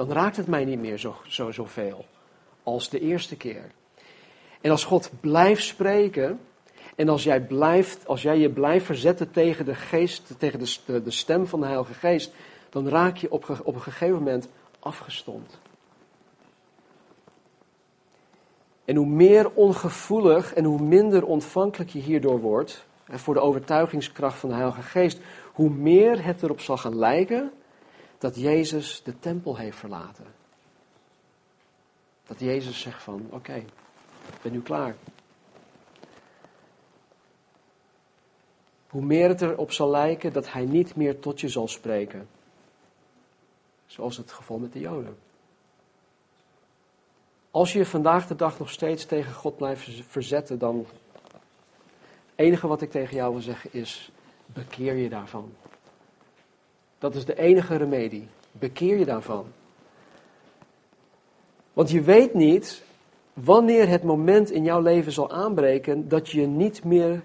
Dan 0.00 0.12
raakt 0.12 0.36
het 0.36 0.46
mij 0.46 0.64
niet 0.64 0.80
meer 0.80 0.98
zo, 0.98 1.14
zo, 1.28 1.68
als 2.62 2.90
de 2.90 3.00
eerste 3.00 3.36
keer. 3.36 3.70
En 4.60 4.70
als 4.70 4.84
God 4.84 5.10
blijft 5.20 5.62
spreken, 5.62 6.40
en 6.96 7.08
als 7.08 7.24
jij, 7.24 7.40
blijft, 7.40 8.06
als 8.06 8.22
jij 8.22 8.38
je 8.38 8.50
blijft 8.50 8.84
verzetten 8.86 9.30
tegen 9.30 9.64
de 9.64 9.74
geest, 9.74 10.34
tegen 10.38 10.58
de, 10.58 11.02
de 11.02 11.10
stem 11.10 11.46
van 11.46 11.60
de 11.60 11.66
Heilige 11.66 11.94
Geest, 11.94 12.32
dan 12.70 12.88
raak 12.88 13.16
je 13.16 13.30
op, 13.30 13.60
op 13.64 13.74
een 13.74 13.80
gegeven 13.80 14.14
moment 14.14 14.48
afgestomd. 14.78 15.60
En 18.84 18.96
hoe 18.96 19.06
meer 19.06 19.50
ongevoelig 19.50 20.54
en 20.54 20.64
hoe 20.64 20.82
minder 20.82 21.24
ontvankelijk 21.24 21.90
je 21.90 22.00
hierdoor 22.00 22.40
wordt, 22.40 22.86
voor 23.08 23.34
de 23.34 23.40
overtuigingskracht 23.40 24.38
van 24.38 24.48
de 24.48 24.54
Heilige 24.54 24.82
Geest, 24.82 25.20
hoe 25.52 25.70
meer 25.70 26.24
het 26.24 26.42
erop 26.42 26.60
zal 26.60 26.76
gaan 26.76 26.96
lijken 26.96 27.52
dat 28.20 28.36
Jezus 28.36 29.02
de 29.02 29.18
tempel 29.18 29.56
heeft 29.56 29.76
verlaten. 29.76 30.26
Dat 32.26 32.40
Jezus 32.40 32.80
zegt 32.80 33.02
van, 33.02 33.26
oké, 33.30 33.54
ik 33.54 34.42
ben 34.42 34.52
nu 34.52 34.62
klaar. 34.62 34.96
Hoe 38.88 39.02
meer 39.02 39.28
het 39.28 39.42
erop 39.42 39.72
zal 39.72 39.90
lijken 39.90 40.32
dat 40.32 40.52
hij 40.52 40.64
niet 40.64 40.96
meer 40.96 41.20
tot 41.20 41.40
je 41.40 41.48
zal 41.48 41.68
spreken. 41.68 42.28
Zoals 43.86 44.16
het 44.16 44.32
geval 44.32 44.58
met 44.58 44.72
de 44.72 44.80
Joden. 44.80 45.18
Als 47.50 47.72
je 47.72 47.86
vandaag 47.86 48.26
de 48.26 48.36
dag 48.36 48.58
nog 48.58 48.70
steeds 48.70 49.04
tegen 49.04 49.32
God 49.32 49.56
blijft 49.56 50.02
verzetten, 50.06 50.58
dan. 50.58 50.86
Het 51.22 51.32
enige 52.34 52.66
wat 52.66 52.82
ik 52.82 52.90
tegen 52.90 53.16
jou 53.16 53.32
wil 53.32 53.42
zeggen 53.42 53.72
is: 53.72 54.10
bekeer 54.46 54.94
je 54.94 55.08
daarvan. 55.08 55.52
Dat 57.00 57.14
is 57.14 57.24
de 57.24 57.38
enige 57.38 57.76
remedie. 57.76 58.28
Bekeer 58.52 58.98
je 58.98 59.04
daarvan. 59.04 59.46
Want 61.72 61.90
je 61.90 62.00
weet 62.00 62.34
niet 62.34 62.82
wanneer 63.32 63.88
het 63.88 64.02
moment 64.02 64.50
in 64.50 64.64
jouw 64.64 64.80
leven 64.80 65.12
zal 65.12 65.30
aanbreken 65.30 66.08
dat 66.08 66.28
je 66.28 66.46
niet 66.46 66.84
meer 66.84 67.22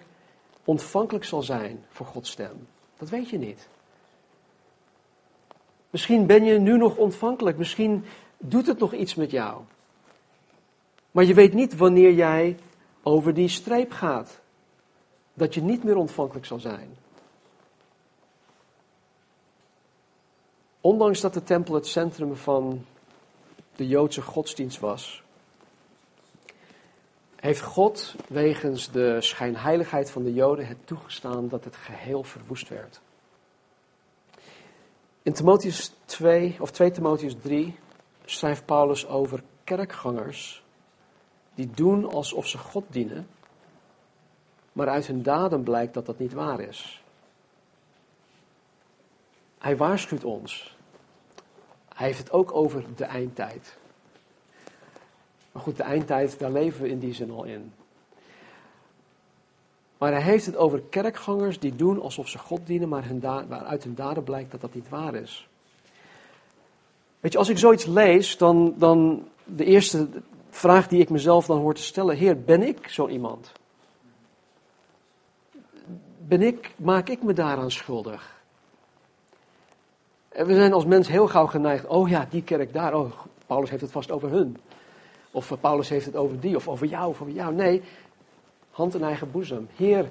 ontvankelijk 0.63 1.25
zal 1.25 1.41
zijn 1.41 1.83
voor 1.89 2.05
Gods 2.05 2.31
stem. 2.31 2.67
Dat 2.97 3.09
weet 3.09 3.29
je 3.29 3.37
niet. 3.37 3.67
Misschien 5.89 6.25
ben 6.25 6.43
je 6.43 6.59
nu 6.59 6.77
nog 6.77 6.97
ontvankelijk, 6.97 7.57
misschien 7.57 8.05
doet 8.37 8.67
het 8.67 8.79
nog 8.79 8.93
iets 8.93 9.15
met 9.15 9.31
jou. 9.31 9.61
Maar 11.11 11.23
je 11.23 11.33
weet 11.33 11.53
niet 11.53 11.77
wanneer 11.77 12.13
jij 12.13 12.57
over 13.03 13.33
die 13.33 13.47
streep 13.47 13.91
gaat. 13.91 14.39
Dat 15.33 15.53
je 15.53 15.61
niet 15.61 15.83
meer 15.83 15.95
ontvankelijk 15.95 16.45
zal 16.45 16.59
zijn. 16.59 16.95
Ondanks 20.85 21.21
dat 21.21 21.33
de 21.33 21.43
tempel 21.43 21.73
het 21.73 21.87
centrum 21.87 22.35
van 22.35 22.85
de 23.75 23.87
Joodse 23.87 24.21
godsdienst 24.21 24.79
was, 24.79 25.23
heeft 27.35 27.61
God 27.61 28.15
wegens 28.27 28.91
de 28.91 29.21
schijnheiligheid 29.21 30.11
van 30.11 30.23
de 30.23 30.33
Joden 30.33 30.67
het 30.67 30.87
toegestaan 30.87 31.47
dat 31.47 31.63
het 31.63 31.75
geheel 31.75 32.23
verwoest 32.23 32.69
werd. 32.69 33.01
In 35.21 35.33
Timotheus 35.33 35.91
2, 36.05 36.55
of 36.59 36.71
2 36.71 36.91
Timotheus 36.91 37.35
3, 37.41 37.75
schrijft 38.25 38.65
Paulus 38.65 39.07
over 39.07 39.43
kerkgangers 39.63 40.63
die 41.53 41.71
doen 41.71 42.11
alsof 42.11 42.47
ze 42.47 42.57
God 42.57 42.83
dienen, 42.89 43.27
maar 44.71 44.87
uit 44.87 45.07
hun 45.07 45.23
daden 45.23 45.63
blijkt 45.63 45.93
dat 45.93 46.05
dat 46.05 46.19
niet 46.19 46.33
waar 46.33 46.59
is. 46.59 47.04
Hij 49.65 49.77
waarschuwt 49.77 50.23
ons. 50.23 50.77
Hij 51.95 52.07
heeft 52.07 52.17
het 52.17 52.31
ook 52.31 52.55
over 52.55 52.83
de 52.95 53.03
eindtijd. 53.03 53.77
Maar 55.51 55.63
goed, 55.63 55.77
de 55.77 55.83
eindtijd, 55.83 56.39
daar 56.39 56.51
leven 56.51 56.81
we 56.81 56.89
in 56.89 56.99
die 56.99 57.13
zin 57.13 57.31
al 57.31 57.43
in. 57.43 57.73
Maar 59.97 60.11
hij 60.11 60.21
heeft 60.21 60.45
het 60.45 60.55
over 60.55 60.81
kerkgangers 60.81 61.59
die 61.59 61.75
doen 61.75 62.01
alsof 62.01 62.27
ze 62.27 62.37
God 62.37 62.67
dienen, 62.67 62.89
maar 62.89 63.05
hun 63.07 63.23
hun 63.83 63.95
daden 63.95 64.23
blijkt 64.23 64.51
dat 64.51 64.61
dat 64.61 64.73
niet 64.73 64.89
waar 64.89 65.15
is. 65.15 65.47
Weet 67.19 67.31
je, 67.31 67.37
als 67.37 67.49
ik 67.49 67.57
zoiets 67.57 67.85
lees, 67.85 68.37
dan, 68.37 68.73
dan 68.77 69.27
de 69.43 69.65
eerste 69.65 70.07
vraag 70.49 70.87
die 70.87 71.01
ik 71.01 71.09
mezelf 71.09 71.45
dan 71.45 71.59
hoor 71.59 71.75
te 71.75 71.83
stellen, 71.83 72.15
Heer, 72.15 72.41
ben 72.41 72.63
ik 72.67 72.87
zo 72.87 73.07
iemand? 73.07 73.51
Ben 76.17 76.41
ik, 76.41 76.73
maak 76.77 77.09
ik 77.09 77.23
me 77.23 77.33
daaraan 77.33 77.71
schuldig? 77.71 78.34
We 80.35 80.53
zijn 80.53 80.73
als 80.73 80.85
mens 80.85 81.07
heel 81.07 81.27
gauw 81.27 81.45
geneigd, 81.45 81.85
oh 81.87 82.09
ja, 82.09 82.27
die 82.29 82.43
kerk 82.43 82.73
daar, 82.73 82.93
oh, 82.93 83.11
Paulus 83.45 83.69
heeft 83.69 83.81
het 83.81 83.91
vast 83.91 84.11
over 84.11 84.29
hun. 84.29 84.57
Of 85.31 85.51
eh, 85.51 85.57
Paulus 85.57 85.89
heeft 85.89 86.05
het 86.05 86.15
over 86.15 86.39
die, 86.39 86.55
of 86.55 86.67
over 86.67 86.87
jou, 86.87 87.09
of 87.09 87.21
over 87.21 87.33
jou. 87.33 87.53
Nee, 87.53 87.81
hand 88.71 88.95
in 88.95 89.03
eigen 89.03 89.31
boezem. 89.31 89.67
Heer, 89.75 90.09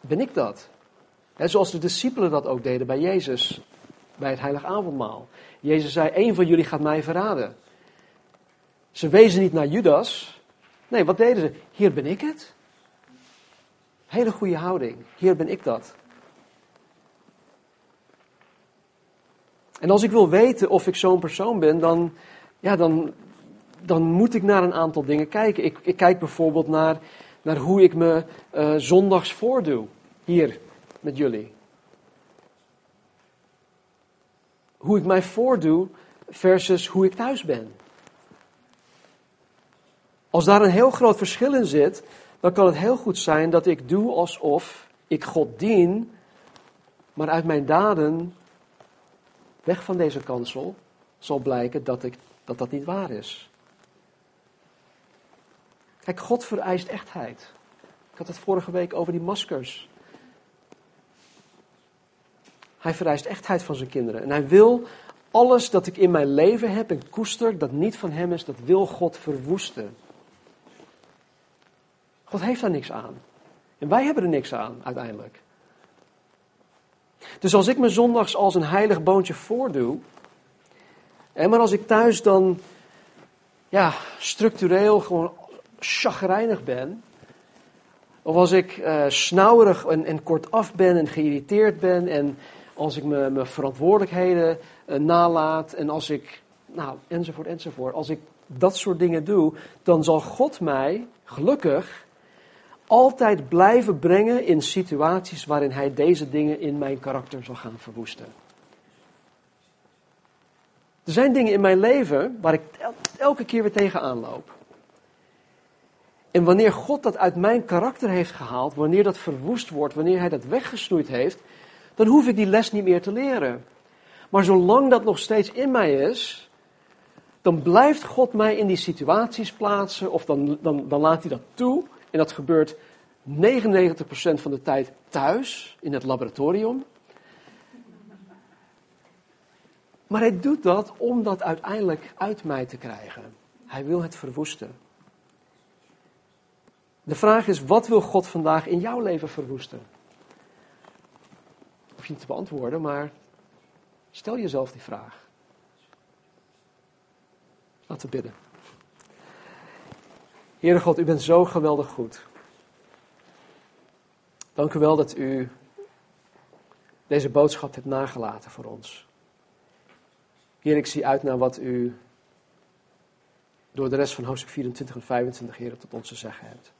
ben 0.00 0.20
ik 0.20 0.34
dat? 0.34 0.70
zoals 1.36 1.70
de 1.70 1.78
discipelen 1.78 2.30
dat 2.30 2.46
ook 2.46 2.62
deden 2.62 2.86
bij 2.86 3.00
Jezus, 3.00 3.60
bij 4.16 4.30
het 4.30 4.40
heilige 4.40 4.66
avondmaal. 4.66 5.28
Jezus 5.60 5.92
zei, 5.92 6.08
één 6.08 6.34
van 6.34 6.46
jullie 6.46 6.64
gaat 6.64 6.80
mij 6.80 7.02
verraden. 7.02 7.56
Ze 8.90 9.08
wezen 9.08 9.40
niet 9.40 9.52
naar 9.52 9.66
Judas. 9.66 10.40
Nee, 10.88 11.04
wat 11.04 11.16
deden 11.16 11.42
ze? 11.42 11.52
Hier 11.70 11.92
ben 11.92 12.06
ik 12.06 12.20
het. 12.20 12.52
Hele 14.06 14.30
goede 14.30 14.56
houding. 14.56 14.96
Hier 15.16 15.36
ben 15.36 15.48
ik 15.48 15.64
dat. 15.64 15.94
En 19.82 19.90
als 19.90 20.02
ik 20.02 20.10
wil 20.10 20.28
weten 20.28 20.68
of 20.68 20.86
ik 20.86 20.96
zo'n 20.96 21.20
persoon 21.20 21.58
ben, 21.58 21.78
dan, 21.78 22.12
ja, 22.60 22.76
dan, 22.76 23.12
dan 23.80 24.02
moet 24.02 24.34
ik 24.34 24.42
naar 24.42 24.62
een 24.62 24.74
aantal 24.74 25.04
dingen 25.04 25.28
kijken. 25.28 25.64
Ik, 25.64 25.78
ik 25.82 25.96
kijk 25.96 26.18
bijvoorbeeld 26.18 26.68
naar, 26.68 26.98
naar 27.42 27.56
hoe 27.56 27.82
ik 27.82 27.94
me 27.94 28.24
uh, 28.54 28.74
zondags 28.76 29.32
voordoe. 29.32 29.86
Hier 30.24 30.58
met 31.00 31.16
jullie. 31.16 31.52
Hoe 34.76 34.98
ik 34.98 35.04
mij 35.04 35.22
voordoe 35.22 35.88
versus 36.28 36.86
hoe 36.86 37.04
ik 37.04 37.14
thuis 37.14 37.42
ben. 37.42 37.72
Als 40.30 40.44
daar 40.44 40.62
een 40.62 40.70
heel 40.70 40.90
groot 40.90 41.16
verschil 41.16 41.54
in 41.54 41.66
zit, 41.66 42.02
dan 42.40 42.52
kan 42.52 42.66
het 42.66 42.76
heel 42.76 42.96
goed 42.96 43.18
zijn 43.18 43.50
dat 43.50 43.66
ik 43.66 43.88
doe 43.88 44.12
alsof 44.12 44.86
ik 45.06 45.24
God 45.24 45.58
dien, 45.58 46.12
maar 47.12 47.28
uit 47.28 47.44
mijn 47.44 47.66
daden, 47.66 48.34
weg 49.64 49.84
van 49.84 49.96
deze 49.96 50.20
kansel, 50.20 50.74
zal 51.18 51.38
blijken 51.38 51.84
dat 51.84 52.04
ik, 52.04 52.14
dat, 52.44 52.58
dat 52.58 52.70
niet 52.70 52.84
waar 52.84 53.10
is. 53.10 53.50
Kijk, 56.04 56.20
God 56.20 56.44
vereist 56.44 56.88
echtheid. 56.88 57.52
Ik 58.12 58.18
had 58.18 58.26
het 58.26 58.38
vorige 58.38 58.70
week 58.70 58.94
over 58.94 59.12
die 59.12 59.20
maskers. 59.20 59.88
Hij 62.78 62.94
vereist 62.94 63.24
echtheid 63.24 63.62
van 63.62 63.74
zijn 63.74 63.88
kinderen. 63.88 64.22
En 64.22 64.30
hij 64.30 64.48
wil 64.48 64.86
alles 65.30 65.70
dat 65.70 65.86
ik 65.86 65.96
in 65.96 66.10
mijn 66.10 66.34
leven 66.34 66.72
heb 66.72 66.90
en 66.90 67.10
koester, 67.10 67.58
dat 67.58 67.72
niet 67.72 67.96
van 67.96 68.10
hem 68.10 68.32
is, 68.32 68.44
dat 68.44 68.58
wil 68.64 68.86
God 68.86 69.16
verwoesten. 69.18 69.96
God 72.24 72.40
heeft 72.40 72.60
daar 72.60 72.70
niks 72.70 72.92
aan. 72.92 73.14
En 73.78 73.88
wij 73.88 74.04
hebben 74.04 74.22
er 74.22 74.28
niks 74.28 74.54
aan, 74.54 74.80
uiteindelijk. 74.82 75.40
Dus 77.38 77.54
als 77.54 77.68
ik 77.68 77.78
me 77.78 77.88
zondags 77.88 78.36
als 78.36 78.54
een 78.54 78.64
heilig 78.64 79.02
boontje 79.02 79.34
voordoe, 79.34 79.98
en 81.32 81.50
maar 81.50 81.60
als 81.60 81.72
ik 81.72 81.86
thuis 81.86 82.22
dan 82.22 82.58
ja, 83.68 83.92
structureel 84.18 85.00
gewoon 85.00 85.32
chagrijnig 85.78 86.64
ben, 86.64 87.02
Of 88.22 88.36
als 88.36 88.52
ik 88.52 88.76
uh, 88.76 89.04
snauwerig 89.08 89.84
en, 89.84 90.04
en 90.04 90.22
kortaf 90.22 90.74
ben 90.74 90.96
en 90.96 91.06
geïrriteerd 91.06 91.80
ben 91.80 92.08
en 92.08 92.38
als 92.74 92.96
ik 92.96 93.04
mijn 93.04 93.46
verantwoordelijkheden 93.46 94.58
uh, 94.86 94.98
nalaat 94.98 95.72
en 95.72 95.90
als 95.90 96.10
ik, 96.10 96.42
nou, 96.66 96.96
enzovoort, 97.08 97.46
enzovoort. 97.46 97.94
Als 97.94 98.08
ik 98.08 98.20
dat 98.46 98.76
soort 98.76 98.98
dingen 98.98 99.24
doe, 99.24 99.52
dan 99.82 100.04
zal 100.04 100.20
God 100.20 100.60
mij, 100.60 101.06
gelukkig, 101.24 102.06
altijd 102.86 103.48
blijven 103.48 103.98
brengen 103.98 104.46
in 104.46 104.62
situaties 104.62 105.44
waarin 105.44 105.70
Hij 105.70 105.94
deze 105.94 106.30
dingen 106.30 106.60
in 106.60 106.78
mijn 106.78 107.00
karakter 107.00 107.44
zal 107.44 107.54
gaan 107.54 107.74
verwoesten. 107.76 108.26
Er 111.04 111.12
zijn 111.12 111.32
dingen 111.32 111.52
in 111.52 111.60
mijn 111.60 111.78
leven 111.78 112.38
waar 112.40 112.52
ik 112.52 112.62
elke 113.18 113.44
keer 113.44 113.62
weer 113.62 113.72
tegenaan 113.72 114.20
loop. 114.20 114.50
En 116.30 116.44
wanneer 116.44 116.72
God 116.72 117.02
dat 117.02 117.16
uit 117.16 117.36
mijn 117.36 117.64
karakter 117.64 118.08
heeft 118.08 118.30
gehaald, 118.30 118.74
wanneer 118.74 119.02
dat 119.02 119.18
verwoest 119.18 119.70
wordt, 119.70 119.94
wanneer 119.94 120.18
Hij 120.18 120.28
dat 120.28 120.44
weggesnoeid 120.44 121.08
heeft, 121.08 121.38
dan 121.94 122.06
hoef 122.06 122.26
ik 122.26 122.36
die 122.36 122.46
les 122.46 122.72
niet 122.72 122.84
meer 122.84 123.02
te 123.02 123.12
leren. 123.12 123.64
Maar 124.28 124.44
zolang 124.44 124.90
dat 124.90 125.04
nog 125.04 125.18
steeds 125.18 125.52
in 125.52 125.70
mij 125.70 125.94
is, 125.94 126.50
dan 127.42 127.62
blijft 127.62 128.04
God 128.04 128.32
mij 128.32 128.56
in 128.56 128.66
die 128.66 128.76
situaties 128.76 129.52
plaatsen, 129.52 130.12
of 130.12 130.24
dan, 130.24 130.58
dan, 130.60 130.88
dan 130.88 131.00
laat 131.00 131.20
hij 131.20 131.30
dat 131.30 131.42
toe. 131.54 131.84
En 132.12 132.18
dat 132.18 132.32
gebeurt 132.32 132.74
99% 132.74 132.78
van 134.34 134.50
de 134.50 134.62
tijd 134.62 134.92
thuis, 135.08 135.76
in 135.80 135.92
het 135.92 136.02
laboratorium. 136.02 136.84
Maar 140.06 140.20
hij 140.20 140.40
doet 140.40 140.62
dat 140.62 140.92
om 140.96 141.22
dat 141.22 141.42
uiteindelijk 141.42 142.12
uit 142.16 142.44
mij 142.44 142.66
te 142.66 142.76
krijgen. 142.76 143.34
Hij 143.66 143.84
wil 143.84 144.02
het 144.02 144.16
verwoesten. 144.16 144.74
De 147.02 147.14
vraag 147.14 147.48
is, 147.48 147.64
wat 147.64 147.88
wil 147.88 148.00
God 148.00 148.26
vandaag 148.26 148.66
in 148.66 148.78
jouw 148.78 149.00
leven 149.00 149.28
verwoesten? 149.28 149.80
Hoef 151.94 152.06
je 152.06 152.12
niet 152.12 152.20
te 152.20 152.26
beantwoorden, 152.26 152.80
maar 152.80 153.12
stel 154.10 154.38
jezelf 154.38 154.72
die 154.72 154.80
vraag. 154.80 155.28
Laten 157.86 158.10
we 158.10 158.16
bidden. 158.16 158.51
Heere 160.62 160.80
God, 160.80 160.98
u 160.98 161.04
bent 161.04 161.22
zo 161.22 161.44
geweldig 161.44 161.88
goed. 161.88 162.22
Dank 164.54 164.74
u 164.74 164.78
wel 164.78 164.96
dat 164.96 165.16
u 165.16 165.48
deze 167.06 167.28
boodschap 167.28 167.74
hebt 167.74 167.86
nagelaten 167.86 168.50
voor 168.50 168.64
ons. 168.64 169.06
Heer, 170.60 170.76
ik 170.76 170.86
zie 170.86 171.06
uit 171.06 171.22
naar 171.22 171.38
wat 171.38 171.58
u 171.58 171.96
door 173.72 173.88
de 173.88 173.96
rest 173.96 174.14
van 174.14 174.24
hoofdstuk 174.24 174.50
24 174.50 174.94
en 174.94 175.02
25, 175.02 175.56
Heer, 175.56 175.76
tot 175.76 175.94
ons 175.94 176.08
te 176.08 176.14
zeggen 176.14 176.46
hebt. 176.46 176.72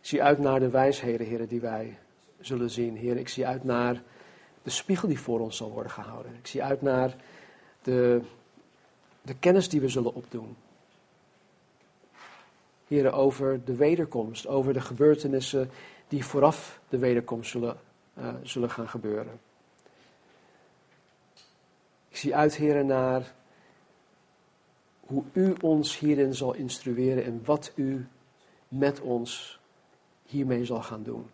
Ik 0.00 0.06
zie 0.08 0.22
uit 0.22 0.38
naar 0.38 0.60
de 0.60 0.70
wijsheden, 0.70 1.26
Heer, 1.26 1.48
die 1.48 1.60
wij 1.60 1.98
zullen 2.40 2.70
zien. 2.70 2.96
Heer, 2.96 3.16
ik 3.16 3.28
zie 3.28 3.46
uit 3.46 3.64
naar 3.64 4.02
de 4.62 4.70
spiegel 4.70 5.08
die 5.08 5.20
voor 5.20 5.40
ons 5.40 5.56
zal 5.56 5.70
worden 5.70 5.92
gehouden. 5.92 6.34
Ik 6.34 6.46
zie 6.46 6.62
uit 6.62 6.82
naar 6.82 7.16
de, 7.82 8.20
de 9.22 9.34
kennis 9.34 9.68
die 9.68 9.80
we 9.80 9.88
zullen 9.88 10.14
opdoen. 10.14 10.56
Heer, 12.92 13.12
over 13.12 13.64
de 13.64 13.74
wederkomst, 13.74 14.46
over 14.46 14.72
de 14.72 14.80
gebeurtenissen 14.80 15.70
die 16.08 16.24
vooraf 16.24 16.80
de 16.88 16.98
wederkomst 16.98 17.50
zullen, 17.50 17.76
uh, 18.18 18.34
zullen 18.42 18.70
gaan 18.70 18.88
gebeuren. 18.88 19.40
Ik 22.08 22.16
zie 22.16 22.36
uit, 22.36 22.54
Heer, 22.54 22.84
naar 22.84 23.34
hoe 25.00 25.24
u 25.32 25.54
ons 25.60 25.98
hierin 25.98 26.34
zal 26.34 26.54
instrueren 26.54 27.24
en 27.24 27.40
wat 27.44 27.72
u 27.74 28.06
met 28.68 29.00
ons 29.00 29.60
hiermee 30.26 30.64
zal 30.64 30.82
gaan 30.82 31.02
doen. 31.02 31.30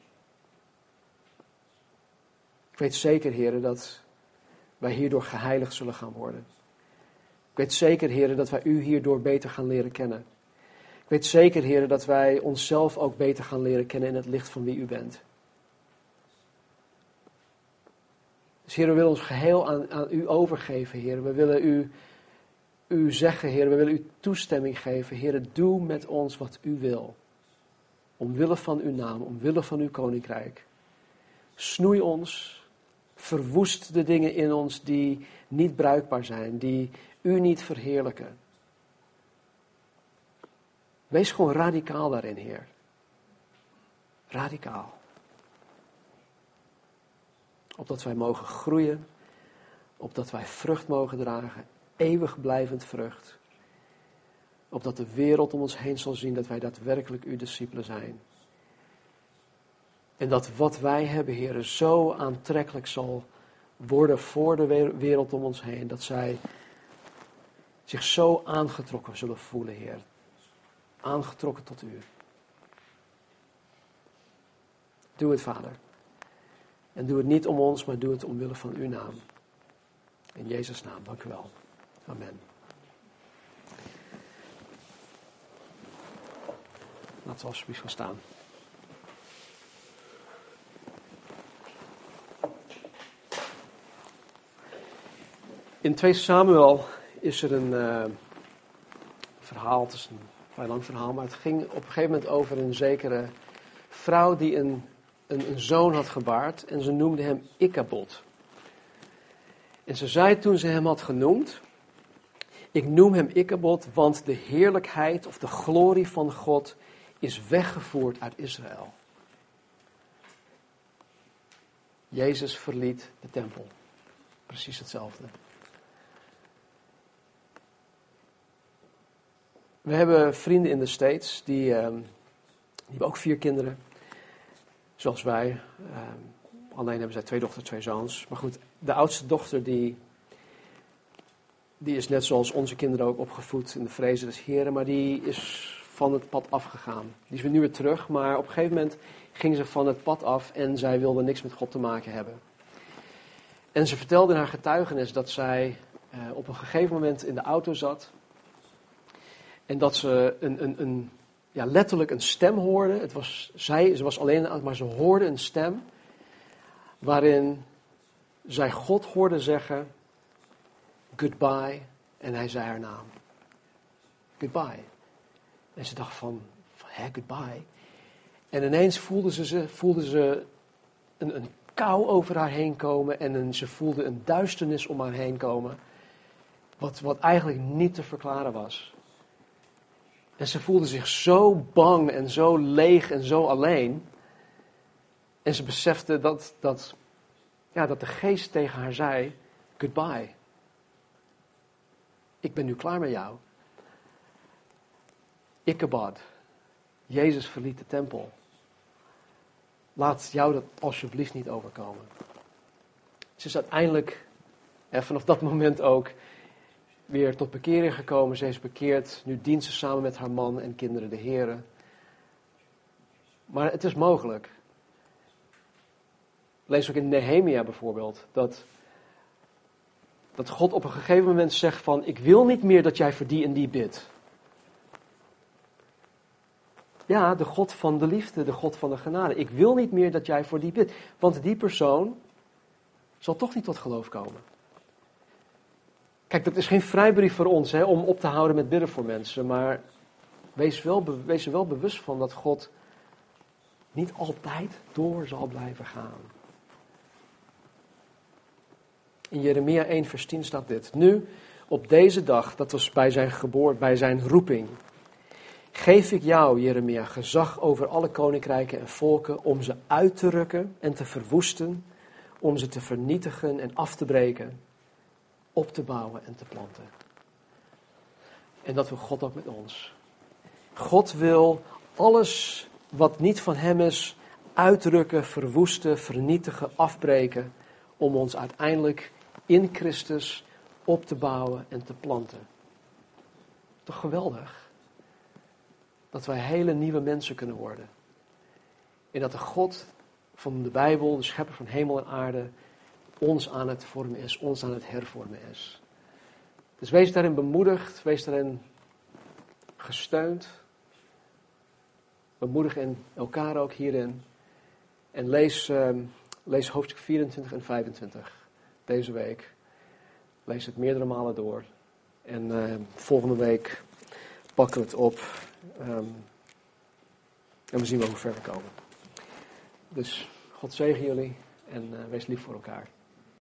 Ik 2.70 2.78
weet 2.78 2.94
zeker, 2.94 3.32
heren, 3.32 3.62
dat 3.62 4.00
wij 4.78 4.92
hierdoor 4.92 5.22
geheiligd 5.22 5.74
zullen 5.74 5.94
gaan 5.94 6.12
worden. 6.12 6.46
Ik 7.50 7.56
weet 7.56 7.72
zeker, 7.72 8.08
heren, 8.08 8.36
dat 8.36 8.50
wij 8.50 8.64
u 8.64 8.80
hierdoor 8.80 9.20
beter 9.20 9.50
gaan 9.50 9.66
leren 9.66 9.92
kennen. 9.92 10.24
Ik 11.08 11.14
weet 11.14 11.26
zeker, 11.26 11.62
heren, 11.62 11.88
dat 11.88 12.04
wij 12.04 12.38
onszelf 12.38 12.98
ook 12.98 13.16
beter 13.16 13.44
gaan 13.44 13.62
leren 13.62 13.86
kennen 13.86 14.08
in 14.08 14.14
het 14.14 14.26
licht 14.26 14.48
van 14.48 14.64
wie 14.64 14.76
u 14.76 14.84
bent. 14.84 15.20
Dus 18.64 18.74
heren, 18.74 18.90
we 18.90 18.96
willen 18.96 19.16
ons 19.16 19.26
geheel 19.26 19.68
aan, 19.68 19.90
aan 19.90 20.06
u 20.10 20.28
overgeven, 20.28 20.98
heren. 20.98 21.24
We 21.24 21.32
willen 21.32 21.64
u, 21.64 21.90
u 22.86 23.12
zeggen, 23.12 23.48
heren, 23.48 23.70
we 23.70 23.76
willen 23.76 23.92
u 23.92 24.06
toestemming 24.20 24.80
geven. 24.80 25.16
Heren, 25.16 25.46
doe 25.52 25.82
met 25.82 26.06
ons 26.06 26.36
wat 26.36 26.58
u 26.62 26.78
wil. 26.78 27.14
Omwille 28.16 28.56
van 28.56 28.80
uw 28.80 28.94
naam, 28.94 29.22
omwille 29.22 29.62
van 29.62 29.80
uw 29.80 29.90
koninkrijk. 29.90 30.64
Snoei 31.54 32.00
ons, 32.00 32.62
verwoest 33.14 33.94
de 33.94 34.02
dingen 34.02 34.34
in 34.34 34.52
ons 34.52 34.82
die 34.82 35.26
niet 35.48 35.76
bruikbaar 35.76 36.24
zijn, 36.24 36.58
die 36.58 36.90
u 37.20 37.40
niet 37.40 37.62
verheerlijken. 37.62 38.36
Wees 41.08 41.32
gewoon 41.32 41.52
radicaal 41.52 42.10
daarin, 42.10 42.36
Heer. 42.36 42.66
Radicaal. 44.28 44.92
Opdat 47.76 48.02
wij 48.02 48.14
mogen 48.14 48.46
groeien, 48.46 49.06
opdat 49.96 50.30
wij 50.30 50.46
vrucht 50.46 50.88
mogen 50.88 51.18
dragen, 51.18 51.66
eeuwig 51.96 52.40
blijvend 52.40 52.84
vrucht. 52.84 53.38
Opdat 54.68 54.96
de 54.96 55.14
wereld 55.14 55.54
om 55.54 55.60
ons 55.60 55.78
heen 55.78 55.98
zal 55.98 56.14
zien 56.14 56.34
dat 56.34 56.46
wij 56.46 56.58
daadwerkelijk 56.58 57.24
uw 57.24 57.36
discipelen 57.36 57.84
zijn. 57.84 58.20
En 60.16 60.28
dat 60.28 60.56
wat 60.56 60.78
wij 60.78 61.04
hebben, 61.04 61.34
heren, 61.34 61.64
zo 61.64 62.12
aantrekkelijk 62.12 62.86
zal 62.86 63.24
worden 63.76 64.18
voor 64.18 64.56
de 64.56 64.96
wereld 64.96 65.32
om 65.32 65.44
ons 65.44 65.62
heen. 65.62 65.88
Dat 65.88 66.02
zij 66.02 66.38
zich 67.84 68.02
zo 68.02 68.42
aangetrokken 68.44 69.16
zullen 69.16 69.38
voelen, 69.38 69.74
Heer. 69.74 69.98
Aangetrokken 71.00 71.64
tot 71.64 71.82
u. 71.82 71.98
Doe 75.16 75.30
het, 75.30 75.40
Vader. 75.40 75.72
En 76.92 77.06
doe 77.06 77.16
het 77.18 77.26
niet 77.26 77.46
om 77.46 77.60
ons, 77.60 77.84
maar 77.84 77.98
doe 77.98 78.12
het 78.12 78.24
omwille 78.24 78.54
van 78.54 78.74
uw 78.74 78.88
naam. 78.88 79.14
In 80.34 80.46
Jezus' 80.46 80.82
naam, 80.82 81.04
dank 81.04 81.22
u 81.22 81.28
wel. 81.28 81.50
Amen. 82.06 82.40
Laten 87.22 87.40
we 87.40 87.46
alsjeblieft 87.46 87.80
gaan 87.80 87.90
staan. 87.90 88.18
In 95.80 95.94
2 95.94 96.12
Samuel 96.12 96.84
is 97.20 97.42
er 97.42 97.52
een 97.52 97.70
uh, 97.70 98.04
verhaal, 99.40 99.88
een 99.92 100.18
vrij 100.58 100.70
lang 100.70 100.84
verhaal, 100.84 101.12
maar 101.12 101.24
het 101.24 101.34
ging 101.34 101.62
op 101.62 101.76
een 101.76 101.82
gegeven 101.82 102.10
moment 102.10 102.28
over 102.28 102.58
een 102.58 102.74
zekere 102.74 103.28
vrouw 103.88 104.36
die 104.36 104.56
een, 104.56 104.84
een, 105.26 105.50
een 105.50 105.60
zoon 105.60 105.94
had 105.94 106.08
gebaard 106.08 106.64
en 106.64 106.82
ze 106.82 106.90
noemde 106.90 107.22
hem 107.22 107.48
Ikabod. 107.56 108.22
En 109.84 109.96
ze 109.96 110.06
zei 110.06 110.38
toen 110.38 110.58
ze 110.58 110.66
hem 110.66 110.86
had 110.86 111.02
genoemd, 111.02 111.60
ik 112.70 112.84
noem 112.84 113.12
hem 113.12 113.30
Ikabod, 113.32 113.88
want 113.94 114.26
de 114.26 114.32
heerlijkheid 114.32 115.26
of 115.26 115.38
de 115.38 115.46
glorie 115.46 116.08
van 116.08 116.32
God 116.32 116.76
is 117.18 117.46
weggevoerd 117.46 118.20
uit 118.20 118.32
Israël. 118.36 118.92
Jezus 122.08 122.56
verliet 122.56 123.10
de 123.20 123.30
tempel. 123.30 123.66
Precies 124.46 124.78
hetzelfde. 124.78 125.24
We 129.88 129.94
hebben 129.94 130.34
vrienden 130.34 130.70
in 130.70 130.78
de 130.78 130.86
States, 130.86 131.42
die, 131.44 131.70
uh, 131.70 131.86
die 131.86 132.86
hebben 132.86 133.06
ook 133.06 133.16
vier 133.16 133.36
kinderen. 133.36 133.78
Zoals 134.96 135.22
wij. 135.22 135.60
Uh, 135.90 135.96
alleen 136.74 136.96
hebben 136.96 137.12
zij 137.12 137.22
twee 137.22 137.40
dochters, 137.40 137.64
twee 137.64 137.80
zoons. 137.80 138.26
Maar 138.28 138.38
goed, 138.38 138.58
de 138.78 138.92
oudste 138.92 139.26
dochter 139.26 139.62
die, 139.62 139.96
die 141.78 141.96
is 141.96 142.08
net 142.08 142.24
zoals 142.24 142.50
onze 142.52 142.76
kinderen 142.76 143.06
ook 143.06 143.18
opgevoed 143.18 143.74
in 143.74 143.84
de 143.84 143.90
vrezen 143.90 144.26
des 144.26 144.44
heren. 144.44 144.72
Maar 144.72 144.84
die 144.84 145.22
is 145.22 145.72
van 145.92 146.12
het 146.12 146.28
pad 146.28 146.46
afgegaan. 146.48 147.14
Die 147.26 147.36
is 147.36 147.42
weer 147.42 147.50
nu 147.50 147.60
weer 147.60 147.72
terug, 147.72 148.08
maar 148.08 148.36
op 148.36 148.46
een 148.46 148.52
gegeven 148.52 148.76
moment 148.76 148.96
ging 149.32 149.56
ze 149.56 149.64
van 149.64 149.86
het 149.86 150.02
pad 150.02 150.24
af 150.24 150.52
en 150.54 150.78
zij 150.78 151.00
wilde 151.00 151.22
niks 151.22 151.42
met 151.42 151.52
God 151.52 151.70
te 151.70 151.78
maken 151.78 152.12
hebben. 152.12 152.40
En 153.72 153.86
ze 153.86 153.96
vertelde 153.96 154.32
in 154.32 154.38
haar 154.38 154.48
getuigenis 154.48 155.12
dat 155.12 155.30
zij 155.30 155.76
uh, 156.14 156.20
op 156.34 156.48
een 156.48 156.54
gegeven 156.54 156.94
moment 156.94 157.24
in 157.24 157.34
de 157.34 157.42
auto 157.42 157.74
zat 157.74 158.10
en 159.68 159.78
dat 159.78 159.96
ze 159.96 160.36
een, 160.40 160.62
een, 160.62 160.80
een, 160.80 161.10
ja, 161.52 161.64
letterlijk 161.64 162.10
een 162.10 162.20
stem 162.20 162.58
hoorde. 162.58 162.98
Het 162.98 163.12
was, 163.12 163.52
zij, 163.54 163.96
ze 163.96 164.04
was 164.04 164.18
alleen, 164.18 164.62
maar 164.62 164.76
ze 164.76 164.84
hoorde 164.84 165.26
een 165.26 165.38
stem. 165.38 165.82
Waarin 166.98 167.64
zij 168.46 168.70
God 168.70 169.04
hoorde 169.04 169.40
zeggen: 169.40 169.88
Goodbye. 171.16 171.80
En 172.18 172.34
hij 172.34 172.48
zei 172.48 172.64
haar 172.64 172.80
naam: 172.80 173.04
Goodbye. 174.38 174.82
En 175.74 175.86
ze 175.86 175.94
dacht 175.94 176.14
van: 176.14 176.42
Hé, 176.84 177.08
goodbye. 177.12 177.62
En 178.48 178.62
ineens 178.62 178.98
voelden 178.98 179.32
ze, 179.32 179.46
ze, 179.46 179.68
voelden 179.68 180.04
ze 180.04 180.44
een, 181.18 181.36
een 181.36 181.48
kou 181.74 182.06
over 182.06 182.36
haar 182.36 182.50
heen 182.50 182.76
komen 182.76 183.20
en 183.20 183.34
een, 183.34 183.54
ze 183.54 183.66
voelde 183.66 184.04
een 184.04 184.22
duisternis 184.24 184.86
om 184.86 185.00
haar 185.00 185.12
heen 185.12 185.36
komen. 185.36 185.78
Wat, 186.78 187.00
wat 187.00 187.18
eigenlijk 187.18 187.58
niet 187.58 187.94
te 187.94 188.02
verklaren 188.02 188.52
was. 188.52 188.96
En 190.38 190.46
ze 190.46 190.60
voelde 190.60 190.86
zich 190.86 191.06
zo 191.06 191.54
bang 191.54 192.10
en 192.10 192.30
zo 192.30 192.56
leeg 192.56 193.10
en 193.10 193.22
zo 193.22 193.46
alleen. 193.46 194.08
En 195.42 195.54
ze 195.54 195.62
besefte 195.62 196.18
dat, 196.18 196.54
dat, 196.60 196.94
ja, 197.72 197.86
dat 197.86 198.00
de 198.00 198.06
geest 198.06 198.52
tegen 198.52 198.80
haar 198.80 198.92
zei: 198.92 199.36
Goodbye. 199.78 200.28
Ik 202.40 202.54
ben 202.54 202.64
nu 202.64 202.74
klaar 202.74 203.00
met 203.00 203.10
jou. 203.10 203.36
Ichabod. 205.64 206.20
Jezus 207.06 207.46
verliet 207.46 207.78
de 207.78 207.86
tempel. 207.86 208.30
Laat 209.92 210.30
jou 210.32 210.52
dat 210.52 210.64
alsjeblieft 210.80 211.34
niet 211.34 211.48
overkomen. 211.48 212.06
Ze 213.36 213.46
is 213.46 213.56
uiteindelijk, 213.56 214.26
en 214.88 215.02
vanaf 215.02 215.24
dat 215.24 215.40
moment 215.40 215.80
ook, 215.80 216.10
weer 217.08 217.36
tot 217.36 217.50
bekering 217.50 217.94
gekomen. 217.94 218.36
Ze 218.36 218.46
is 218.46 218.60
bekeerd. 218.60 219.22
Nu 219.24 219.38
dient 219.42 219.64
ze 219.64 219.72
samen 219.72 220.02
met 220.02 220.16
haar 220.16 220.30
man 220.30 220.60
en 220.60 220.74
kinderen 220.74 221.10
de 221.10 221.16
Heren. 221.16 221.64
Maar 223.44 223.70
het 223.70 223.84
is 223.84 223.94
mogelijk. 223.94 224.50
Lees 226.66 226.90
ook 226.90 226.96
in 226.96 227.08
Nehemia 227.08 227.64
bijvoorbeeld 227.64 228.26
dat, 228.32 228.64
dat 230.34 230.48
God 230.48 230.72
op 230.72 230.84
een 230.84 230.90
gegeven 230.90 231.24
moment 231.24 231.52
zegt 231.52 231.82
van 231.82 232.04
ik 232.04 232.18
wil 232.18 232.44
niet 232.44 232.62
meer 232.62 232.82
dat 232.82 232.96
jij 232.96 233.12
voor 233.12 233.26
die 233.26 233.44
en 233.44 233.52
die 233.52 233.68
bidt. 233.68 234.10
Ja, 237.06 237.34
de 237.34 237.44
God 237.44 237.72
van 237.72 237.98
de 237.98 238.06
liefde, 238.06 238.44
de 238.44 238.52
God 238.52 238.76
van 238.76 238.90
de 238.90 238.96
genade. 238.96 239.34
Ik 239.34 239.50
wil 239.50 239.74
niet 239.74 239.92
meer 239.92 240.10
dat 240.10 240.26
jij 240.26 240.44
voor 240.44 240.60
die 240.60 240.72
bidt. 240.72 240.92
Want 241.18 241.42
die 241.42 241.56
persoon 241.56 242.16
zal 243.18 243.36
toch 243.36 243.54
niet 243.54 243.64
tot 243.64 243.78
geloof 243.78 244.08
komen. 244.08 244.40
Kijk, 246.28 246.44
dat 246.44 246.56
is 246.56 246.66
geen 246.66 246.82
vrijbrief 246.82 247.34
voor 247.34 247.46
ons 247.46 247.72
hè, 247.72 247.84
om 247.84 248.04
op 248.04 248.20
te 248.20 248.26
houden 248.26 248.56
met 248.56 248.68
bidden 248.68 248.88
voor 248.88 249.04
mensen. 249.04 249.46
Maar 249.46 249.80
wees, 250.52 250.82
wel, 250.82 251.04
wees 251.24 251.46
er 251.46 251.52
wel 251.52 251.66
bewust 251.66 252.00
van 252.00 252.18
dat 252.18 252.32
God 252.32 252.70
niet 253.92 254.12
altijd 254.16 254.78
door 254.92 255.26
zal 255.26 255.46
blijven 255.46 255.84
gaan. 255.84 256.20
In 259.28 259.40
Jeremia 259.40 259.84
1, 259.84 260.04
vers 260.04 260.26
10 260.26 260.44
staat 260.44 260.68
dit. 260.68 260.94
Nu, 260.94 261.28
op 261.68 261.88
deze 261.88 262.22
dag, 262.22 262.56
dat 262.56 262.72
was 262.72 262.90
bij 262.90 263.10
zijn 263.10 263.30
geboorte, 263.30 263.78
bij 263.78 263.96
zijn 263.96 264.28
roeping, 264.28 264.68
geef 265.70 266.12
ik 266.12 266.22
jou, 266.22 266.60
Jeremia, 266.60 267.04
gezag 267.04 267.60
over 267.60 267.86
alle 267.86 268.08
koninkrijken 268.08 268.80
en 268.80 268.88
volken 268.88 269.44
om 269.44 269.62
ze 269.62 269.74
uit 269.86 270.16
te 270.16 270.30
rukken 270.30 270.76
en 270.80 270.94
te 270.94 271.04
verwoesten, 271.04 271.84
om 272.40 272.56
ze 272.56 272.68
te 272.68 272.80
vernietigen 272.80 273.60
en 273.60 273.70
af 273.74 273.94
te 273.94 274.04
breken, 274.04 274.60
op 275.58 275.72
te 275.72 275.82
bouwen 275.82 276.26
en 276.26 276.34
te 276.34 276.44
planten. 276.44 276.84
En 278.62 278.74
dat 278.74 278.88
wil 278.88 278.98
God 278.98 279.22
ook 279.22 279.34
met 279.34 279.46
ons. 279.46 279.94
God 280.74 281.12
wil 281.12 281.62
alles 281.96 282.66
wat 282.92 283.18
niet 283.18 283.40
van 283.40 283.54
Hem 283.54 283.80
is, 283.80 284.16
uitrukken, 284.52 285.24
verwoesten, 285.24 285.98
vernietigen, 285.98 286.70
afbreken, 286.76 287.52
om 287.96 288.16
ons 288.16 288.36
uiteindelijk 288.36 289.12
in 289.46 289.68
Christus 289.72 290.44
op 290.84 291.06
te 291.06 291.14
bouwen 291.14 291.66
en 291.68 291.84
te 291.84 291.94
planten. 291.94 292.46
Toch 293.82 294.00
geweldig? 294.00 294.68
dat 296.10 296.26
wij 296.26 296.38
hele 296.38 296.72
nieuwe 296.72 297.00
mensen 297.00 297.34
kunnen 297.34 297.56
worden. 297.56 297.88
En 299.10 299.20
dat 299.20 299.32
de 299.32 299.38
God 299.38 299.86
van 300.34 300.62
de 300.62 300.70
Bijbel, 300.70 301.16
de 301.16 301.22
schepper 301.22 301.54
van 301.54 301.66
hemel 301.66 301.98
en 301.98 302.06
aarde, 302.06 302.50
ons 303.18 303.50
aan 303.50 303.68
het 303.68 303.84
vormen 303.84 304.20
is, 304.20 304.38
ons 304.38 304.64
aan 304.64 304.72
het 304.72 304.90
hervormen 304.90 305.38
is. 305.50 305.80
Dus 306.78 306.90
wees 306.90 307.12
daarin 307.12 307.34
bemoedigd, 307.34 308.02
wees 308.02 308.24
daarin 308.24 308.60
gesteund. 309.76 310.48
Bemoedig 312.38 312.76
in 312.76 313.04
elkaar 313.14 313.56
ook 313.56 313.72
hierin. 313.72 314.22
En 315.10 315.28
lees, 315.28 315.68
uh, 315.68 315.90
lees 316.42 316.68
hoofdstuk 316.68 316.98
24 316.98 317.52
en 317.52 317.62
25 317.62 318.48
deze 318.84 319.12
week. 319.12 319.52
Lees 320.44 320.66
het 320.66 320.76
meerdere 320.76 321.04
malen 321.04 321.34
door. 321.34 321.64
En 322.22 322.46
uh, 322.46 322.74
volgende 322.94 323.36
week 323.36 323.82
pakken 324.54 324.80
we 324.80 324.86
het 324.86 324.94
op 324.94 325.20
Um, 325.80 326.24
en 327.70 327.78
we 327.78 327.84
zien 327.84 327.98
wel 327.98 328.08
hoe 328.08 328.16
ver 328.16 328.34
we 328.34 328.40
komen. 328.40 328.70
Dus 329.88 330.28
God 330.52 330.72
zegen 330.72 331.04
jullie 331.04 331.36
en 331.70 331.88
uh, 331.92 331.98
wees 332.10 332.26
lief 332.26 332.40
voor 332.40 332.54
elkaar. 332.54 332.88